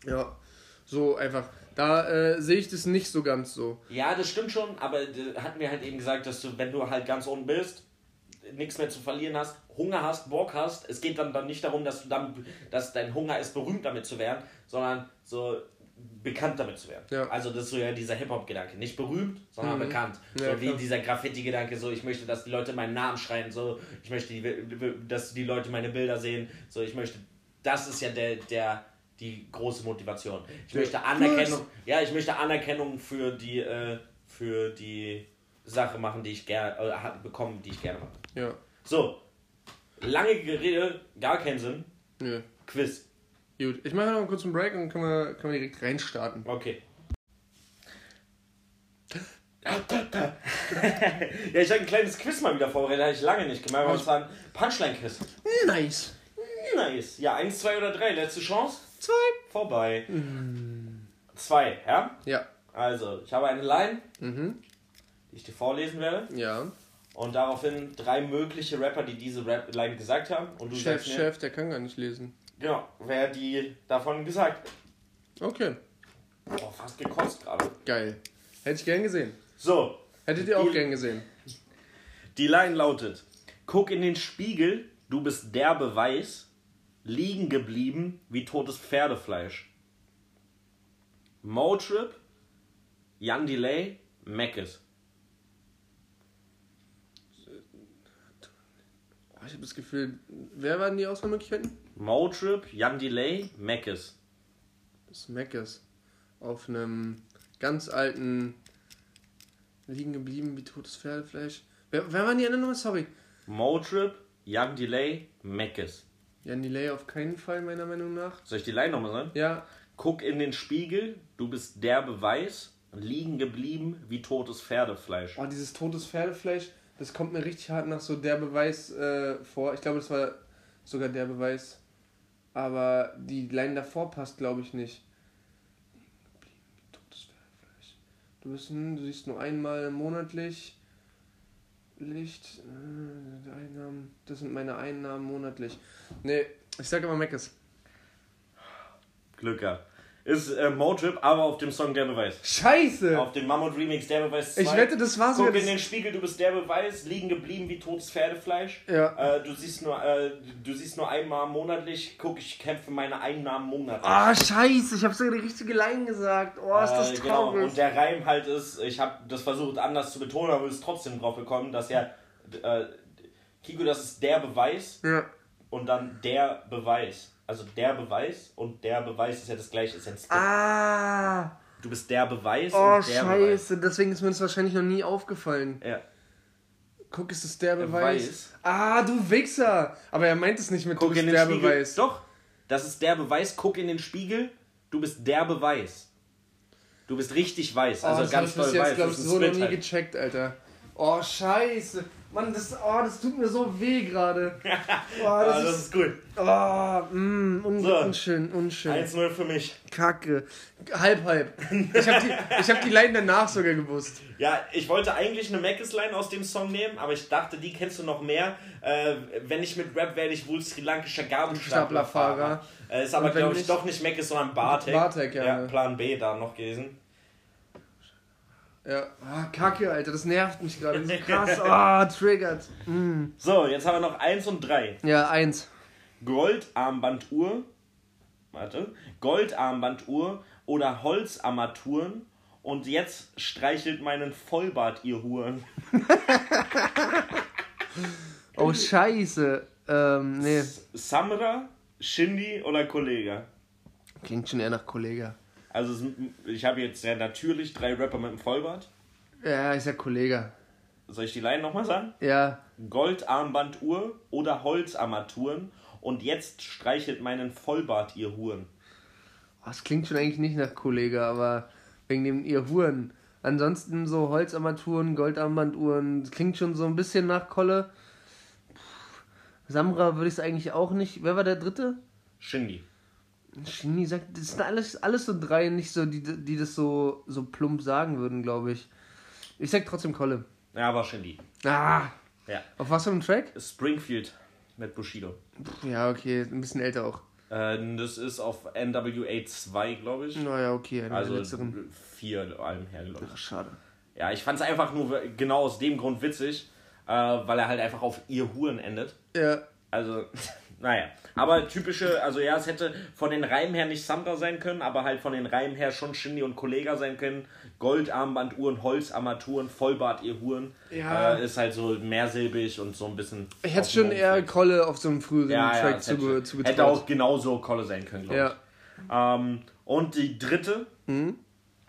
Ja. 0.05 0.13
Ja, 0.13 0.37
so 0.85 1.17
einfach. 1.17 1.49
Da 1.75 2.09
äh, 2.09 2.41
sehe 2.43 2.57
ich 2.57 2.69
das 2.69 2.87
nicht 2.87 3.09
so 3.11 3.23
ganz 3.23 3.55
so. 3.55 3.79
Ja, 3.89 4.15
das 4.15 4.29
stimmt 4.29 4.51
schon, 4.53 4.79
aber 4.79 4.99
hatten 5.37 5.59
wir 5.61 5.71
halt 5.71 5.83
eben 5.83 5.99
gesagt, 5.99 6.27
dass 6.27 6.41
du, 6.43 6.57
wenn 6.59 6.71
du 6.73 6.89
halt 6.89 7.07
ganz 7.07 7.27
unten 7.27 7.47
bist, 7.47 7.85
nichts 8.55 8.79
mehr 8.79 8.89
zu 8.89 9.01
verlieren 9.01 9.37
hast, 9.37 9.57
Hunger 9.77 10.03
hast, 10.03 10.29
Bock 10.29 10.53
hast, 10.53 10.89
es 10.91 11.01
geht 11.01 11.17
dann, 11.19 11.33
dann 11.33 11.47
nicht 11.47 11.63
darum, 11.65 11.85
dass 11.85 12.03
du 12.03 12.09
dann, 12.09 12.45
dass 12.71 12.93
dein 12.93 13.15
Hunger 13.15 13.39
ist, 13.39 13.55
berühmt 13.55 13.85
damit 13.85 14.05
zu 14.05 14.19
werden, 14.19 14.43
sondern 14.67 15.09
so 15.25 15.57
bekannt 16.23 16.59
damit 16.59 16.77
zu 16.79 16.89
werden. 16.89 17.05
Ja. 17.11 17.29
Also 17.29 17.51
das 17.51 17.65
ist 17.65 17.71
so 17.71 17.77
ja 17.79 17.93
dieser 17.93 18.15
Hip-Hop-Gedanke. 18.17 18.77
Nicht 18.77 18.97
berühmt, 18.97 19.41
sondern 19.53 19.77
Mhm. 19.79 19.85
bekannt. 19.85 20.19
So 20.35 20.45
Ja, 20.45 20.61
wie 20.61 20.67
klar. 20.67 20.77
dieser 20.79 20.99
Graffiti-Gedanke, 20.99 21.77
so 21.77 21.91
ich 21.91 22.03
möchte, 22.03 22.27
dass 22.27 22.45
die 22.45 22.51
Leute 22.51 22.73
meinen 22.73 22.95
Namen 22.95 23.17
schreien, 23.17 23.51
so 23.53 23.79
ich 24.03 24.11
möchte, 24.11 24.35
dass 25.09 25.33
die 25.33 25.45
Leute 25.45 25.71
meine 25.71 25.91
Bilder 25.91 26.19
sehen, 26.19 26.49
so 26.69 26.83
ich 26.83 26.95
möchte, 26.95 27.19
das 27.63 27.87
ist 27.89 28.01
ja 28.03 28.09
der, 28.11 28.37
der, 28.37 28.85
die 29.23 29.47
große 29.53 29.85
Motivation. 29.85 30.43
Ich 30.67 30.75
Ja. 30.75 30.81
möchte 30.81 31.03
Anerkennung, 31.03 31.67
ja, 31.87 32.01
ich 32.01 32.13
möchte 32.13 32.37
Anerkennung 32.37 32.99
für 32.99 33.31
die, 33.33 33.61
äh, 33.61 33.99
für 34.27 34.71
die 34.71 35.27
Sache 35.65 35.97
machen, 35.99 36.23
die 36.25 36.33
ich 36.33 36.45
gerne, 36.45 36.77
äh, 36.79 37.23
bekommen, 37.23 37.63
die 37.63 37.71
ich 37.71 37.81
gerne 37.81 38.01
mache. 38.01 38.11
Ja, 38.35 38.55
So, 38.85 39.23
lange 40.01 40.31
Rede, 40.31 41.01
gar 41.21 41.39
keinen 41.39 41.59
Sinn. 41.59 41.85
nö. 42.21 42.41
Quiz. 42.67 43.09
Gut, 43.59 43.81
ich 43.85 43.93
mache 43.95 44.11
noch 44.11 44.19
einen 44.19 44.27
kurzen 44.29 44.53
Break 44.53 44.75
und 44.75 44.89
können 44.89 45.05
wir, 45.05 45.35
können 45.35 45.53
wir 45.53 45.61
direkt 45.61 45.81
reinstarten. 45.83 46.43
Okay. 46.47 46.83
ja, 49.65 49.77
ich 51.61 51.71
habe 51.71 51.81
ein 51.81 51.87
kleines 51.87 52.19
Quiz 52.19 52.41
mal 52.41 52.55
wieder 52.57 52.69
vorbereitet, 52.69 53.03
habe 53.05 53.13
ich 53.15 53.21
lange 53.21 53.47
nicht 53.47 53.65
gemacht, 53.65 53.85
aber 53.85 53.95
es 53.95 54.07
war 54.07 54.25
ein 54.25 54.29
Punchline-Quiz. 54.53 55.21
Nice. 55.67 56.15
Nice. 56.75 57.19
Ja, 57.19 57.35
eins, 57.37 57.61
zwei 57.61 57.77
oder 57.77 57.93
drei. 57.93 58.11
Letzte 58.13 58.41
Chance? 58.41 58.79
Zwei. 59.03 59.13
Vorbei. 59.51 60.05
Zwei, 61.35 61.79
ja? 61.87 62.17
Ja. 62.25 62.47
Also, 62.73 63.21
ich 63.25 63.33
habe 63.33 63.49
eine 63.49 63.63
Line, 63.63 64.01
Mhm. 64.21 64.63
die 65.33 65.37
ich 65.37 65.43
dir 65.45 65.53
vorlesen 65.53 65.99
werde. 66.01 66.29
Ja. 66.37 66.71
Und 67.15 67.35
daraufhin 67.35 67.95
drei 67.97 68.21
mögliche 68.21 68.79
Rapper, 68.81 69.03
die 69.03 69.17
diese 69.17 69.45
Rap-Line 69.45 69.97
gesagt 69.97 70.31
haben. 70.31 70.49
Und 70.59 70.71
du 70.71 70.77
Chef, 70.77 70.85
sagst 71.05 71.09
mir, 71.09 71.15
Chef, 71.17 71.39
der 71.39 71.51
kann 71.51 71.71
gar 71.71 71.81
nicht 71.81 71.97
lesen. 71.99 72.33
genau, 72.61 72.89
wer 73.01 73.29
die 73.29 73.77
davon 73.89 74.25
gesagt 74.25 74.61
hat. 74.63 75.43
Okay. 75.49 75.75
Oh, 76.63 76.71
fast 76.71 76.97
gekotzt 76.99 77.43
gerade. 77.43 77.71
Geil. 77.85 78.17
Hätte 78.65 78.77
ich 78.77 78.85
gern 78.85 79.03
gesehen. 79.03 79.33
So, 79.57 79.99
Hättet 80.25 80.47
ihr 80.47 80.59
auch 80.61 80.67
Die- 80.67 80.71
gern 80.73 80.91
gesehen. 80.93 81.23
die 82.39 82.47
Line 82.47 82.77
lautet: 82.77 83.25
Guck 83.67 83.91
in 83.91 84.01
den 84.01 84.15
Spiegel, 84.15 84.89
du 85.11 85.21
bist 85.23 85.53
der 85.55 85.75
Beweis, 85.75 86.47
liegen 87.05 87.49
geblieben 87.49 88.21
wie 88.29 88.45
totes 88.45 88.77
Pferdefleisch. 88.77 89.71
Motrip, 91.43 92.15
Jan 93.19 93.47
Delay, 93.47 93.99
Mackes. 94.25 94.81
Oh, 99.35 99.47
ich 99.47 99.53
habe 99.53 99.63
das 99.63 99.75
Gefühl, 99.75 100.21
wer 100.29 100.79
waren 100.79 100.97
die 100.97 101.07
Auswahlmöglichkeiten? 101.07 101.77
Motrip, 101.97 102.73
Jan 102.73 102.99
Delay, 102.99 103.51
Mackes. 103.59 104.17
Das 105.09 105.29
Meckes. 105.29 105.85
Auf 106.39 106.69
einem 106.69 107.23
ganz 107.59 107.89
alten 107.89 108.55
liegen 109.89 110.13
geblieben 110.13 110.57
wie 110.57 110.65
totes 110.65 110.97
Pferdefleisch. 110.97 111.63
Wer, 111.91 112.13
wer 112.13 112.25
waren 112.25 112.39
die 112.39 112.47
anderen 112.47 112.61
nochmal? 112.61 112.77
Sorry. 112.77 113.07
Motrip, 113.47 114.15
Jan 114.45 114.77
Delay, 114.77 115.29
Mackes. 115.43 116.05
Jan 116.45 116.63
Delay 116.63 116.91
auf 116.91 117.07
keinen 117.07 117.37
Fall, 117.37 117.63
meiner 117.63 117.87
Meinung 117.87 118.15
nach. 118.15 118.45
Soll 118.45 118.59
ich 118.59 118.65
die 118.65 118.73
Line 118.73 118.91
nochmal 118.91 119.13
sagen? 119.13 119.31
Ja, 119.35 119.67
Guck 119.97 120.23
in 120.23 120.39
den 120.39 120.53
Spiegel, 120.53 121.21
du 121.37 121.49
bist 121.49 121.83
der 121.85 122.03
Beweis, 122.03 122.73
liegen 122.93 123.39
geblieben 123.39 124.03
wie 124.09 124.23
totes 124.23 124.61
Pferdefleisch. 124.61 125.39
oh, 125.39 125.47
dieses 125.47 125.73
totes 125.73 126.07
Pferdefleisch, 126.07 126.71
das 126.99 127.13
kommt 127.13 127.33
mir 127.33 127.45
richtig 127.45 127.71
hart 127.71 127.87
nach 127.87 128.01
so 128.01 128.17
der 128.17 128.37
Beweis 128.37 128.91
äh, 128.91 129.37
vor. 129.45 129.75
Ich 129.75 129.81
glaube, 129.81 129.99
das 129.99 130.11
war 130.11 130.33
sogar 130.85 131.09
der 131.09 131.27
Beweis. 131.27 131.79
Aber 132.55 133.15
die 133.17 133.49
Line 133.49 133.75
davor 133.75 134.11
passt, 134.11 134.39
glaube 134.39 134.61
ich, 134.61 134.75
nicht. 134.75 135.03
Totes 136.93 137.25
Pferdefleisch. 137.25 137.97
Du 138.41 138.51
bist, 138.51 138.71
du 138.71 139.05
siehst 139.05 139.27
nur 139.27 139.41
einmal 139.41 139.91
monatlich. 139.91 140.77
Licht, 142.05 142.61
äh, 142.61 143.51
Einnahmen, 143.51 144.15
das 144.27 144.41
sind 144.41 144.53
meine 144.53 144.77
Einnahmen 144.77 145.25
monatlich. 145.25 145.79
Nee, 146.23 146.47
ich 146.79 146.89
sage 146.89 147.07
immer 147.07 147.17
Meckes. 147.17 147.55
Glück 149.37 149.61
gehabt. 149.61 149.92
Ist 150.25 150.53
äh, 150.53 150.71
Motrip, 150.71 151.19
aber 151.21 151.43
auf 151.43 151.59
dem 151.59 151.73
Song 151.73 151.93
Der 151.95 152.05
Beweis. 152.05 152.39
Scheiße! 152.45 153.19
Auf 153.21 153.33
dem 153.33 153.45
Mammut 153.49 153.77
Remix 153.77 154.07
Der 154.07 154.21
Beweis 154.23 154.55
2. 154.55 154.61
Ich 154.63 154.77
wette, 154.77 154.97
das 154.97 155.19
war 155.19 155.35
sogar 155.35 155.51
Guck 155.51 155.61
in 155.61 155.67
das- 155.67 155.71
den 155.75 155.79
Spiegel, 155.81 156.13
du 156.13 156.21
bist 156.21 156.39
der 156.39 156.53
Beweis, 156.53 157.05
liegen 157.07 157.29
geblieben 157.29 157.69
wie 157.69 157.81
totes 157.81 158.09
Pferdefleisch. 158.09 158.85
Ja. 158.87 159.37
Äh, 159.37 159.43
du, 159.43 159.53
siehst 159.53 159.83
nur, 159.83 160.01
äh, 160.01 160.31
du 160.63 160.73
siehst 160.75 160.97
nur 160.97 161.09
einmal 161.09 161.49
monatlich, 161.49 162.17
guck, 162.19 162.39
ich 162.39 162.57
kämpfe 162.61 162.93
meine 162.93 163.21
Einnahmen 163.21 163.67
monatlich. 163.69 164.07
Ah, 164.09 164.33
scheiße, 164.33 164.95
ich 164.95 165.03
habe 165.05 165.13
sogar 165.13 165.33
die 165.33 165.41
richtige 165.41 165.73
Line 165.73 166.05
gesagt. 166.05 166.57
Oh, 166.65 166.79
ist 166.79 166.93
das 166.93 167.11
Äh, 167.15 167.17
genau. 167.17 167.35
traurig. 167.51 167.65
Und 167.65 167.77
der 167.77 167.97
Reim 167.97 168.25
halt 168.25 168.47
ist, 168.47 168.79
ich 168.81 169.01
habe 169.01 169.19
das 169.27 169.43
versucht 169.43 169.77
anders 169.79 170.13
zu 170.13 170.21
betonen, 170.21 170.53
aber 170.53 170.67
ist 170.69 170.85
trotzdem 170.85 171.19
drauf 171.19 171.35
gekommen, 171.35 171.73
dass 171.73 171.89
ja, 171.91 172.03
äh, 172.63 172.85
Kiko, 173.65 173.83
das 173.83 174.05
ist 174.05 174.23
der 174.23 174.39
Beweis 174.39 175.01
ja. 175.03 175.25
und 175.71 175.87
dann 175.87 176.21
der 176.23 176.63
Beweis. 176.71 177.32
Also 177.47 177.65
der 177.77 177.95
Beweis 177.95 178.53
und 178.57 178.83
der 178.85 179.03
Beweis 179.03 179.39
ist 179.43 179.49
ja 179.49 179.57
das 179.57 179.71
gleiche, 179.71 179.97
ist 179.97 180.07
ja 180.07 180.13
ein 180.13 180.19
Split. 180.19 180.33
Ah, 180.33 181.59
Du 181.83 181.91
bist 181.91 182.09
der 182.09 182.27
Beweis 182.27 182.73
oh, 182.73 182.95
und 182.95 183.09
der 183.09 183.23
Beweis. 183.25 183.61
scheiße, 183.61 183.79
deswegen 183.79 184.13
ist 184.13 184.23
mir 184.23 184.29
das 184.29 184.41
wahrscheinlich 184.41 184.73
noch 184.75 184.83
nie 184.83 185.03
aufgefallen. 185.03 185.81
Ja. 185.85 186.01
Guck, 187.11 187.31
ist 187.33 187.45
es 187.45 187.59
der 187.59 187.77
Beweis? 187.77 188.23
Beweis. 188.23 188.53
Ah, 188.63 189.03
du 189.03 189.29
Wichser! 189.29 189.97
Aber 190.13 190.27
er 190.29 190.37
meint 190.37 190.59
es 190.61 190.71
nicht 190.71 190.87
mit 190.87 190.97
Guck 190.97 191.09
du 191.09 191.15
bist 191.15 191.21
in 191.21 191.27
den 191.27 191.35
der 191.35 191.45
Spiegel. 191.47 191.61
Beweis. 191.61 191.95
Doch, 191.97 192.23
das 192.69 192.87
ist 192.87 193.03
der 193.03 193.17
Beweis. 193.17 193.57
Guck 193.57 193.77
in 193.79 193.89
den 193.89 193.99
Spiegel. 193.99 194.51
Du 194.91 195.01
bist 195.01 195.27
der 195.27 195.45
Beweis. 195.45 196.09
Du 197.09 197.17
bist 197.17 197.35
richtig 197.35 197.75
weiß, 197.75 198.05
Oh, 198.05 198.07
also 198.07 198.23
das 198.23 198.31
ganz 198.31 198.55
jetzt, 198.57 198.59
weiß. 198.79 198.95
glaube 198.95 199.11
Das 199.11 199.19
ich, 199.19 199.25
ist 199.25 199.31
so 199.31 199.39
noch 199.39 199.53
nie 199.53 199.61
halt. 199.63 199.71
gecheckt, 199.73 200.17
Alter. 200.17 200.57
Oh, 201.05 201.21
scheiße. 201.21 202.05
Mann, 202.33 202.55
das, 202.55 202.73
oh, 202.81 203.01
das 203.03 203.21
tut 203.21 203.37
mir 203.37 203.49
so 203.49 203.79
weh 203.81 204.05
gerade. 204.05 204.55
Oh, 205.21 205.27
das, 205.45 205.57
das 205.65 205.71
ist, 205.71 205.79
ist 205.81 205.93
gut. 205.93 206.13
oh, 206.37 207.03
mm, 207.13 207.65
un, 207.67 207.83
So. 207.83 207.99
unschön, 207.99 208.53
unschön. 208.53 208.93
1-0 208.93 209.31
für 209.31 209.45
mich. 209.45 209.75
Kacke. 209.91 210.45
Halb, 210.95 211.25
halb. 211.25 211.53
Ich 211.93 212.09
habe 212.09 212.25
die, 212.25 212.33
ich 212.61 212.71
hab 212.71 212.81
die 212.83 212.89
Line 212.91 213.13
danach 213.15 213.49
sogar 213.49 213.75
gewusst. 213.75 214.21
Ja, 214.39 214.61
ich 214.73 214.89
wollte 214.89 215.13
eigentlich 215.13 215.53
eine 215.53 215.61
Mackes-Line 215.61 216.17
aus 216.17 216.29
dem 216.31 216.45
Song 216.45 216.71
nehmen, 216.71 216.97
aber 216.99 217.13
ich 217.15 217.29
dachte, 217.29 217.57
die 217.59 217.73
kennst 217.73 217.99
du 217.99 218.05
noch 218.05 218.23
mehr. 218.23 218.55
Äh, 218.81 219.17
wenn 219.49 219.61
ich 219.63 219.77
mit 219.77 219.95
Rap 219.97 220.15
werde 220.15 220.33
ich 220.33 220.47
wohl 220.47 220.63
sri 220.63 220.83
lankischer 220.83 221.25
Gabelstaplerfahrer. 221.25 222.65
Äh, 222.89 223.05
ist 223.05 223.15
aber, 223.15 223.31
glaube 223.31 223.53
ich, 223.53 223.59
nicht- 223.59 223.71
doch 223.71 223.85
nicht 223.85 224.03
Mackes, 224.05 224.29
sondern 224.29 224.55
Bartek. 224.55 224.95
Bartek, 224.95 225.35
ja. 225.35 225.45
ja. 225.45 225.67
Plan 225.67 225.97
B 225.97 226.17
da 226.17 226.37
noch 226.37 226.55
gewesen. 226.55 226.97
Ja, 228.85 229.07
ah, 229.25 229.45
Kacke, 229.53 229.91
Alter, 229.91 230.11
das 230.11 230.25
nervt 230.25 230.63
mich 230.63 230.81
gerade. 230.81 231.01
Das 231.01 231.11
ist 231.11 231.27
krass. 231.27 231.61
Ah, 231.61 232.05
triggert. 232.07 232.69
Mm. 232.87 233.27
So, 233.37 233.67
jetzt 233.67 233.87
haben 233.87 234.03
wir 234.03 234.09
noch 234.09 234.19
1 234.19 234.47
und 234.49 234.61
3. 234.61 234.99
Ja, 235.05 235.29
eins. 235.31 235.69
Goldarmbanduhr, 236.25 237.63
warte, 238.53 238.93
Goldarmbanduhr 239.21 240.45
oder 240.67 241.03
Holzarmaturen 241.03 242.27
Und 242.63 242.87
jetzt 242.87 243.41
streichelt 243.41 244.03
meinen 244.03 244.33
Vollbart, 244.33 245.01
ihr 245.05 245.23
Huren. 245.23 245.65
Oh, 248.57 248.73
scheiße. 248.73 249.67
Ähm, 249.89 250.39
nee. 250.39 250.63
Samra, 250.93 251.69
Shindy 251.99 252.63
oder 252.63 252.85
Kollega? 252.87 253.45
Klingt 254.23 254.49
schon 254.49 254.61
eher 254.61 254.71
nach 254.71 254.87
Kollege. 254.87 255.35
Also 255.73 255.93
es- 255.95 256.13
ich 256.47 256.65
habe 256.65 256.81
jetzt 256.83 257.03
ja 257.05 257.15
natürlich 257.17 257.73
drei 257.75 257.95
Rapper 257.95 258.19
mit 258.19 258.31
dem 258.33 258.39
Vollbart. 258.39 258.91
Ja, 259.45 259.73
ist 259.73 259.87
ja 259.87 259.93
Kollege. 259.93 260.53
Soll 261.09 261.25
ich 261.25 261.33
die 261.33 261.41
Line 261.41 261.63
nochmal 261.63 261.85
sagen? 261.85 262.15
Ja. 262.21 262.59
Goldarmbanduhr 262.89 264.19
oder 264.31 264.63
Holzarmaturen. 264.63 265.71
Und 266.01 266.23
jetzt 266.23 266.63
streichelt 266.63 267.21
meinen 267.23 267.53
Vollbart, 267.53 268.17
ihr 268.17 268.37
Huren. 268.37 268.67
Oh, 269.63 269.67
das 269.67 269.85
klingt 269.85 270.07
schon 270.09 270.17
eigentlich 270.17 270.39
nicht 270.39 270.57
nach 270.57 270.75
Kollege, 270.75 271.23
aber 271.25 271.69
wegen 272.09 272.25
dem 272.25 272.45
ihr 272.45 272.69
Huren. 272.69 273.13
Ansonsten 273.43 274.07
so 274.07 274.29
Holzarmaturen, 274.29 275.15
Goldarmbanduhren, 275.17 276.21
das 276.23 276.31
klingt 276.31 276.57
schon 276.57 276.75
so 276.75 276.85
ein 276.87 276.97
bisschen 276.97 277.27
nach 277.27 277.49
Kolle. 277.49 277.91
Samra 279.69 280.17
würde 280.17 280.29
ich 280.29 280.35
es 280.35 280.41
eigentlich 280.41 280.73
auch 280.73 280.91
nicht. 280.93 281.23
Wer 281.23 281.37
war 281.37 281.45
der 281.45 281.57
dritte? 281.57 281.95
Shindy. 282.39 282.83
Shini 283.67 284.07
sagt, 284.07 284.37
das 284.37 284.49
sind 284.53 284.63
alles, 284.63 284.97
alles 285.03 285.27
so 285.27 285.39
drei, 285.39 285.69
nicht 285.69 285.91
so, 285.91 286.07
die, 286.07 286.23
die 286.23 286.57
das 286.57 286.75
so, 286.75 287.23
so 287.27 287.45
plump 287.45 287.83
sagen 287.83 288.19
würden, 288.19 288.43
glaube 288.43 288.73
ich. 288.73 288.89
Ich 289.59 289.71
sag 289.71 289.85
trotzdem 289.87 290.13
Kolle. 290.13 290.45
Ja, 290.75 290.95
war 290.95 291.05
Shindy. 291.05 291.39
Ah! 291.65 292.07
Ja. 292.47 292.61
Auf 292.79 292.91
was 292.91 293.05
für 293.05 293.11
einem 293.11 293.21
Track? 293.21 293.53
Springfield 293.59 294.33
mit 294.77 294.95
Bushido. 294.95 295.35
Ja, 295.83 296.11
okay, 296.11 296.43
ein 296.43 296.61
bisschen 296.61 296.81
älter 296.81 297.05
auch. 297.05 297.21
Äh, 297.51 297.97
das 297.97 298.17
ist 298.19 298.41
auf 298.41 298.65
NWA 298.75 299.45
2, 299.45 299.95
glaube 299.97 300.27
ich. 300.27 300.37
Naja, 300.37 300.73
okay, 300.73 301.03
einer 301.03 301.15
Also 301.17 301.33
der 301.33 301.41
letzteren. 301.41 301.91
vier 302.17 302.59
Alben 302.59 302.87
her, 302.87 303.05
glaube 303.05 303.27
Ach, 303.29 303.35
ich. 303.35 303.41
schade. 303.41 303.71
Ja, 304.17 304.33
ich 304.33 304.43
fand 304.43 304.59
es 304.61 304.67
einfach 304.67 304.93
nur 304.93 305.21
genau 305.37 305.59
aus 305.61 305.79
dem 305.79 305.97
Grund 305.99 306.21
witzig, 306.23 306.69
äh, 307.07 307.13
weil 307.13 307.59
er 307.59 307.69
halt 307.69 307.81
einfach 307.81 308.03
auf 308.03 308.21
ihr 308.29 308.53
Huren 308.55 308.79
endet. 308.79 309.15
Ja, 309.37 309.59
Also, 309.91 310.25
naja. 310.83 311.05
Aber 311.35 311.67
typische, 311.67 312.23
also 312.23 312.41
ja, 312.41 312.57
es 312.57 312.67
hätte 312.67 312.93
von 313.15 313.31
den 313.31 313.43
Reimen 313.45 313.75
her 313.75 313.87
nicht 313.87 314.05
Samra 314.05 314.37
sein 314.37 314.61
können, 314.61 314.83
aber 314.83 315.05
halt 315.05 315.21
von 315.21 315.33
den 315.33 315.47
Reimen 315.47 315.77
her 315.77 315.91
schon 315.93 316.15
Shindy 316.15 316.43
und 316.43 316.57
Kollega 316.57 316.97
sein 316.97 317.17
können. 317.17 317.47
Goldarmbanduhren, 317.79 318.83
Holzarmaturen, 318.83 319.69
Vollbart, 319.71 320.23
ihr 320.23 320.41
Huren. 320.41 320.73
Ja. 320.91 321.35
Äh, 321.37 321.45
ist 321.45 321.57
halt 321.57 321.73
so 321.73 321.97
mehrsilbig 321.99 322.79
und 322.81 322.95
so 322.95 323.07
ein 323.07 323.17
bisschen. 323.17 323.49
ich 323.63 323.75
hätte 323.75 323.89
schon 323.89 324.13
eher. 324.13 324.43
Kolle 324.43 324.87
auf 324.87 324.99
so 324.99 325.09
einem 325.09 325.23
früheren 325.23 325.51
ja, 325.51 325.73
ja, 325.75 325.81
Track 325.81 325.99
es 326.01 326.09
hätte, 326.09 326.19
zuge 326.19 326.43
zugetraut. 326.43 326.73
hätte 326.73 326.85
auch 326.85 327.07
genauso 327.07 327.59
Kolle 327.59 327.85
sein 327.85 328.05
können, 328.05 328.25
glaube 328.25 328.37
Ja. 328.37 328.49
ich. 328.99 329.05
Ähm, 329.11 329.63
und 329.85 330.15
die 330.17 330.39
dritte. 330.39 330.87
Mhm. 331.07 331.37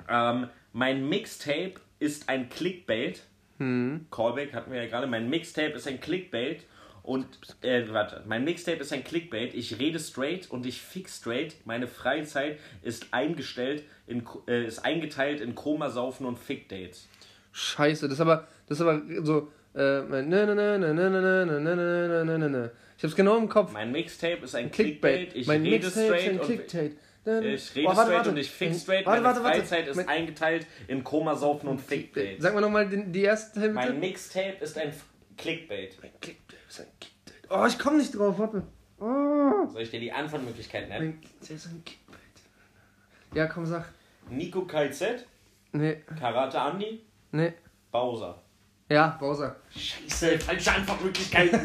Ähm, 0.10 0.48
mein 0.72 1.08
Mixtape 1.08 1.74
ist 2.00 2.28
ein 2.30 2.50
Clickbait. 2.50 3.22
Hm. 3.60 4.08
Callback 4.10 4.54
hatten 4.54 4.72
wir 4.72 4.82
ja 4.84 4.90
gerade. 4.90 5.06
Mein 5.08 5.30
Mixtape 5.30 5.74
ist 5.74 5.88
ein 5.88 6.00
Clickbait. 6.00 6.64
Und, 7.04 7.28
äh, 7.62 7.84
warte, 7.90 8.24
mein 8.26 8.46
Mixtape 8.46 8.78
ist 8.78 8.94
ein 8.94 9.04
Clickbait. 9.04 9.54
Ich 9.54 9.78
rede 9.78 10.00
straight 10.00 10.50
und 10.50 10.66
ich 10.66 10.82
fix 10.82 11.18
straight. 11.18 11.56
Meine 11.66 11.88
Freizeit 11.88 12.58
ist 12.82 13.08
eingestellt, 13.12 13.84
in, 14.08 14.26
äh, 14.48 14.66
ist 14.66 14.80
eingeteilt 14.80 15.42
in 15.42 15.54
Komasaufen 15.54 16.26
und 16.26 16.40
Fickdates. 16.40 17.10
Scheiße, 17.52 18.08
das 18.08 18.14
ist 18.14 18.22
aber, 18.22 18.48
das 18.68 18.80
ist 18.80 18.86
aber 18.86 19.02
so, 19.22 19.52
äh, 19.76 20.00
ich 22.98 23.04
hab's 23.04 23.16
genau 23.16 23.38
im 23.38 23.50
Kopf. 23.50 23.74
Mein 23.74 23.92
Mixtape 23.92 24.44
ist 24.44 24.56
ein 24.56 24.72
Clickbait. 24.72 25.32
Clickbait. 25.32 25.36
Ich 25.36 25.48
mein 25.48 25.62
rede 25.64 25.86
Mixtape 25.86 26.06
straight 26.06 26.22
ist 26.22 26.30
ein 26.30 26.40
Clickbait. 26.40 26.98
Ich 27.26 27.76
rede 27.76 27.88
oh, 27.88 27.96
warte, 27.96 28.02
straight 28.02 28.18
warte. 28.18 28.30
und 28.30 28.38
ich 28.38 28.50
fick 28.50 28.76
straight. 28.76 29.06
Warte, 29.06 29.22
Meine 29.22 29.42
Freizeit 29.42 29.88
ist 29.88 30.08
eingeteilt 30.08 30.68
in 30.88 31.04
Komasaufen 31.04 31.68
und 31.68 31.82
Fickdates. 31.82 32.42
Sag 32.42 32.54
mal 32.54 32.62
nochmal 32.62 32.88
die 32.88 33.26
ersten 33.26 33.60
Hälfte. 33.60 33.76
Mein 33.76 34.00
Mixtape 34.00 34.56
ist 34.62 34.78
ein 34.78 34.94
Clickbait. 35.38 35.98
Ein 36.02 36.12
Clickbait 36.22 36.60
ist 36.74 36.80
ein 36.82 36.88
Clickbait. 37.00 37.50
Oh, 37.52 37.66
ich 37.68 37.78
komm 37.80 37.98
nicht 37.98 38.18
drauf, 38.18 38.38
warte. 38.40 38.64
Oh. 39.00 39.68
Soll 39.72 39.82
ich 39.82 39.92
dir 39.92 40.00
die 40.00 40.12
Antwortmöglichkeiten 40.12 40.90
nennen? 40.90 41.20
Clickbait 41.22 41.50
ist 41.52 41.66
ein 41.68 41.84
Clickbait. 41.86 42.20
Ja, 43.34 43.48
komm, 43.48 43.66
sag. 43.66 43.86
Nico 44.30 44.66
KZ, 44.66 45.26
Nee, 45.76 46.04
Karate 46.20 46.62
Andi, 46.62 47.02
nee. 47.32 47.52
Bowser. 47.92 48.40
Ja, 48.90 49.18
Bowser. 49.20 49.56
Scheiße, 49.76 50.38
falsche 50.40 50.72
Antwortmöglichkeiten. 50.72 51.60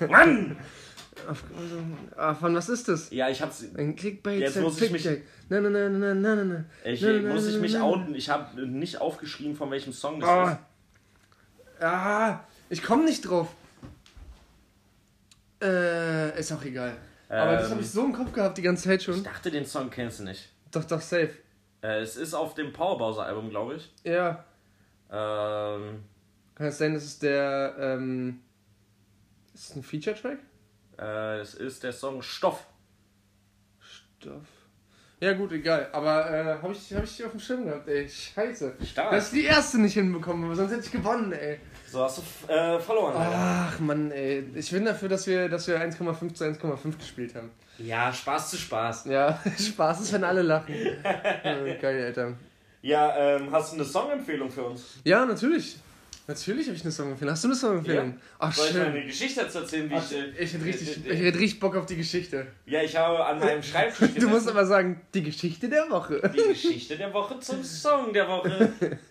Mann! 0.08 0.56
Also, 1.26 1.78
ah, 2.16 2.32
von 2.34 2.54
was 2.54 2.68
ist 2.68 2.86
das? 2.88 3.10
Ja, 3.10 3.28
ich 3.28 3.42
hab's. 3.42 3.64
Ein 3.76 3.96
Clickbait 3.96 4.40
Jetzt 4.40 4.60
muss 4.60 4.80
ich 4.80 4.92
mich-. 4.92 5.04
Nein, 5.04 5.24
nein, 5.48 5.72
nein, 5.72 5.98
nein, 5.98 6.20
nein, 6.22 6.48
nein. 6.48 6.70
Ich 6.84 7.02
muss 7.02 7.46
ich 7.48 7.58
mich 7.60 7.76
outen. 7.78 8.14
Ich 8.14 8.30
habe 8.30 8.64
nicht 8.66 9.00
aufgeschrieben, 9.00 9.56
von 9.56 9.70
welchem 9.72 9.92
Song 9.92 10.20
das 10.20 10.30
Oh. 10.30 10.48
ist. 10.48 11.82
Ah, 11.82 12.40
ich 12.70 12.82
komme 12.82 13.04
nicht 13.04 13.22
drauf. 13.22 13.48
Äh, 15.62 16.38
ist 16.38 16.52
auch 16.52 16.62
egal. 16.64 16.96
Aber 17.28 17.52
das 17.56 17.64
Ähm. 17.66 17.70
habe 17.72 17.80
ich 17.82 17.90
so 17.90 18.04
im 18.04 18.12
Kopf 18.12 18.32
gehabt 18.32 18.56
die 18.58 18.62
ganze 18.62 18.84
Zeit 18.84 19.00
Ich 19.00 19.04
schon. 19.06 19.22
dachte, 19.22 19.50
den 19.50 19.66
Song 19.66 19.90
kennst 19.90 20.20
du 20.20 20.24
nicht. 20.24 20.48
Doch, 20.70 20.84
doch, 20.84 21.00
safe. 21.00 21.30
Äh, 21.82 22.00
es 22.00 22.16
ist 22.16 22.34
auf 22.34 22.54
dem 22.54 22.72
Power 22.72 22.98
Bowser 22.98 23.24
Album, 23.24 23.50
glaube 23.50 23.74
ich. 23.76 23.92
Ja. 24.04 24.44
Ähm, 25.10 26.04
Kann 26.54 26.66
es 26.66 26.78
sein, 26.78 26.94
dass 26.94 27.04
es 27.04 27.18
der, 27.18 27.74
ähm. 27.78 28.40
Ist 29.54 29.70
es 29.70 29.76
ein 29.76 29.82
Feature-Track? 29.82 30.38
äh, 30.98 31.38
es 31.40 31.54
ist 31.54 31.82
der 31.82 31.92
Song 31.92 32.22
Stoff. 32.22 32.66
Stoff. 33.80 34.42
Ja, 35.20 35.32
gut, 35.32 35.50
egal. 35.52 35.88
Aber, 35.92 36.30
äh, 36.30 36.62
habe 36.62 36.72
ich, 36.72 36.94
hab 36.94 37.02
ich 37.02 37.16
die 37.16 37.24
auf 37.24 37.32
dem 37.32 37.40
Schirm 37.40 37.64
gehabt, 37.64 37.88
ey. 37.88 38.08
Scheiße. 38.08 38.74
Stark. 38.88 39.10
Dass 39.10 39.32
ich 39.32 39.40
die 39.40 39.46
erste 39.46 39.80
nicht 39.80 39.94
hinbekommen 39.94 40.44
habe, 40.44 40.54
sonst 40.54 40.70
hätte 40.70 40.84
ich 40.84 40.92
gewonnen, 40.92 41.32
ey. 41.32 41.58
So 41.90 42.04
hast 42.04 42.18
du 42.18 42.52
äh, 42.52 42.78
verloren. 42.78 43.16
Alter. 43.16 43.34
Ach, 43.34 43.80
Mann, 43.80 44.12
ey. 44.12 44.44
Ich 44.54 44.70
bin 44.70 44.84
dafür, 44.84 45.08
dass 45.08 45.26
wir, 45.26 45.48
dass 45.48 45.66
wir 45.66 45.80
1,5 45.80 46.34
zu 46.34 46.44
1,5 46.44 46.98
gespielt 46.98 47.34
haben. 47.34 47.50
Ja, 47.78 48.12
Spaß 48.12 48.50
zu 48.50 48.56
Spaß. 48.56 49.06
Ja, 49.06 49.40
Spaß 49.58 50.02
ist, 50.02 50.12
wenn 50.12 50.22
alle 50.22 50.42
lachen. 50.42 50.74
Ja, 51.02 51.74
Geil, 51.80 52.04
Alter. 52.04 52.34
Ja, 52.82 53.16
ähm, 53.16 53.50
hast 53.50 53.72
du 53.72 53.76
eine 53.76 53.84
Songempfehlung 53.84 54.50
für 54.50 54.62
uns? 54.62 55.00
Ja, 55.04 55.26
natürlich. 55.26 55.78
Natürlich 56.28 56.66
habe 56.66 56.76
ich 56.76 56.82
eine 56.82 56.92
Songempfehlung. 56.92 57.32
Hast 57.32 57.42
du 57.44 57.48
eine 57.48 57.54
Songempfehlung? 57.56 58.18
Ach, 58.38 58.52
Soll 58.52 58.66
ich 58.66 58.72
schön. 58.72 58.82
eine 58.86 59.02
Geschichte 59.06 59.40
dazu 59.40 59.60
erzählen, 59.60 59.88
wie 59.88 59.94
Ach, 59.94 60.04
ich. 60.10 60.16
äh, 60.16 60.44
ich 60.44 60.52
hätte 60.52 60.64
richtig, 60.66 61.06
äh, 61.06 61.12
ich 61.14 61.20
hätte 61.22 61.38
richtig 61.38 61.58
Bock 61.60 61.74
auf 61.74 61.86
die 61.86 61.96
Geschichte. 61.96 62.46
Ja, 62.66 62.82
ich 62.82 62.94
habe 62.94 63.24
an 63.24 63.38
meinem 63.38 63.62
Schreibtisch 63.62 64.10
Du 64.20 64.28
musst 64.28 64.46
aber 64.46 64.66
sagen, 64.66 65.00
die 65.14 65.22
Geschichte 65.22 65.70
der 65.70 65.88
Woche. 65.88 66.20
die 66.34 66.48
Geschichte 66.52 66.96
der 66.98 67.14
Woche 67.14 67.40
zum 67.40 67.64
Song 67.64 68.12
der 68.12 68.28
Woche. 68.28 68.72
ähm, 68.80 69.08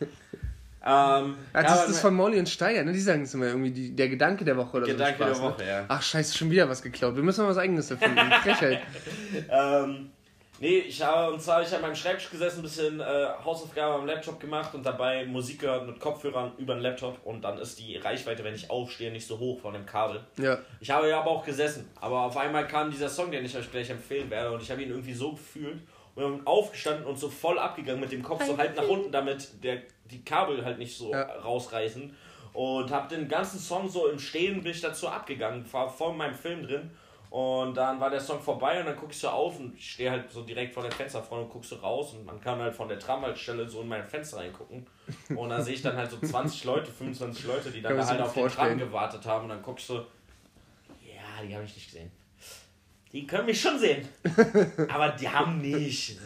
Ah, 0.85 1.33
ja, 1.55 1.63
das 1.63 1.79
ist 1.81 1.89
das 1.89 1.99
von 2.01 2.13
Molly 2.13 2.37
und 2.37 2.47
Steiger, 2.47 2.83
ne? 2.83 2.93
Die 2.93 2.99
sagen 2.99 3.23
es 3.23 3.33
immer 3.33 3.47
irgendwie, 3.47 3.71
die, 3.71 3.95
der 3.95 4.09
Gedanke 4.09 4.45
der 4.45 4.55
Woche 4.55 4.77
oder 4.77 4.85
Gedanke 4.85 5.17
so. 5.17 5.23
der 5.25 5.33
Spaß, 5.35 5.41
Woche, 5.41 5.63
ne? 5.63 5.67
ja. 5.69 5.85
Ach, 5.87 6.01
scheiße, 6.03 6.37
schon 6.37 6.51
wieder 6.51 6.69
was 6.69 6.83
geklaut. 6.83 7.15
Wir 7.15 7.23
müssen 7.23 7.41
mal 7.43 7.49
was 7.49 7.57
eigenes 7.57 7.89
erfinden. 7.89 8.19
Frechheit. 8.43 8.81
Ähm, 9.49 10.11
nee, 10.59 10.79
ich 10.79 11.01
habe, 11.01 11.33
und 11.33 11.41
zwar, 11.41 11.61
ich 11.61 11.71
habe 11.71 11.81
meinem 11.81 11.95
Schreibtisch 11.95 12.29
gesessen, 12.29 12.59
ein 12.59 12.63
bisschen 12.63 12.99
äh, 12.99 13.27
Hausaufgabe 13.43 13.95
am 13.95 14.05
Laptop 14.05 14.39
gemacht 14.39 14.73
und 14.73 14.85
dabei 14.85 15.25
Musik 15.25 15.59
gehört 15.61 15.85
mit 15.87 15.99
Kopfhörern 15.99 16.53
über 16.57 16.73
den 16.75 16.81
Laptop 16.83 17.17
und 17.25 17.41
dann 17.43 17.57
ist 17.57 17.79
die 17.79 17.97
Reichweite, 17.97 18.43
wenn 18.43 18.55
ich 18.55 18.69
aufstehe, 18.69 19.11
nicht 19.11 19.27
so 19.27 19.37
hoch 19.39 19.59
von 19.59 19.73
dem 19.73 19.85
Kabel. 19.85 20.21
Ja. 20.37 20.59
Ich 20.79 20.89
habe 20.89 21.09
ja 21.09 21.19
aber 21.21 21.31
auch 21.31 21.45
gesessen, 21.45 21.89
aber 22.01 22.21
auf 22.21 22.37
einmal 22.37 22.67
kam 22.67 22.91
dieser 22.91 23.09
Song, 23.09 23.31
den 23.31 23.45
ich 23.45 23.55
euch 23.55 23.69
gleich 23.71 23.89
empfehlen 23.89 24.29
werde 24.29 24.51
und 24.51 24.61
ich 24.61 24.71
habe 24.71 24.81
ihn 24.81 24.89
irgendwie 24.89 25.13
so 25.13 25.31
gefühlt 25.31 25.79
und 26.15 26.47
aufgestanden 26.47 27.05
und 27.05 27.19
so 27.19 27.29
voll 27.29 27.59
abgegangen 27.59 28.01
mit 28.01 28.11
dem 28.11 28.23
Kopf 28.23 28.43
so 28.43 28.57
halb 28.57 28.75
nach 28.75 28.87
unten, 28.87 29.11
damit 29.11 29.63
der, 29.63 29.83
die 30.05 30.23
Kabel 30.25 30.65
halt 30.65 30.79
nicht 30.79 30.97
so 30.97 31.11
Ja. 31.11 31.21
rausreißen 31.23 32.15
und 32.53 32.89
habe 32.89 33.15
den 33.15 33.27
ganzen 33.27 33.59
Song 33.59 33.87
so 33.87 34.07
im 34.07 34.17
Stehen 34.17 34.63
bin 34.63 34.71
ich 34.71 34.81
dazu 34.81 35.07
abgegangen, 35.07 35.63
war 35.71 35.87
voll 35.89 36.11
in 36.13 36.17
meinem 36.17 36.33
Film 36.33 36.63
drin 36.65 36.89
und 37.29 37.75
dann 37.75 37.99
war 37.99 38.09
der 38.09 38.19
Song 38.19 38.39
vorbei 38.39 38.79
und 38.79 38.85
dann 38.85 38.95
guckst 38.95 39.23
du 39.23 39.27
auf 39.27 39.59
und 39.59 39.75
ich 39.75 39.91
stehe 39.91 40.11
halt 40.11 40.31
so 40.31 40.43
direkt 40.43 40.73
vor 40.73 40.83
der 40.83 40.91
Fensterfront 40.91 41.43
und 41.43 41.49
guckst 41.49 41.71
du 41.71 41.75
raus 41.75 42.13
und 42.13 42.25
man 42.25 42.39
kann 42.39 42.59
halt 42.59 42.73
von 42.73 42.87
der 42.87 42.99
Tramhaltestelle 42.99 43.67
so 43.67 43.81
in 43.81 43.87
mein 43.87 44.07
Fenster 44.07 44.37
reingucken 44.37 44.87
und 45.35 45.49
da 45.49 45.61
sehe 45.61 45.73
ich 45.75 45.81
dann 45.81 45.95
halt 45.95 46.09
so 46.09 46.17
20 46.19 46.63
Leute, 46.63 46.91
25 46.91 47.45
Leute, 47.45 47.71
die 47.71 47.81
dann 47.81 47.97
da 47.97 48.05
halt 48.05 48.21
auf 48.21 48.33
den 48.33 48.41
vorstellen. 48.41 48.79
Tram 48.79 48.87
gewartet 48.87 49.25
haben 49.25 49.43
und 49.43 49.49
dann 49.49 49.61
guckst 49.61 49.89
du 49.89 49.93
ja, 49.93 51.43
die 51.45 51.53
habe 51.53 51.65
ich 51.65 51.75
nicht 51.75 51.87
gesehen. 51.87 52.11
Die 53.13 53.25
können 53.25 53.45
mich 53.45 53.59
schon 53.59 53.79
sehen. 53.79 54.07
Aber 54.89 55.09
die 55.09 55.29
haben 55.29 55.59
nicht. 55.61 56.17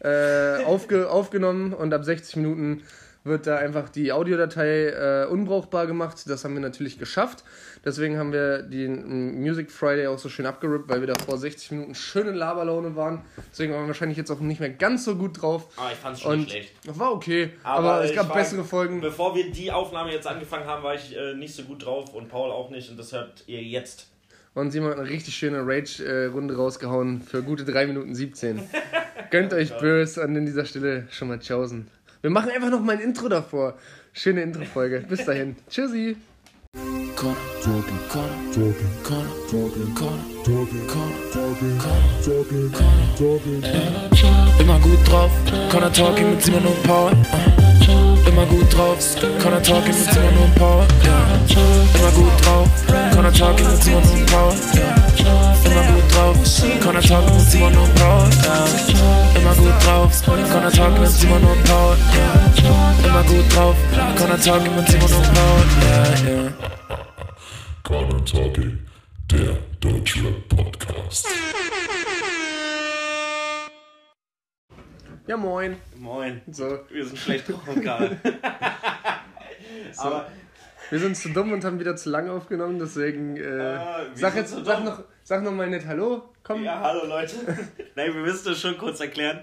äh, 0.00 0.62
aufge 0.68 1.10
aufgenommen 1.10 1.72
und 1.72 1.92
ab 1.92 2.04
60 2.04 2.36
Minuten 2.36 2.82
wird 3.24 3.46
da 3.46 3.56
einfach 3.56 3.88
die 3.88 4.12
Audiodatei 4.12 4.88
äh, 4.88 5.26
unbrauchbar 5.26 5.86
gemacht. 5.86 6.18
Das 6.28 6.44
haben 6.44 6.52
wir 6.54 6.60
natürlich 6.60 6.98
geschafft. 6.98 7.42
Deswegen 7.84 8.18
haben 8.18 8.32
wir 8.32 8.62
den 8.62 9.40
Music 9.40 9.70
Friday 9.70 10.06
auch 10.06 10.18
so 10.18 10.28
schön 10.28 10.44
abgerippt, 10.46 10.88
weil 10.90 11.00
wir 11.00 11.06
da 11.08 11.14
vor 11.24 11.38
60 11.38 11.70
Minuten 11.72 11.94
schöne 11.94 12.32
Laberlaune 12.32 12.96
waren. 12.96 13.22
Deswegen 13.50 13.72
waren 13.72 13.82
wir 13.84 13.88
wahrscheinlich 13.88 14.18
jetzt 14.18 14.30
auch 14.30 14.40
nicht 14.40 14.60
mehr 14.60 14.70
ganz 14.70 15.04
so 15.06 15.16
gut 15.16 15.40
drauf. 15.40 15.68
Aber 15.76 15.90
ich 15.90 15.96
fand's 15.98 16.20
schon 16.20 16.40
Und 16.40 16.50
schlecht. 16.50 16.72
war 16.98 17.12
okay, 17.12 17.50
aber, 17.62 18.04
es 18.04 18.10
ich 18.10 18.16
gab 18.16 18.28
war- 18.28 18.36
bessere 18.36 18.62
Folgen. 18.64 19.00
Bevor 19.00 19.34
wir 19.34 19.50
die 19.50 19.72
Aufnahme 19.72 20.12
jetzt 20.12 20.26
angefangen 20.26 20.66
haben, 20.66 20.82
war 20.82 20.94
ich 20.94 21.16
äh, 21.16 21.34
nicht 21.34 21.54
so 21.54 21.62
gut 21.64 21.84
drauf 21.84 22.14
und 22.14 22.28
Paul 22.28 22.50
auch 22.50 22.68
nicht 22.70 22.90
und 22.90 22.98
das 22.98 23.12
hört 23.12 23.42
ihr 23.46 23.62
jetzt. 23.62 24.06
Und 24.52 24.70
Simon 24.70 24.90
hat 24.90 24.98
eine 25.00 25.08
richtig 25.08 25.34
schöne 25.34 25.66
Rage-Runde 25.66 26.56
rausgehauen 26.56 27.22
für 27.22 27.42
gute 27.42 27.64
3 27.64 27.86
Minuten 27.88 28.14
17. 28.14 28.60
Gönnt 29.30 29.52
euch 29.52 29.72
und 29.72 30.18
an 30.18 30.46
dieser 30.46 30.64
Stelle 30.64 31.08
schon 31.10 31.28
mal 31.28 31.40
tschaußen. 31.40 31.88
Wir 32.24 32.30
machen 32.30 32.50
einfach 32.52 32.70
noch 32.70 32.80
mal 32.80 32.92
ein 32.92 33.00
Intro 33.00 33.28
davor. 33.28 33.74
Schöne 34.14 34.40
Intro-Folge. 34.40 35.04
Bis 35.06 35.26
dahin. 35.26 35.56
Tschüssi. 35.68 36.16
Connor, 37.14 37.36
Talking, 37.62 37.98
Connor, 38.08 38.30
talking, 38.50 38.74
Connor, 39.04 39.28
talking, 39.58 39.94
Connor, 39.94 40.24
talking, 40.42 41.78
Connor. 41.78 42.00
talking, 42.24 42.72
talking, 43.18 43.60
talking. 43.60 44.58
Immer 44.58 44.78
gut 44.78 45.06
drauf, 45.06 45.30
Connor 45.70 45.92
Talking 45.92 46.30
mit 46.30 46.42
Simon 46.42 46.64
und 46.64 46.82
Paul. 46.84 47.12
Immer 48.26 48.46
gut 48.46 48.72
drauf, 48.74 48.98
Connor 49.42 49.62
Talking 49.62 49.92
mit 49.92 50.10
Simon 50.10 50.38
und 50.44 50.54
Paul. 50.54 50.86
Immer 51.94 52.10
gut 52.10 52.42
drauf, 52.42 52.68
Connor 53.14 53.32
Talking 53.34 53.66
mit 53.70 53.82
Simon 53.82 54.02
und 54.02 54.26
Paul. 54.32 54.54
Immer 55.66 55.92
gut 55.92 56.03
drauf, 56.14 56.36
Connor 56.82 57.02
Talking 57.02 57.34
mit 57.34 57.50
Simon 57.50 57.76
und 57.76 57.94
Paul. 57.94 58.30
ja. 58.44 59.38
Immer 59.40 59.54
gut 59.54 59.84
drauf, 59.84 60.22
Connor 60.24 60.70
Talking 60.70 61.00
mit 61.00 61.10
Simon 61.10 61.44
und 61.44 61.64
Paul. 61.64 61.96
ja. 62.16 63.08
Immer 63.08 63.22
gut 63.24 63.54
drauf, 63.54 63.76
Connor 64.16 64.40
Talking 64.40 64.76
mit 64.76 64.88
Simon 64.88 65.12
und 65.12 65.34
Paul. 65.34 65.64
Ja, 65.82 66.30
ja. 66.30 66.52
Connor 67.82 68.24
Talking, 68.24 68.78
der 69.30 69.56
Deutschrap 69.80 70.48
Podcast. 70.48 71.26
Ja, 75.26 75.36
moin. 75.38 75.76
Moin. 75.96 76.42
So, 76.50 76.80
Wir 76.90 77.06
sind 77.06 77.18
schlecht 77.18 77.48
drauf 77.48 77.74
gerade. 77.74 78.18
Aber 79.96 80.26
wir 80.90 80.98
sind 80.98 81.16
zu 81.16 81.30
dumm 81.30 81.52
und 81.52 81.64
haben 81.64 81.80
wieder 81.80 81.96
zu 81.96 82.10
lang 82.10 82.28
aufgenommen, 82.28 82.78
deswegen 82.78 83.36
äh, 83.36 83.40
wir 83.42 84.10
sag 84.14 84.36
jetzt 84.36 84.56
sag 84.64 84.84
noch, 84.84 85.02
Sag 85.26 85.42
nochmal 85.42 85.70
nett 85.70 85.86
Hallo. 85.86 86.33
Komm. 86.46 86.62
Ja, 86.62 86.78
hallo 86.78 87.06
Leute. 87.06 87.36
Nein, 87.94 88.12
wir 88.12 88.20
müssen 88.20 88.44
das 88.44 88.60
schon 88.60 88.76
kurz 88.76 89.00
erklären. 89.00 89.40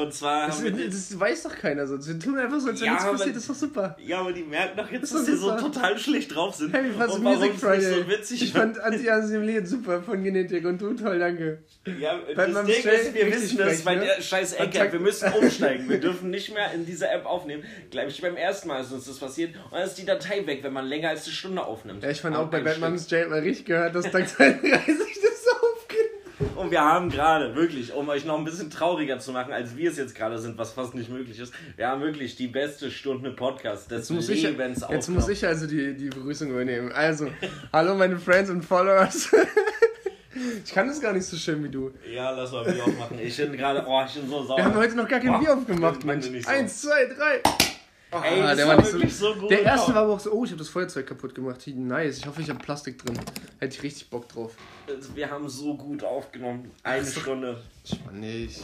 Und 0.00 0.14
zwar 0.14 0.46
Das, 0.46 0.62
wir. 0.64 0.70
das 0.88 1.20
weiß 1.20 1.42
doch 1.42 1.54
keiner 1.54 1.86
so. 1.86 1.98
Wir 2.06 2.18
tun 2.18 2.38
einfach 2.38 2.58
so, 2.60 2.70
als 2.70 2.80
wenn 2.80 2.86
Ja, 2.86 2.92
nichts 2.92 3.04
aber- 3.06 3.18
passiert. 3.18 3.36
Das 3.36 3.42
ist 3.42 3.50
doch 3.50 3.54
super. 3.54 3.94
Ja, 4.02 4.20
aber 4.20 4.32
die 4.32 4.44
merken 4.44 4.78
doch 4.78 4.90
jetzt, 4.90 5.02
Das 5.02 5.10
dass 5.12 5.26
sie 5.26 5.36
so 5.36 5.54
total 5.58 5.98
schlecht 5.98 6.34
drauf 6.34 6.54
sind. 6.54 6.72
Hey, 6.72 6.84
du 6.98 7.12
und 7.12 7.22
Music 7.22 7.52
Friday? 7.56 7.94
so 8.02 8.08
witzig 8.08 8.42
ich 8.42 8.52
fand 8.54 8.80
Anti-Assimiliert 8.80 9.68
super 9.68 10.02
von 10.02 10.24
Genetik 10.24 10.64
und 10.64 10.80
du 10.80 10.94
toll, 10.94 11.18
danke. 11.18 11.58
Ja, 11.98 12.18
Weil 12.34 12.52
das 12.54 12.64
Ding 12.64 12.74
ist, 12.90 13.14
wir 13.14 13.26
wissen 13.26 13.58
das, 13.58 13.84
ne? 13.84 14.00
der 14.00 14.22
scheiß 14.22 14.56
Kontakt- 14.56 14.92
wir 14.94 15.00
müssen 15.00 15.30
umsteigen. 15.34 15.90
Wir 15.90 16.00
dürfen 16.00 16.30
nicht 16.30 16.54
mehr 16.54 16.72
in 16.72 16.86
dieser 16.86 17.12
App 17.12 17.26
aufnehmen. 17.26 17.64
Gleich 17.90 18.18
beim 18.22 18.36
ersten 18.36 18.68
Mal 18.68 18.80
ist 18.80 18.92
uns 18.92 19.04
das 19.04 19.18
passiert 19.18 19.54
und 19.66 19.72
dann 19.74 19.82
ist 19.82 19.96
die 19.96 20.06
Datei 20.06 20.46
weg, 20.46 20.60
wenn 20.62 20.72
man 20.72 20.86
länger 20.86 21.10
als 21.10 21.24
eine 21.26 21.34
Stunde 21.34 21.62
aufnimmt. 21.62 22.02
Ja, 22.02 22.08
ich 22.08 22.22
fand 22.22 22.34
auch 22.34 22.48
bei 22.48 22.60
Batman's 22.60 23.10
Jail 23.10 23.28
mal 23.28 23.40
richtig 23.40 23.66
gehört, 23.66 23.94
dass 23.94 24.10
Tag 24.10 24.26
32 24.36 24.86
das 24.88 25.44
so. 25.44 25.50
Und 26.60 26.70
wir 26.70 26.82
haben 26.82 27.08
gerade, 27.08 27.54
wirklich, 27.54 27.94
um 27.94 28.06
euch 28.10 28.26
noch 28.26 28.36
ein 28.36 28.44
bisschen 28.44 28.68
trauriger 28.68 29.18
zu 29.18 29.32
machen, 29.32 29.50
als 29.50 29.78
wir 29.78 29.90
es 29.90 29.96
jetzt 29.96 30.14
gerade 30.14 30.38
sind, 30.38 30.58
was 30.58 30.72
fast 30.72 30.94
nicht 30.94 31.08
möglich 31.08 31.38
ist, 31.38 31.54
wir 31.76 31.88
haben 31.88 32.02
wirklich 32.02 32.36
die 32.36 32.48
beste 32.48 32.90
Stunde 32.90 33.30
Podcast 33.30 33.90
des 33.90 34.00
Jetzt 34.00 34.10
muss, 34.10 34.28
ich, 34.28 34.42
Lebens 34.42 34.84
jetzt 34.90 35.08
muss 35.08 35.28
ich 35.30 35.46
also 35.46 35.66
die, 35.66 35.96
die 35.96 36.10
Begrüßung 36.10 36.50
übernehmen. 36.50 36.92
Also, 36.92 37.28
hallo 37.72 37.94
meine 37.94 38.18
Friends 38.18 38.50
und 38.50 38.62
Followers. 38.62 39.30
Ich 40.64 40.72
kann 40.72 40.88
das 40.88 41.00
gar 41.00 41.12
nicht 41.12 41.26
so 41.26 41.36
schön 41.36 41.62
wie 41.62 41.68
du. 41.68 41.90
Ja, 42.10 42.30
lass 42.30 42.52
mal 42.52 42.64
Bier 42.64 42.82
aufmachen. 42.82 43.18
Ich 43.20 43.36
bin 43.36 43.52
gerade, 43.52 43.84
oh, 43.86 44.02
ich 44.06 44.14
bin 44.14 44.28
so 44.28 44.42
sauer. 44.42 44.56
Wir 44.56 44.64
haben 44.64 44.76
heute 44.76 44.96
noch 44.96 45.08
gar 45.08 45.20
kein 45.20 45.32
Boah, 45.32 45.38
Bier 45.40 45.54
aufgemacht, 45.54 46.04
Mensch. 46.04 46.28
ich 46.28 46.44
so. 46.44 46.50
Eins, 46.50 46.80
zwei, 46.80 47.04
drei. 47.06 47.42
Oh, 48.12 48.16
Ey, 48.24 48.40
das 48.40 48.56
der 48.56 48.66
war 48.66 48.76
war 48.76 48.82
nicht 48.82 48.92
wirklich 48.92 49.16
so 49.16 49.34
gut. 49.34 49.50
Der 49.50 49.62
erste 49.62 49.94
war 49.94 50.02
aber 50.02 50.14
auch 50.14 50.20
so, 50.20 50.32
oh, 50.32 50.44
ich 50.44 50.50
habe 50.50 50.58
das 50.58 50.68
Feuerzeug 50.68 51.06
kaputt 51.06 51.34
gemacht. 51.34 51.64
Nice, 51.66 52.18
ich 52.18 52.26
hoffe, 52.26 52.42
ich 52.42 52.50
habe 52.50 52.58
Plastik 52.58 52.98
drin. 52.98 53.18
Hätte 53.58 53.76
ich 53.76 53.82
richtig 53.82 54.10
Bock 54.10 54.28
drauf. 54.28 54.54
Wir 55.14 55.30
haben 55.30 55.48
so 55.48 55.76
gut 55.76 56.02
aufgenommen. 56.02 56.70
Eine 56.82 57.02
Ach 57.02 57.06
so. 57.06 57.20
Stunde. 57.20 57.60
Ich 57.84 58.04
war 58.04 58.12
nicht. 58.12 58.62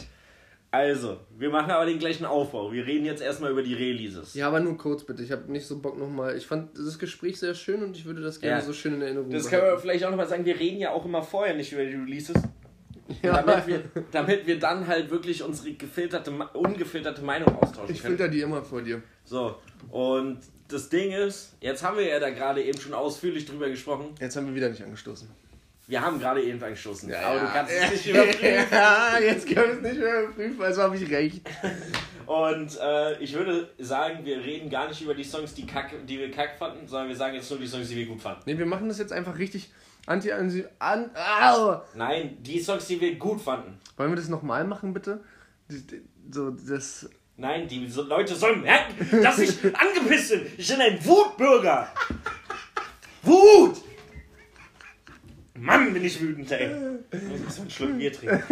Also, 0.69 1.17
wir 1.37 1.49
machen 1.49 1.71
aber 1.71 1.85
den 1.85 1.97
gleichen 1.97 2.25
Aufbau. 2.25 2.73
Wir 2.73 2.85
reden 2.85 3.05
jetzt 3.05 3.21
erstmal 3.21 3.51
über 3.51 3.63
die 3.63 3.73
Releases. 3.73 4.33
Ja, 4.33 4.49
aber 4.49 4.59
nur 4.59 4.77
kurz 4.77 5.05
bitte. 5.05 5.23
Ich 5.23 5.31
habe 5.31 5.49
nicht 5.49 5.65
so 5.65 5.79
Bock 5.79 5.97
nochmal. 5.97 6.35
Ich 6.35 6.45
fand 6.45 6.77
das 6.77 6.99
Gespräch 6.99 7.39
sehr 7.39 7.55
schön 7.55 7.81
und 7.83 7.95
ich 7.95 8.03
würde 8.03 8.21
das 8.21 8.41
gerne 8.41 8.57
Ja. 8.59 8.61
so 8.61 8.73
schön 8.73 8.95
in 8.95 9.01
Erinnerung 9.01 9.29
Das 9.31 9.43
können 9.43 9.61
wir 9.61 9.65
behalten. 9.67 9.81
vielleicht 9.81 10.03
auch 10.03 10.09
nochmal 10.09 10.27
sagen, 10.27 10.43
wir 10.43 10.59
reden 10.59 10.79
ja 10.79 10.91
auch 10.91 11.05
immer 11.05 11.23
vorher 11.23 11.55
nicht 11.55 11.71
über 11.71 11.85
die 11.85 11.93
Releases. 11.95 12.35
Ja, 13.21 13.41
Damit, 13.41 13.67
wir, 13.67 13.83
damit 14.11 14.47
wir 14.47 14.59
dann 14.59 14.87
halt 14.87 15.09
wirklich 15.09 15.43
unsere 15.43 15.71
gefilterte, 15.73 16.31
ungefilterte 16.53 17.21
Meinung 17.21 17.55
austauschen 17.61 17.93
ich 17.93 18.01
können. 18.01 18.17
filter 18.17 18.31
die 18.31 18.41
immer 18.41 18.63
vor 18.63 18.81
dir. 18.81 19.01
So, 19.23 19.57
und 19.89 20.39
das 20.67 20.89
Ding 20.89 21.11
ist, 21.11 21.55
jetzt 21.61 21.83
haben 21.83 21.97
wir 21.97 22.05
ja 22.07 22.19
da 22.19 22.29
gerade 22.29 22.63
eben 22.63 22.79
schon 22.79 22.93
ausführlich 22.93 23.45
drüber 23.45 23.69
gesprochen. 23.69 24.15
Jetzt 24.19 24.35
haben 24.35 24.47
wir 24.47 24.55
wieder 24.55 24.69
nicht 24.69 24.83
angestoßen. 24.83 25.29
Wir 25.89 26.01
haben 26.01 26.19
gerade 26.19 26.43
eben 26.43 26.61
angestoßen. 26.61 27.09
Ja, 27.09 27.21
aber 27.21 27.39
du 27.39 27.45
kannst 27.47 27.71
es 27.71 27.91
nicht 27.91 28.07
überprüfen. 28.09 28.67
ja, 28.71 29.19
jetzt 29.21 29.47
können 29.47 29.81
wir 29.81 29.89
es 29.89 29.93
nicht 29.93 29.99
mehr 30.03 30.23
überprüfen, 30.23 30.61
also 30.61 30.81
habe 30.81 30.97
ich 30.97 31.09
recht. 31.09 31.41
Und 32.25 32.77
äh, 32.81 33.17
ich 33.23 33.33
würde 33.33 33.69
sagen, 33.77 34.25
wir 34.25 34.37
reden 34.43 34.69
gar 34.69 34.89
nicht 34.89 35.01
über 35.01 35.13
die 35.13 35.23
Songs, 35.23 35.53
die, 35.53 35.65
kack, 35.65 35.93
die 36.05 36.19
wir 36.19 36.29
kack 36.29 36.57
fanden, 36.59 36.85
sondern 36.87 37.07
wir 37.07 37.15
sagen 37.15 37.35
jetzt 37.35 37.49
nur 37.49 37.57
die 37.59 37.67
Songs, 37.67 37.87
die 37.87 37.95
wir 37.95 38.05
gut 38.05 38.21
fanden. 38.21 38.41
Ne, 38.45 38.57
wir 38.57 38.65
machen 38.65 38.89
das 38.89 38.99
jetzt 38.99 39.13
einfach 39.13 39.37
richtig 39.37 39.69
anti 40.07 40.31
anti 40.31 40.65
an. 40.79 41.11
Au! 41.15 41.81
Nein, 41.93 42.37
die 42.41 42.59
Songs, 42.59 42.87
die 42.87 42.99
wir 42.99 43.15
gut 43.15 43.39
fanden. 43.41 43.79
Wollen 43.97 44.11
wir 44.11 44.15
das 44.15 44.27
nochmal 44.29 44.63
machen, 44.65 44.93
bitte? 44.93 45.23
Die- 45.69 45.85
die- 45.85 46.01
So, 46.31 46.49
das. 46.51 47.07
Nein, 47.37 47.67
die 47.67 47.87
so 47.87 48.01
Leute 48.01 48.35
sollen 48.35 48.61
merken, 48.63 49.21
dass 49.21 49.37
ich 49.39 49.63
angepisst 49.63 50.31
bin. 50.31 50.47
Ich 50.57 50.67
bin 50.67 50.81
ein 50.81 51.05
Wutbürger. 51.05 51.87
Wut! 53.21 53.77
Mann, 55.55 55.93
bin 55.93 56.03
ich 56.05 56.19
wütend, 56.21 56.51
ey. 56.51 56.69
Ich 57.11 57.43
muss 57.43 57.59
einen 57.59 57.69
Schluck 57.69 57.97
Bier 57.97 58.11
trinken. 58.13 58.43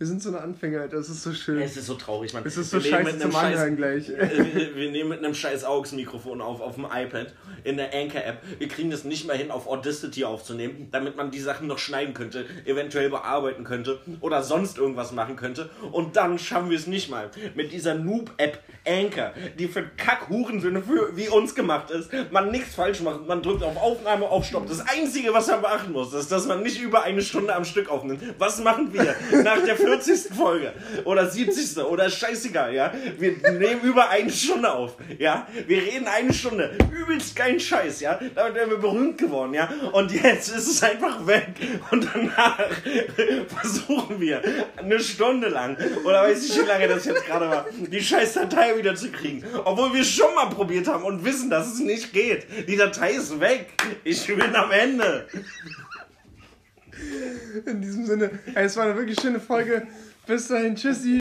Wir 0.00 0.06
sind 0.06 0.22
so 0.22 0.28
eine 0.28 0.40
Anfänger, 0.40 0.82
Alter. 0.82 0.96
Das 0.98 1.08
ist 1.08 1.24
so 1.24 1.32
schön. 1.32 1.60
Es 1.60 1.76
ist 1.76 1.86
so 1.86 1.94
traurig, 1.94 2.32
Mann. 2.32 2.44
Es 2.46 2.56
ist 2.56 2.70
so 2.70 2.76
Wir 2.82 2.88
scheiße 2.88 3.02
mit 3.04 3.12
einem 3.14 3.32
zum 3.32 3.40
scheiß- 3.40 3.46
Anhören 3.46 3.76
gleich. 3.76 4.08
Wir, 4.08 4.70
wir 4.76 4.90
nehmen 4.92 5.08
mit 5.08 5.24
einem 5.24 5.34
scheiß 5.34 5.64
AUX-Mikrofon 5.64 6.40
auf, 6.40 6.60
auf 6.60 6.76
dem 6.76 6.84
iPad, 6.84 7.34
in 7.64 7.76
der 7.78 7.92
Anchor-App. 7.92 8.40
Wir 8.60 8.68
kriegen 8.68 8.92
das 8.92 9.02
nicht 9.02 9.26
mal 9.26 9.36
hin, 9.36 9.50
auf 9.50 9.66
Audacity 9.66 10.24
aufzunehmen, 10.24 10.86
damit 10.92 11.16
man 11.16 11.32
die 11.32 11.40
Sachen 11.40 11.66
noch 11.66 11.80
schneiden 11.80 12.14
könnte, 12.14 12.46
eventuell 12.64 13.10
bearbeiten 13.10 13.64
könnte 13.64 13.98
oder 14.20 14.44
sonst 14.44 14.78
irgendwas 14.78 15.10
machen 15.10 15.34
könnte. 15.34 15.68
Und 15.90 16.14
dann 16.14 16.38
schaffen 16.38 16.70
wir 16.70 16.78
es 16.78 16.86
nicht 16.86 17.10
mal. 17.10 17.30
Mit 17.56 17.72
dieser 17.72 17.96
Noob-App 17.96 18.62
Anchor, 18.86 19.32
die 19.58 19.66
für 19.66 19.82
Kack-Hurensöhne 19.96 20.80
für, 20.80 21.16
wie 21.16 21.28
uns 21.28 21.56
gemacht 21.56 21.90
ist, 21.90 22.10
man 22.30 22.52
nichts 22.52 22.76
falsch 22.76 23.00
macht. 23.00 23.26
Man 23.26 23.42
drückt 23.42 23.64
auf 23.64 23.76
Aufnahme, 23.76 24.28
auf 24.28 24.44
Stopp. 24.46 24.68
Das 24.68 24.80
Einzige, 24.80 25.32
was 25.34 25.48
man 25.48 25.60
beachten 25.60 25.90
muss, 25.92 26.14
ist, 26.14 26.30
dass 26.30 26.46
man 26.46 26.62
nicht 26.62 26.80
über 26.80 27.02
eine 27.02 27.20
Stunde 27.20 27.52
am 27.54 27.64
Stück 27.64 27.90
aufnimmt. 27.90 28.22
Was 28.38 28.60
machen 28.62 28.92
wir 28.92 29.14
nach 29.42 29.62
der 29.64 29.76
40. 29.88 30.34
Folge 30.36 30.72
oder 31.04 31.28
70. 31.28 31.78
oder 31.78 32.10
scheißegal, 32.10 32.74
ja? 32.74 32.92
Wir 33.18 33.36
nehmen 33.52 33.80
über 33.82 34.10
eine 34.10 34.30
Stunde 34.30 34.72
auf, 34.72 34.96
ja? 35.18 35.46
Wir 35.66 35.82
reden 35.82 36.06
eine 36.06 36.32
Stunde. 36.32 36.76
Übelst 36.92 37.34
kein 37.34 37.58
Scheiß, 37.58 38.00
ja? 38.00 38.18
Damit 38.34 38.54
wären 38.54 38.70
wir 38.70 38.78
berühmt 38.78 39.18
geworden, 39.18 39.54
ja? 39.54 39.68
Und 39.92 40.12
jetzt 40.12 40.50
ist 40.50 40.68
es 40.68 40.82
einfach 40.82 41.26
weg. 41.26 41.48
Und 41.90 42.06
danach 42.12 42.58
versuchen 43.48 44.20
wir 44.20 44.42
eine 44.76 45.00
Stunde 45.00 45.48
lang, 45.48 45.76
oder 46.04 46.24
weiß 46.24 46.44
ich, 46.48 46.60
wie 46.60 46.66
lange 46.66 46.88
das 46.88 47.04
jetzt 47.06 47.24
gerade 47.24 47.48
war, 47.48 47.66
die 47.70 48.02
scheiß 48.02 48.34
Datei 48.34 48.76
wieder 48.76 48.94
zu 48.94 49.10
kriegen. 49.10 49.44
Obwohl 49.64 49.94
wir 49.94 50.04
schon 50.04 50.34
mal 50.34 50.50
probiert 50.50 50.86
haben 50.86 51.04
und 51.04 51.24
wissen, 51.24 51.48
dass 51.50 51.72
es 51.72 51.80
nicht 51.80 52.12
geht. 52.12 52.46
Die 52.68 52.76
Datei 52.76 53.12
ist 53.12 53.40
weg. 53.40 53.68
Ich 54.04 54.26
bin 54.26 54.54
am 54.54 54.70
Ende. 54.70 55.26
In 57.66 57.80
diesem 57.80 58.06
Sinne, 58.06 58.30
es 58.54 58.76
war 58.76 58.84
eine 58.84 58.96
wirklich 58.96 59.20
schöne 59.20 59.40
Folge. 59.40 59.86
Bis 60.26 60.48
dahin, 60.48 60.76
tschüssi. 60.76 61.16